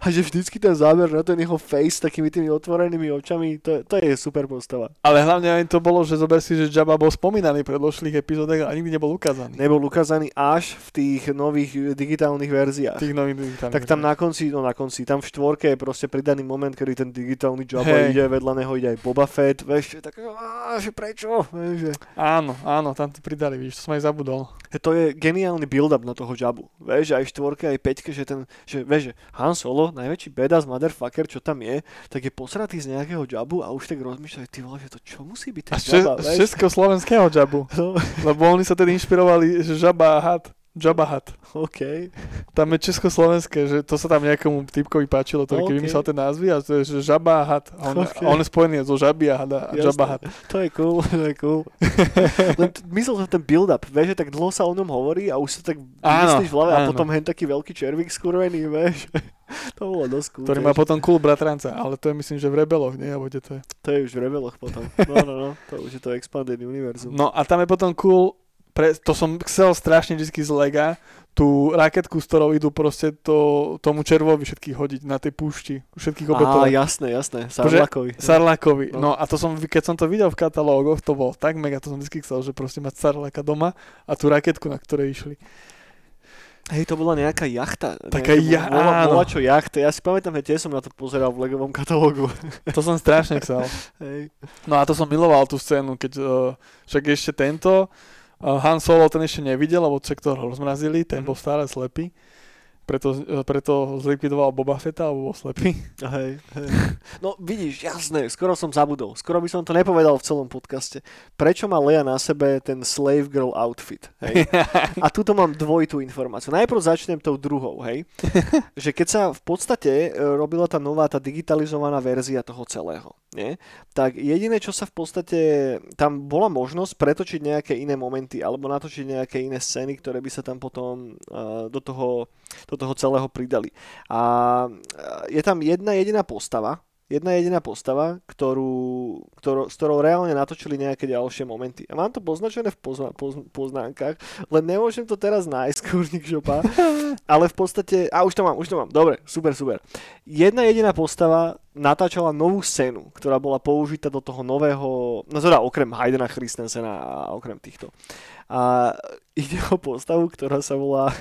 [0.00, 3.84] a že vždycky ten záber na ten jeho face s takými tými otvorenými očami, to,
[3.84, 4.90] to je super postava.
[5.04, 8.66] Ale hlavne aj to bolo, že zober si, že Jabba bol spomínaný v predložších epizódach
[8.66, 9.31] a nikdy nebol ukázaný.
[9.56, 13.00] Nebol ukázaný až v tých nových digitálnych verziách.
[13.00, 13.74] Tých nových digitálnych.
[13.74, 16.92] Tak tam na konci, no na konci, tam v štvorke je proste pridaný moment, kedy
[16.92, 18.16] ten digitálny Jabba Hej.
[18.16, 22.52] ide, vedľa neho ide aj Boba Fett, vieš, tak, á, že prečo, vieš, že, Áno,
[22.62, 24.48] áno, tam to pridali, víš, to som aj zabudol.
[24.72, 28.24] Že to je geniálny build-up na toho Jabbu, vieš, aj v štvorke, aj peťke, že
[28.24, 32.80] ten, že vieš, že Han Solo, najväčší badass motherfucker, čo tam je, tak je posratý
[32.80, 35.76] z nejakého Jabbu a už tak rozmýšľa, ty vole, že to čo musí byť ten
[35.76, 37.94] A vieš, československého Jabbu, no,
[38.24, 40.48] lebo oni sa tedy inšpirovali, že Jabba a Hat.
[40.72, 41.36] Jabba Hat.
[41.52, 42.08] OK,
[42.56, 45.76] Tam je československé, že to sa tam nejakomu typkovi páčilo, to, keď OK.
[45.76, 47.66] vymyslel ten názvy a to je, že Žaba a Hat.
[47.76, 48.24] A on, OK.
[48.24, 50.16] a on je spojený so Žaby a Hada a
[50.48, 51.60] to je cool, to je cool.
[52.60, 55.60] Len myslel som ten build-up, vieš, že tak dlho sa o ňom hovorí a už
[55.60, 56.88] sa tak Áno, myslíš v hlave a áno.
[56.96, 59.12] potom hen taký veľký červík skurvený, vieš.
[59.76, 60.44] to bolo dosť cool.
[60.48, 63.12] Ktorý má potom cool bratranca, ale to je myslím, že v Rebeloch, nie?
[63.12, 63.62] Alebo kde to je?
[63.84, 64.88] To je už v rebeloch potom.
[65.04, 67.12] No, no, no, to už je to expanded univerzum.
[67.12, 68.40] No a tam je potom cool,
[68.72, 70.88] pre, to som chcel strašne vždy z Lega,
[71.32, 76.28] tú raketku, s ktorou idú proste to, tomu červovi všetkých hodiť na tej púšti, všetkých
[76.28, 76.68] Á, obetovať.
[76.76, 78.20] jasné, jasné, Sarlakovi.
[78.20, 78.92] Sarlakovi.
[78.92, 79.00] No.
[79.00, 81.88] No a to som, keď som to videl v katalógoch, to bolo tak mega, to
[81.88, 83.72] som vždy chcel, že proste mať Sarlaka doma
[84.04, 85.36] a tú raketku, na ktorej išli.
[86.70, 87.98] Hej, to bola nejaká jachta.
[87.98, 89.82] Taká ja- bola, bola čo jachta.
[89.82, 92.30] Ja si pamätám, že tiež som na to pozeral v legovom katalógu.
[92.70, 93.66] To som strašne chcel.
[94.04, 94.30] Hej.
[94.68, 96.54] No a to som miloval tú scénu, keď uh,
[96.86, 97.90] však ešte tento
[98.42, 101.26] Han Solo ten ešte nevidel, lebo čak to rozmrazili, ten Mhm.
[101.26, 102.10] bol stále slepý.
[102.82, 105.70] Preto, uh, preto zlikvidoval Boba Fetta, alebo bol slepý.
[106.02, 106.68] Hej, hej.
[107.22, 109.14] No vidíš, jasné, skoro som zabudol.
[109.14, 110.98] Skoro by som to nepovedal v celom podcaste.
[111.38, 114.10] Prečo má Lea na sebe ten slave girl outfit?
[114.18, 114.50] Hej?
[114.98, 116.50] A tuto mám dvojitú informáciu.
[116.50, 118.02] Najprv začnem tou druhou, hej.
[118.82, 123.56] Že keď sa v podstate e, robila tá nová, tá digitalizovaná verzia toho celého, nie?
[123.96, 125.40] tak jediné, čo sa v podstate,
[125.96, 130.44] tam bola možnosť pretočiť nejaké iné momenty alebo natočiť nejaké iné scény, ktoré by sa
[130.44, 132.28] tam potom uh, do toho
[132.68, 133.72] do toho celého pridali.
[134.12, 134.68] A
[135.32, 141.04] je tam jedna jediná postava, jedna jediná postava, ktorú, ktorou, s ktorou reálne natočili nejaké
[141.04, 141.84] ďalšie momenty.
[141.92, 144.16] A mám to poznačené v pozna, poz, poznánkach,
[144.48, 146.64] len nemôžem to teraz nájsť, kurník žopa,
[147.28, 149.76] ale v podstate, a už to mám, už to mám, dobre, super, super.
[150.24, 155.92] Jedna jediná postava natáčala novú scénu, ktorá bola použitá do toho nového, no teda okrem
[155.92, 157.92] Haydena Christensena a okrem týchto.
[158.48, 158.92] A
[159.36, 161.12] ide o postavu, ktorá sa volá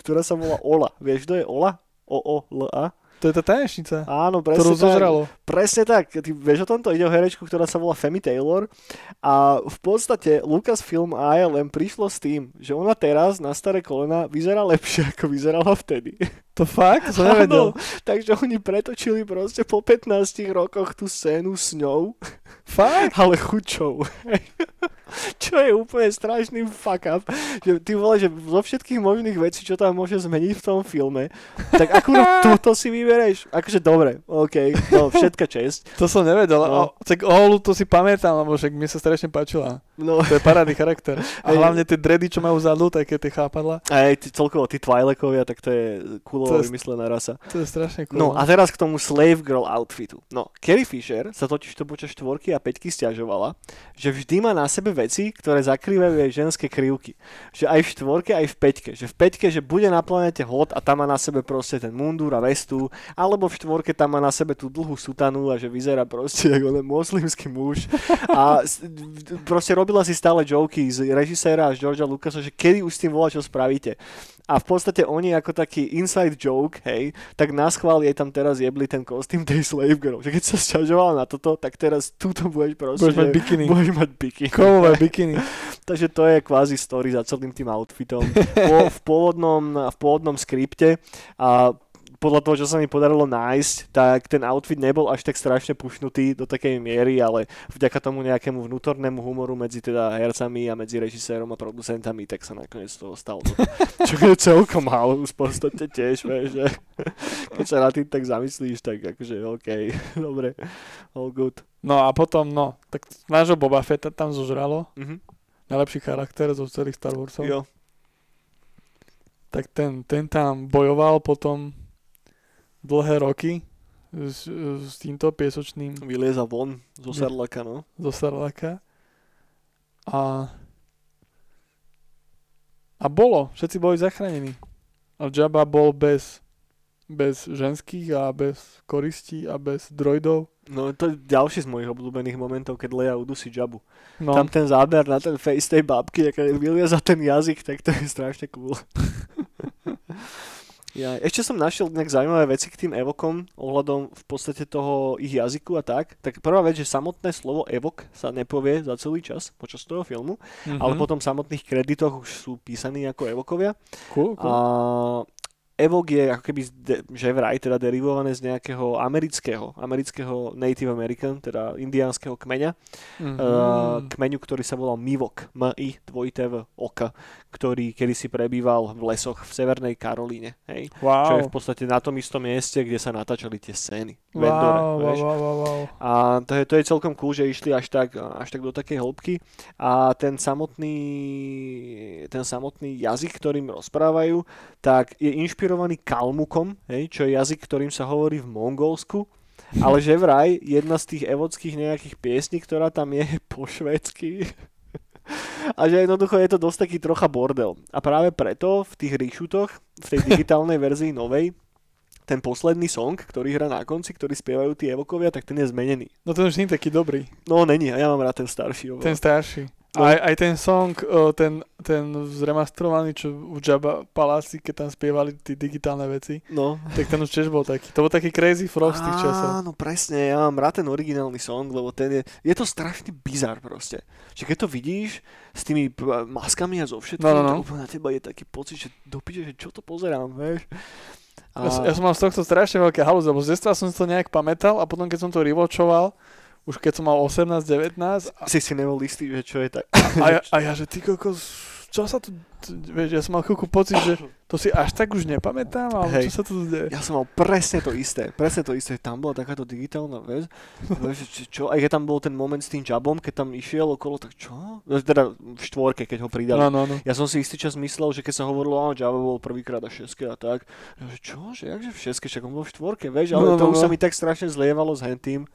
[0.00, 0.90] ktorá sa volá Ola.
[0.98, 1.78] Vieš, kto je Ola?
[2.08, 2.90] O-O-L-A?
[3.18, 4.82] To je tá tanečnica, Áno, presne ktorú tak.
[4.86, 5.20] zožralo.
[5.42, 6.14] Presne tak.
[6.14, 6.94] Ty vieš o tomto?
[6.94, 8.70] Ide o herečku, ktorá sa volá Femi Taylor
[9.18, 14.30] a v podstate Lucasfilm a ALM prišlo s tým, že ona teraz na staré kolena
[14.30, 16.14] vyzerá lepšie, ako vyzerala vtedy.
[16.58, 17.14] To fakt?
[17.14, 17.70] To nevedel.
[17.70, 20.10] Áno, takže oni pretočili proste po 15
[20.50, 22.18] rokoch tú scénu s ňou,
[22.66, 23.14] Fakt?
[23.14, 24.02] ale chučou.
[25.40, 27.22] čo je úplne strašný fuck up.
[27.64, 31.32] Že ty vole, že zo všetkých možných vecí, čo tam môže zmeniť v tom filme,
[31.72, 33.48] tak akurát túto si vybereš.
[33.48, 35.96] Akože dobre, OK, no, všetka česť.
[35.96, 36.60] To som nevedel.
[36.60, 36.68] No.
[36.68, 36.84] No.
[37.02, 39.80] Tak Olu to si pamätám, lebo však mi sa strašne páčila.
[39.96, 41.18] No, To je parádny charakter.
[41.42, 43.80] A hlavne tie dredy, čo majú vzadu, také tie chápadla.
[43.88, 45.86] aj celkovo tí Twi'lekovia, tak to je
[46.22, 47.36] kulovo To je- vymyslená rasa.
[47.52, 48.16] To je strašne cool.
[48.16, 50.18] No a teraz k tomu Slave Girl outfitu.
[50.32, 53.52] No, Carrie Fisher sa totiž to počas štvorky a peťky stiažovala,
[53.94, 57.12] že vždy má na sebe veci, ktoré zakrývajú jej ženské krivky.
[57.52, 58.90] Že aj v štvorke, aj v peťke.
[58.96, 61.92] Že v peťke, že bude na planete hod a tam má na sebe proste ten
[61.92, 65.68] mundúr a vestu, alebo v štvorke tam má na sebe tú dlhú sutanu a že
[65.68, 67.84] vyzerá proste ako len moslimský muž.
[68.30, 68.64] A
[69.44, 73.12] proste robila si stále joky z režiséra až Georgia Lucasa, že kedy už s tým
[73.12, 73.98] volá, čo spravíte.
[74.48, 78.58] A v podstate oni ako taký inside joke, hej, tak na schvál jej tam teraz
[78.58, 80.24] jebli ten kostým tej slave girl.
[80.24, 83.04] Že keď sa sťažovala na toto, tak teraz túto budeš proste...
[83.04, 83.64] Budeš mať bikiny.
[83.68, 84.48] Budeš mať bikiny.
[84.48, 85.34] Kovové bikiny.
[85.88, 88.24] Takže to je kvázi story za celým tým outfitom.
[88.56, 90.96] Po, v, pôvodnom, v pôvodnom skripte
[91.36, 91.76] a
[92.18, 96.34] podľa toho, čo sa mi podarilo nájsť, tak ten outfit nebol až tak strašne pušnutý
[96.34, 101.46] do takej miery, ale vďaka tomu nejakému vnútornému humoru medzi teda hercami a medzi režisérom
[101.54, 103.38] a producentami, tak sa nakoniec toho stalo.
[104.10, 106.66] Čo je celkom halus v podstate tiež, vieš, že
[107.54, 109.68] keď sa na tým tak zamyslíš, tak akože OK,
[110.26, 110.58] dobre,
[111.14, 111.62] all good.
[111.86, 114.90] No a potom, no, tak nášho Boba Fetta tam zožralo.
[114.98, 115.22] Mhm.
[115.68, 117.44] Najlepší charakter zo celých Star Warsov.
[117.44, 117.68] Jo.
[119.52, 121.76] Tak ten, ten tam bojoval potom
[122.84, 123.52] dlhé roky
[124.12, 124.48] s,
[124.82, 127.12] s týmto piesočným Vylieza von zo.
[127.12, 127.84] Sarlaka, no.
[127.98, 128.80] zo Sarlaka.
[130.08, 130.48] A
[132.98, 134.58] a bolo, všetci boli zachránení.
[135.22, 136.42] A Jabba bol bez
[137.08, 140.52] bez ženských a bez koristí a bez droidov.
[140.68, 143.80] No to je ďalší z mojich obľúbených momentov, keď Leia udusí Jabbu.
[144.20, 147.96] No, Tam ten záber na ten face tej babky, aká vylieza ten jazyk, tak to
[147.96, 148.76] je strašne cool.
[150.98, 155.30] ja, ešte som našiel nejak zaujímavé veci k tým evokom ohľadom v podstate toho ich
[155.30, 156.18] jazyku a tak.
[156.18, 160.42] Tak prvá vec, že samotné slovo evok sa nepovie za celý čas počas toho filmu,
[160.66, 160.82] mhm.
[160.82, 163.78] ale potom v samotných kreditoch už sú písaní ako evokovia.
[164.10, 164.50] cool, cool.
[164.50, 164.54] A
[165.78, 166.60] Evok je ako keby,
[167.14, 172.74] že vraj, teda derivované z nejakého amerického, amerického Native American, teda indiánskeho kmeňa,
[173.22, 173.36] Mhm.
[173.38, 177.14] uh, kmeňu, ktorý sa volal Mivok, M-I, dvojité V, oka,
[177.54, 180.90] ktorý kedysi prebýval v lesoch v Severnej Karolíne, hej?
[180.98, 181.48] Čo je wow.
[181.48, 184.18] v podstate na tom istom mieste, kde sa natáčali tie scény.
[184.38, 185.18] V Endore, Wow, vieš?
[185.20, 185.80] wow, wow, wow.
[185.98, 186.10] A
[186.46, 189.34] to je, to je celkom cool, že išli až tak, až tak do takej hĺbky
[189.74, 190.96] a ten samotný,
[192.30, 194.42] ten samotný jazyk, ktorým rozprávajú,
[194.78, 199.26] tak je inšpirovaný kalmukom, hej, čo je jazyk, ktorým sa hovorí v Mongolsku,
[199.82, 204.46] ale že vraj jedna z tých evodských nejakých piesní, ktorá tam je, po švédsky.
[205.76, 207.76] A že jednoducho je to dosť taký trocha bordel.
[207.92, 209.68] A práve preto v tých rešutoch,
[210.00, 211.52] v tej digitálnej verzii novej,
[212.28, 216.12] ten posledný song, ktorý hrá na konci, ktorý spievajú tí evokovia, tak ten je zmenený.
[216.22, 217.24] No ten už nie je taký dobrý.
[217.48, 218.92] No není, a ja mám rád ten starší.
[218.92, 219.02] oveľa.
[219.02, 219.64] Ten starší.
[219.96, 220.04] No.
[220.04, 220.92] Aj, aj ten song,
[221.32, 226.76] ten, ten zremastrovaný, čo v Jabba Paláci, keď tam spievali tie digitálne veci, No.
[226.92, 227.88] tak ten už tiež bol taký.
[227.96, 229.48] To bol taký crazy frog z tých časov.
[229.64, 233.64] Áno, presne, ja mám rád ten originálny song, lebo ten je, je to strašný bizar
[233.64, 234.04] proste.
[234.36, 235.10] Že keď to vidíš
[235.56, 235.88] s tými
[236.28, 237.64] maskami a so všetkým, No, no, no.
[237.64, 240.68] to na teba je taký pocit, že dopíče, že čo to pozerám, vieš.
[241.54, 241.66] A...
[241.66, 244.06] Ja, ja som mal z tohto strašne veľké halus, lebo z detstva som si to
[244.06, 246.14] nejak pamätal a potom keď som to rewatchoval,
[246.68, 249.86] už keď som mal 18-19 a, si si nebol istý, že čo je tak.
[250.20, 251.40] a, ja, a ja, že ty kokos,
[251.88, 255.08] čo sa tu, tu, vieš, ja som mal chvíľku pocit, že to si až tak
[255.16, 256.24] už nepamätám, ale Hej.
[256.28, 256.92] čo sa tu deje?
[256.92, 259.00] Ja som mal presne to isté, presne to isté.
[259.00, 260.52] Tam bola takáto digitálna vec.
[260.84, 264.20] Vieš, čo, aj keď tam bol ten moment s tým jabom, keď tam išiel okolo,
[264.20, 264.84] tak čo?
[264.84, 266.60] Teda v štvorke, keď ho pridali.
[266.60, 267.00] No, no, no.
[267.08, 269.88] Ja som si istý čas myslel, že keď sa hovorilo, že Java bol prvýkrát a
[269.88, 270.68] šeske a tak,
[271.00, 273.64] že čo, že jakže v šeske, však on bol v štvorke, vieš, ale No, to
[273.64, 273.82] no, už no.
[273.84, 275.48] sa mi tak strašne zlievalo s hentým.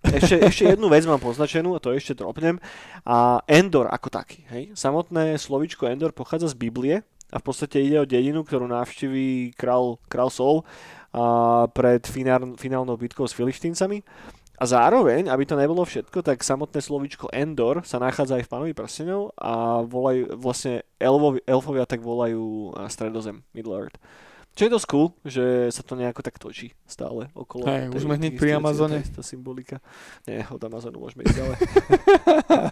[0.00, 2.56] Ešte, ešte jednu vec mám poznačenú a to ešte dropnem.
[3.04, 4.72] A Endor ako taký, hej.
[4.72, 10.00] Samotné slovičko Endor pochádza z Biblie a v podstate ide o dedinu, ktorú navštíví král,
[10.08, 10.64] král Sol
[11.12, 14.02] a pred finál, finálnou bitkou s Filištíncami.
[14.60, 18.72] A zároveň, aby to nebolo všetko, tak samotné slovíčko Endor sa nachádza aj v Pánovi
[18.76, 23.96] prstenov a volajú, vlastne elvovi, elfovia tak volajú stredozem, Middle Earth.
[24.50, 27.64] Čo je dosť cool, že sa to nejako tak točí stále okolo.
[27.64, 29.00] Hej, už sme hneď pri Amazone.
[29.00, 29.78] tá- symbolika.
[30.26, 31.56] Nie, od Amazonu môžeme ísť ďalej.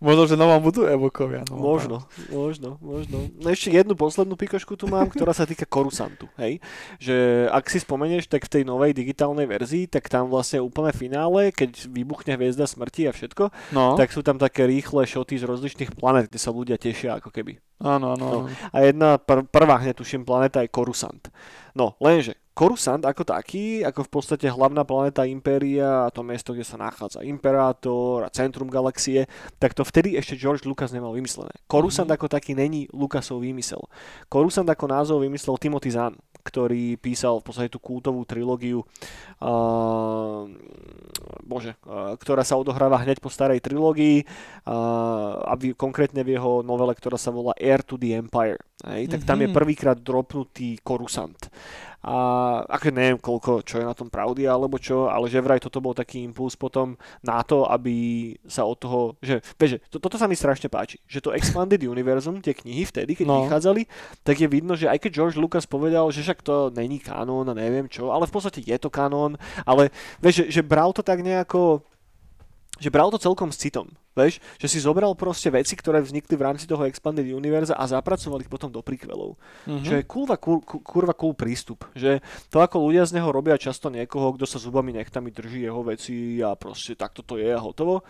[0.00, 1.44] Možno, že novom budú evokovia.
[1.46, 3.28] No, Možno, možno, možno.
[3.36, 6.56] No ešte jednu poslednú pikošku tu mám, ktorá sa týka Korusantu, hej.
[6.96, 7.16] Že
[7.52, 11.84] ak si spomenieš, tak v tej novej digitálnej verzii, tak tam vlastne úplne finále, keď
[11.86, 16.32] vybuchne hviezda smrti a všetko, No, tak sú tam také rýchle šoty z rozličných planet,
[16.32, 17.60] kde sa ľudia tešia ako keby.
[17.80, 18.26] Áno, áno.
[18.26, 18.38] No.
[18.70, 21.32] A jedna pr- prvá hneď tuším planéta je Korusant.
[21.72, 26.66] No, lenže Korusant ako taký, ako v podstate hlavná planéta Impéria a to miesto, kde
[26.66, 29.24] sa nachádza Imperátor a centrum galaxie,
[29.56, 31.56] tak to vtedy ešte George Lucas nemal vymyslené.
[31.64, 32.16] Korusant Mhm.
[32.20, 33.80] ako taký není Lucasov výmysel.
[34.28, 38.82] Korusant ako názov vymyslel Timothy Zahn, ktorý písal v podstate tú kultovú trilógiu
[39.40, 40.48] uh,
[41.44, 44.24] bože, uh, ktorá sa odohráva hneď po starej trilógii
[44.66, 48.60] uh, a v, konkrétne v jeho novele, ktorá sa volá Air to the Empire.
[48.80, 49.56] Hej, tak tam je Mhm.
[49.56, 51.52] prvýkrát dropnutý Korusant.
[52.00, 52.14] A
[52.64, 55.92] ako neviem koľko, čo je na tom pravdy alebo čo, ale že vraj toto bol
[55.92, 57.92] taký impuls potom na to, aby
[58.48, 61.84] sa od toho, že, vieš, že to, toto sa mi strašne páči, že to Expanded
[61.84, 63.44] Universum, tie knihy vtedy, keď No.
[63.44, 63.84] vychádzali,
[64.24, 67.54] tak je vidno, že aj keď George Lucas povedal, že však to není kanón a
[67.54, 69.36] neviem čo, ale v podstate je to kanón,
[69.68, 69.92] ale
[70.24, 71.84] vieš, že, že bral to tak nejako
[72.78, 76.44] že bral to celkom s citom, vieš, že si zobral proste veci, ktoré vznikli v
[76.46, 79.36] rámci toho Expanded Univerza a zapracoval ich potom do prequelov.
[79.66, 79.84] Mhm.
[79.84, 81.84] Čo je kurva cool, ku- kurva cool prístup.
[81.92, 85.82] Že to ako ľudia z neho robia často niekoho, kto sa zubami nechtami drží jeho
[85.82, 88.00] veci a proste takto to je a hotovo,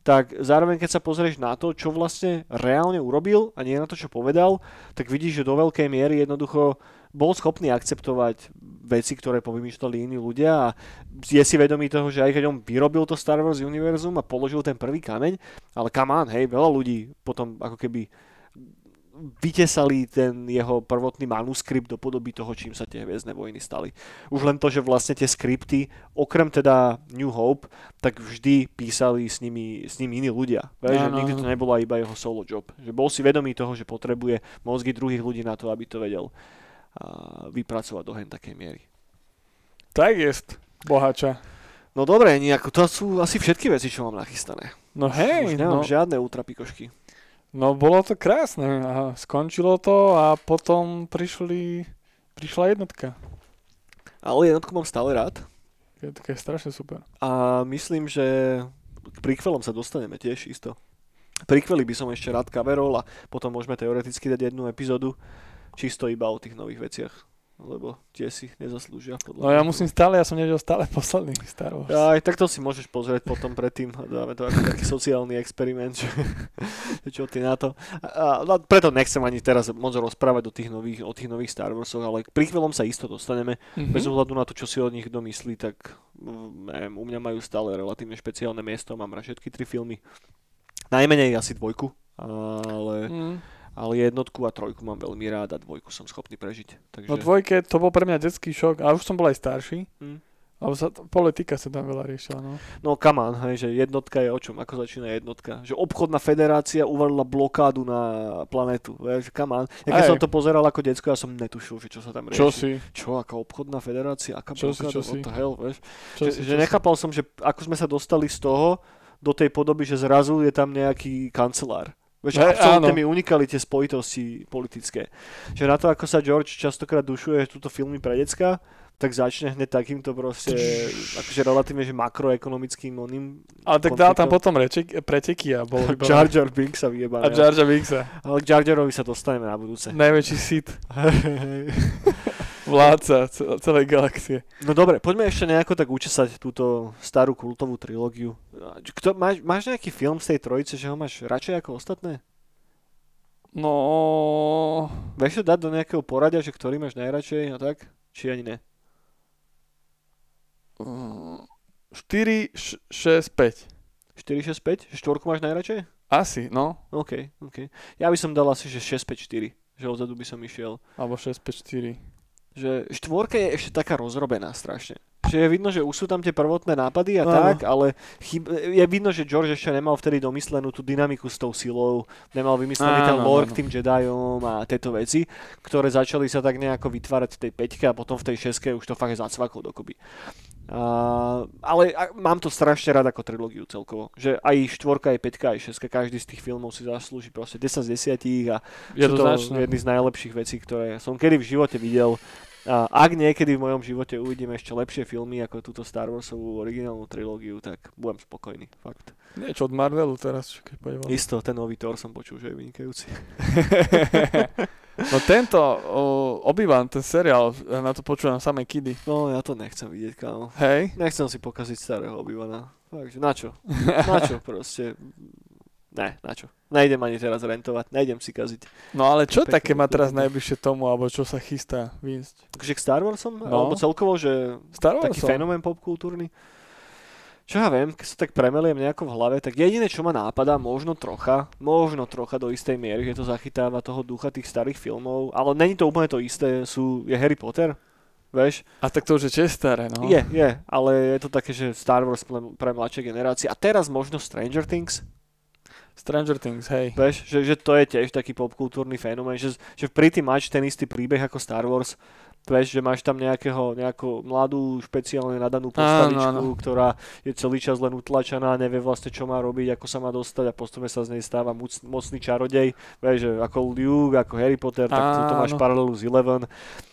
[0.00, 3.98] tak zároveň keď sa pozrieš na to, čo vlastne reálne urobil a nie na to,
[3.98, 4.56] čo povedal,
[4.96, 6.80] tak vidíš, že do veľkej miery jednoducho
[7.10, 8.54] bol schopný akceptovať
[8.86, 10.68] veci, ktoré povymýšľali iní ľudia a
[11.26, 14.62] je si vedomý toho, že aj keď on vyrobil to Star Wars univerzum a položil
[14.62, 15.38] ten prvý kameň,
[15.74, 18.10] ale on, hej, veľa ľudí potom ako keby
[19.20, 23.92] vytesali ten jeho prvotný manuskript do podoby toho, čím sa tie hviezdne vojny stali.
[24.32, 27.68] Už len to, že vlastne tie skripty, okrem teda New Hope,
[28.00, 30.72] tak vždy písali s nimi, s nimi iní ľudia.
[30.80, 32.64] Vieš, že nikdy to nebola iba jeho solo job.
[32.80, 36.32] Že bol si vedomý toho, že potrebuje mozgy druhých ľudí na to, aby to vedel
[37.50, 38.82] vypracovať do hen takej miery.
[39.94, 41.38] Tak jest, bohača.
[41.94, 44.70] No dobre, nejako, to sú asi všetky veci, čo mám nachystané.
[44.94, 46.90] No Už hej, nemám no, žiadne ultrapikošky.
[47.50, 48.82] no bolo to krásne.
[48.86, 51.86] A skončilo to a potom prišli,
[52.38, 53.18] prišla jednotka.
[54.22, 55.42] Ale jednotku mám stále rád.
[55.98, 57.02] Jednotka je strašne super.
[57.18, 58.24] A myslím, že
[59.00, 60.78] k prequelom sa dostaneme tiež isto.
[61.48, 65.16] Prequely by som ešte rád kaverol a potom môžeme teoreticky dať jednu epizódu
[65.76, 67.14] čisto iba o tých nových veciach.
[67.60, 69.20] Lebo tie si nezaslúžia.
[69.20, 71.92] Podľa No ja musím stále, ja som nevidel stále posledný Star Wars.
[71.92, 73.92] Aj tak to si môžeš pozrieť potom predtým.
[74.08, 76.08] Dáme to ako taký sociálny experiment, že,
[77.12, 77.76] čo ty na to.
[78.00, 81.76] A, a, preto nechcem ani teraz moc rozprávať o tých nových, o tých nových Star
[81.76, 83.60] Warsoch, ale k prequelom sa isto dostaneme.
[83.76, 83.92] Mhm.
[83.92, 85.76] Bez ohľadu na to, čo si od nich domyslí, tak
[86.16, 88.96] mm, neviem, u mňa majú stále relatívne špeciálne miesto.
[88.96, 90.00] Mám rád všetky tri filmy.
[90.88, 93.36] Najmenej asi dvojku, ale, Mm.
[93.80, 96.76] Ale jednotku a trojku mám veľmi rád a dvojku som schopný prežiť.
[96.92, 99.88] Takže, No dvojke, to bol pre mňa detský šok, a už som bol aj starší.
[100.04, 100.20] Hm.
[100.60, 102.60] Lebo sa, politika sa tam veľa riešila, no.
[102.84, 105.64] No on, hej, že jednotka je o čom, ako začína jednotka.
[105.64, 108.00] Že obchodná federácia uvalila blokádu na
[108.44, 109.64] planetu, vieš, on.
[109.88, 112.36] Ja keď som to pozeral ako decko, ja som netušil, že čo sa tam rieši.
[112.36, 112.76] Čo si?
[112.92, 115.24] Čo, aká obchodná federácia, aká Čo si, blokáda, čo what si?
[115.24, 115.76] the hell, vieš.
[116.20, 116.62] Čo že, si, že čo si?
[116.68, 118.84] nechápal som, že ako sme sa dostali z toho
[119.16, 121.96] do tej podoby, že zrazu je tam nejaký kancelár.
[122.20, 122.98] Vieš, absolútne áno.
[123.00, 125.08] mi unikali tie spojitosti politické.
[125.56, 128.60] Že na to, ako sa George častokrát dušuje túto filmy pre decka,
[129.00, 130.52] tak začne hneď takýmto proste,
[131.16, 136.08] akože relatívne, že makroekonomickým oným Ale tak dal tam potom reček, preteky a bolo vybavené.
[136.12, 137.24] Jar Jar Binks sa vyjebané.
[137.24, 138.04] A Jar Jar Binksa.
[138.20, 139.88] Ale k Jar Jarovi sa dostaneme na budúce.
[139.88, 140.68] Najväčší sit.
[142.70, 144.46] Vládca ce- celej galaxie.
[144.62, 148.38] No dobre, poďme ešte nejako tak učesať túto starú kultovú trilógiu.
[148.94, 152.22] Kto, máš, máš nejaký film z tej trojice, že ho máš radšej ako ostatné?
[153.50, 154.86] No...
[155.18, 157.90] Vieš to dať do nejakého poradia, že ktorý máš najradšej a tak?
[158.14, 158.56] Či ani ne?
[160.80, 163.66] 4, 6, 5.
[164.16, 164.96] 4, 6, 5?
[164.96, 165.84] Štvorku máš najradšej?
[166.10, 166.78] Asi, no.
[166.90, 167.70] OK, OK.
[167.98, 169.54] Ja by som dal asi, že 6, 5, 4.
[169.78, 170.78] Že odzadu by som išiel.
[170.98, 172.19] Alebo 6, 5, 4.
[172.58, 174.98] Že štvorka je ešte taká rozrobená strašne.
[175.30, 177.30] Že je vidno, že už sú tam tie prvotné nápady a Áno.
[177.30, 181.54] tak, ale chyb, je vidno, že George ešte nemal vtedy domyslenú tú dynamiku s tou
[181.54, 185.22] silou, nemal vymyslený ten lore k tým Jedajom a tieto veci,
[185.62, 188.82] ktoré začali sa tak nejako vytvárať v tej peťke a potom v tej šeske už
[188.82, 189.94] to fakt zacvaklo dokopy.
[190.70, 194.14] Uh, ale a, mám to strašne rád ako trilógiu celkovo.
[194.14, 197.90] Že aj štvorka, aj peťka, aj šeska, každý z tých filmov si zaslúži proste 10
[197.90, 198.62] z 10 a
[198.94, 199.26] Je to to
[199.58, 202.14] jedny z najlepších vecí, ktoré som kedy v živote videl.
[202.68, 207.56] Ak niekedy v mojom živote uvidím ešte lepšie filmy ako túto Star Warsovú originálnu trilógiu,
[207.62, 209.16] tak budem spokojný, fakt.
[209.38, 211.08] Niečo od Marvelu teraz, keď von.
[211.08, 213.06] Isto, ten nový Thor som počul, že je vynikajúci.
[215.00, 216.02] No tento o,
[216.44, 219.00] Obi-Wan, ten seriál, ja na to počúvam samé kidy.
[219.08, 220.52] No, ja to nechcem vidieť, kámo.
[220.60, 220.92] Hej?
[221.00, 222.68] Nechcem si pokaziť starého obývana.
[222.92, 223.56] Takže na čo?
[224.04, 224.92] Na čo proste?
[226.00, 226.48] Ne, na čo?
[226.72, 228.64] Nejdem ani teraz rentovať, nejdem si kaziť.
[228.96, 232.56] No ale čo Pekné také má teraz najbližšie tomu, alebo čo sa chystá výjsť?
[232.56, 233.36] Takže k Star Warsom?
[233.36, 233.44] No.
[233.44, 235.12] Alebo celkovo, že Star Wars?
[235.12, 236.32] taký fenomén popkultúrny.
[237.44, 240.54] Čo ja viem, keď sa tak premeliem nejako v hlave, tak jediné, čo ma nápada,
[240.56, 245.34] možno trocha, možno trocha do istej miery, že to zachytáva toho ducha tých starých filmov,
[245.34, 247.74] ale není to úplne to isté, sú, je Harry Potter,
[248.30, 248.62] vieš?
[248.78, 250.06] A tak to už je tiež staré, no.
[250.06, 253.50] Je, je, ale je to také, že Star Wars pre, pre mladšie generácie.
[253.50, 255.02] A teraz možno Stranger Things,
[256.00, 256.96] Stranger Things, hej.
[256.96, 260.64] vieš, že, že to je tiež taký popkultúrny fenomén, že, že pri tým máš ten
[260.64, 262.00] istý príbeh ako Star Wars,
[262.40, 266.56] vieš, že máš tam nejakého, nejakú mladú, špeciálne nadanú postavičku, Áno, áno.
[266.56, 266.88] ktorá
[267.22, 270.56] je celý čas len utlačená, nevie vlastne čo má robiť, ako sa má dostať a
[270.56, 274.86] postupne sa z nej stáva moc, mocný čarodej, vieš, že ako Luke, ako Harry Potter,
[274.86, 275.60] tak tu máš Áno.
[275.60, 276.42] paralelu z Eleven,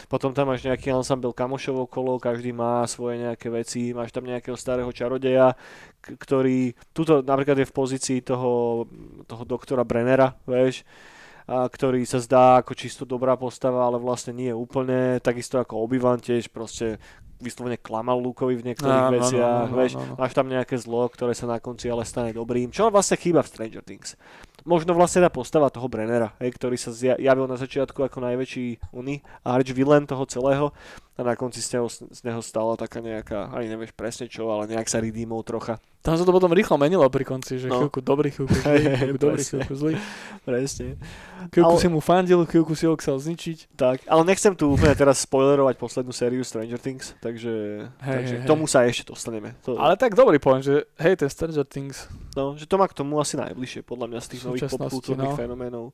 [0.07, 4.55] potom tam máš nejaký ensemble kamošov okolo, každý má svoje nejaké veci, máš tam nejakého
[4.55, 5.57] starého čarodeja,
[5.99, 6.57] k- ktorý,
[6.91, 8.85] tuto napríklad je v pozícii toho,
[9.25, 10.85] toho doktora Brennera, vieš,
[11.47, 16.51] ktorý sa zdá ako čisto dobrá postava, ale vlastne nie úplne, takisto ako Obi-Wan tiež
[16.51, 16.99] proste
[17.37, 20.15] vyslovene klamal Lukovi v niektorých áno, veciach, áno, vieš, áno, áno.
[20.17, 23.49] máš tam nejaké zlo, ktoré sa na konci ale stane dobrým, čo vlastne chýba v
[23.53, 24.17] Stranger Things.
[24.65, 28.91] Možno vlastne tá postava toho Brennera, hej, ktorý sa zja- javil na začiatku ako najväčší
[28.91, 30.73] uny arch villain toho celého
[31.17, 34.69] a na konci z neho, z neho stala taká nejaká, ani nevieš presne čo, ale
[34.69, 35.81] nejak sa redeemol trocha.
[36.05, 37.81] Tam sa to potom rýchlo menilo pri konci, že No.
[37.83, 39.93] chvíľku dobrý, chvíľku Hej, zlý, hej, chvíľku dobrý, chvíľku zlý.
[40.45, 40.87] Presne.
[41.51, 43.57] Chvíľku Ale- si mu fandil, chvíľku si ho chcel zničiť.
[43.75, 47.53] Tak, ale nechcem tu úplne teraz spoilerovať poslednú sériu Stranger Things, takže,
[48.05, 49.57] Hej, takže hej, tomu sa ešte dostaneme.
[49.65, 52.07] To, Ale tak dobrý point, že hej, ten Stranger Things,
[52.37, 55.35] no, že to má k tomu asi najbližšie, podľa mňa, z tých nových popkultúrnych no.
[55.35, 55.85] fenoménov.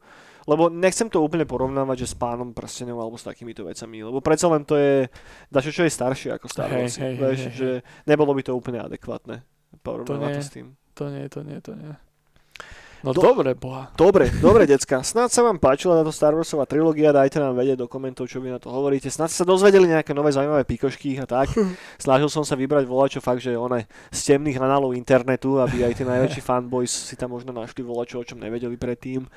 [0.44, 4.52] Lebo nechcem to úplne porovnávať, že s pánom prstenov alebo s takýmito vecami, lebo predsa
[4.52, 5.08] len to je
[5.48, 7.00] dačo, čo je staršie ako Star Wars.
[7.00, 7.56] hej, vieš, hej, hej.
[7.56, 7.70] že
[8.04, 9.44] nebolo by to úplne adekvátne
[9.82, 10.38] porovnávať nie.
[10.38, 10.68] to s tým.
[10.94, 11.94] to nie, to nie, to nie.
[13.04, 13.92] No Do- dobre, boha.
[14.00, 15.04] Dobre, dobre, decka.
[15.04, 18.48] Snáď sa vám páčila táto Star Warsová trilógia, dajte nám vedieť do komentov, čo vy
[18.48, 19.12] na to hovoríte.
[19.12, 21.52] Ste sa dozvedeli nejaké nové zaujímavé pikošky a tak.
[22.04, 26.08] Snažil som sa vybrať volačo fakt, že one z temných análov internetu, aby aj tí
[26.08, 29.28] najväčší fanboys si tam možno našli volačo, o čom nevedeli predtým.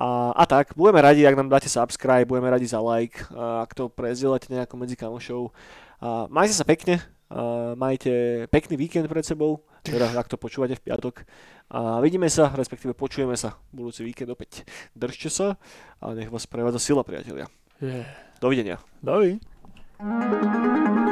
[0.00, 3.92] A, a tak, budeme radi, ak nám dáte subscribe, budeme radi za like, ak to
[3.92, 5.52] prezdielate nejako medzi kamošov.
[6.00, 10.84] A majte sa pekne, a majte pekný víkend pred sebou, teda ak to počúvate v
[10.88, 11.28] piatok.
[11.68, 14.64] A vidíme sa, respektíve počujeme sa budúci víkend opäť.
[14.96, 15.60] Držte sa
[16.00, 17.52] a nech vás prevádza sila, priatelia.
[17.84, 18.08] Yeah.
[18.40, 18.80] Dovidenia.
[19.04, 19.36] Dovi.
[20.00, 21.09] Thank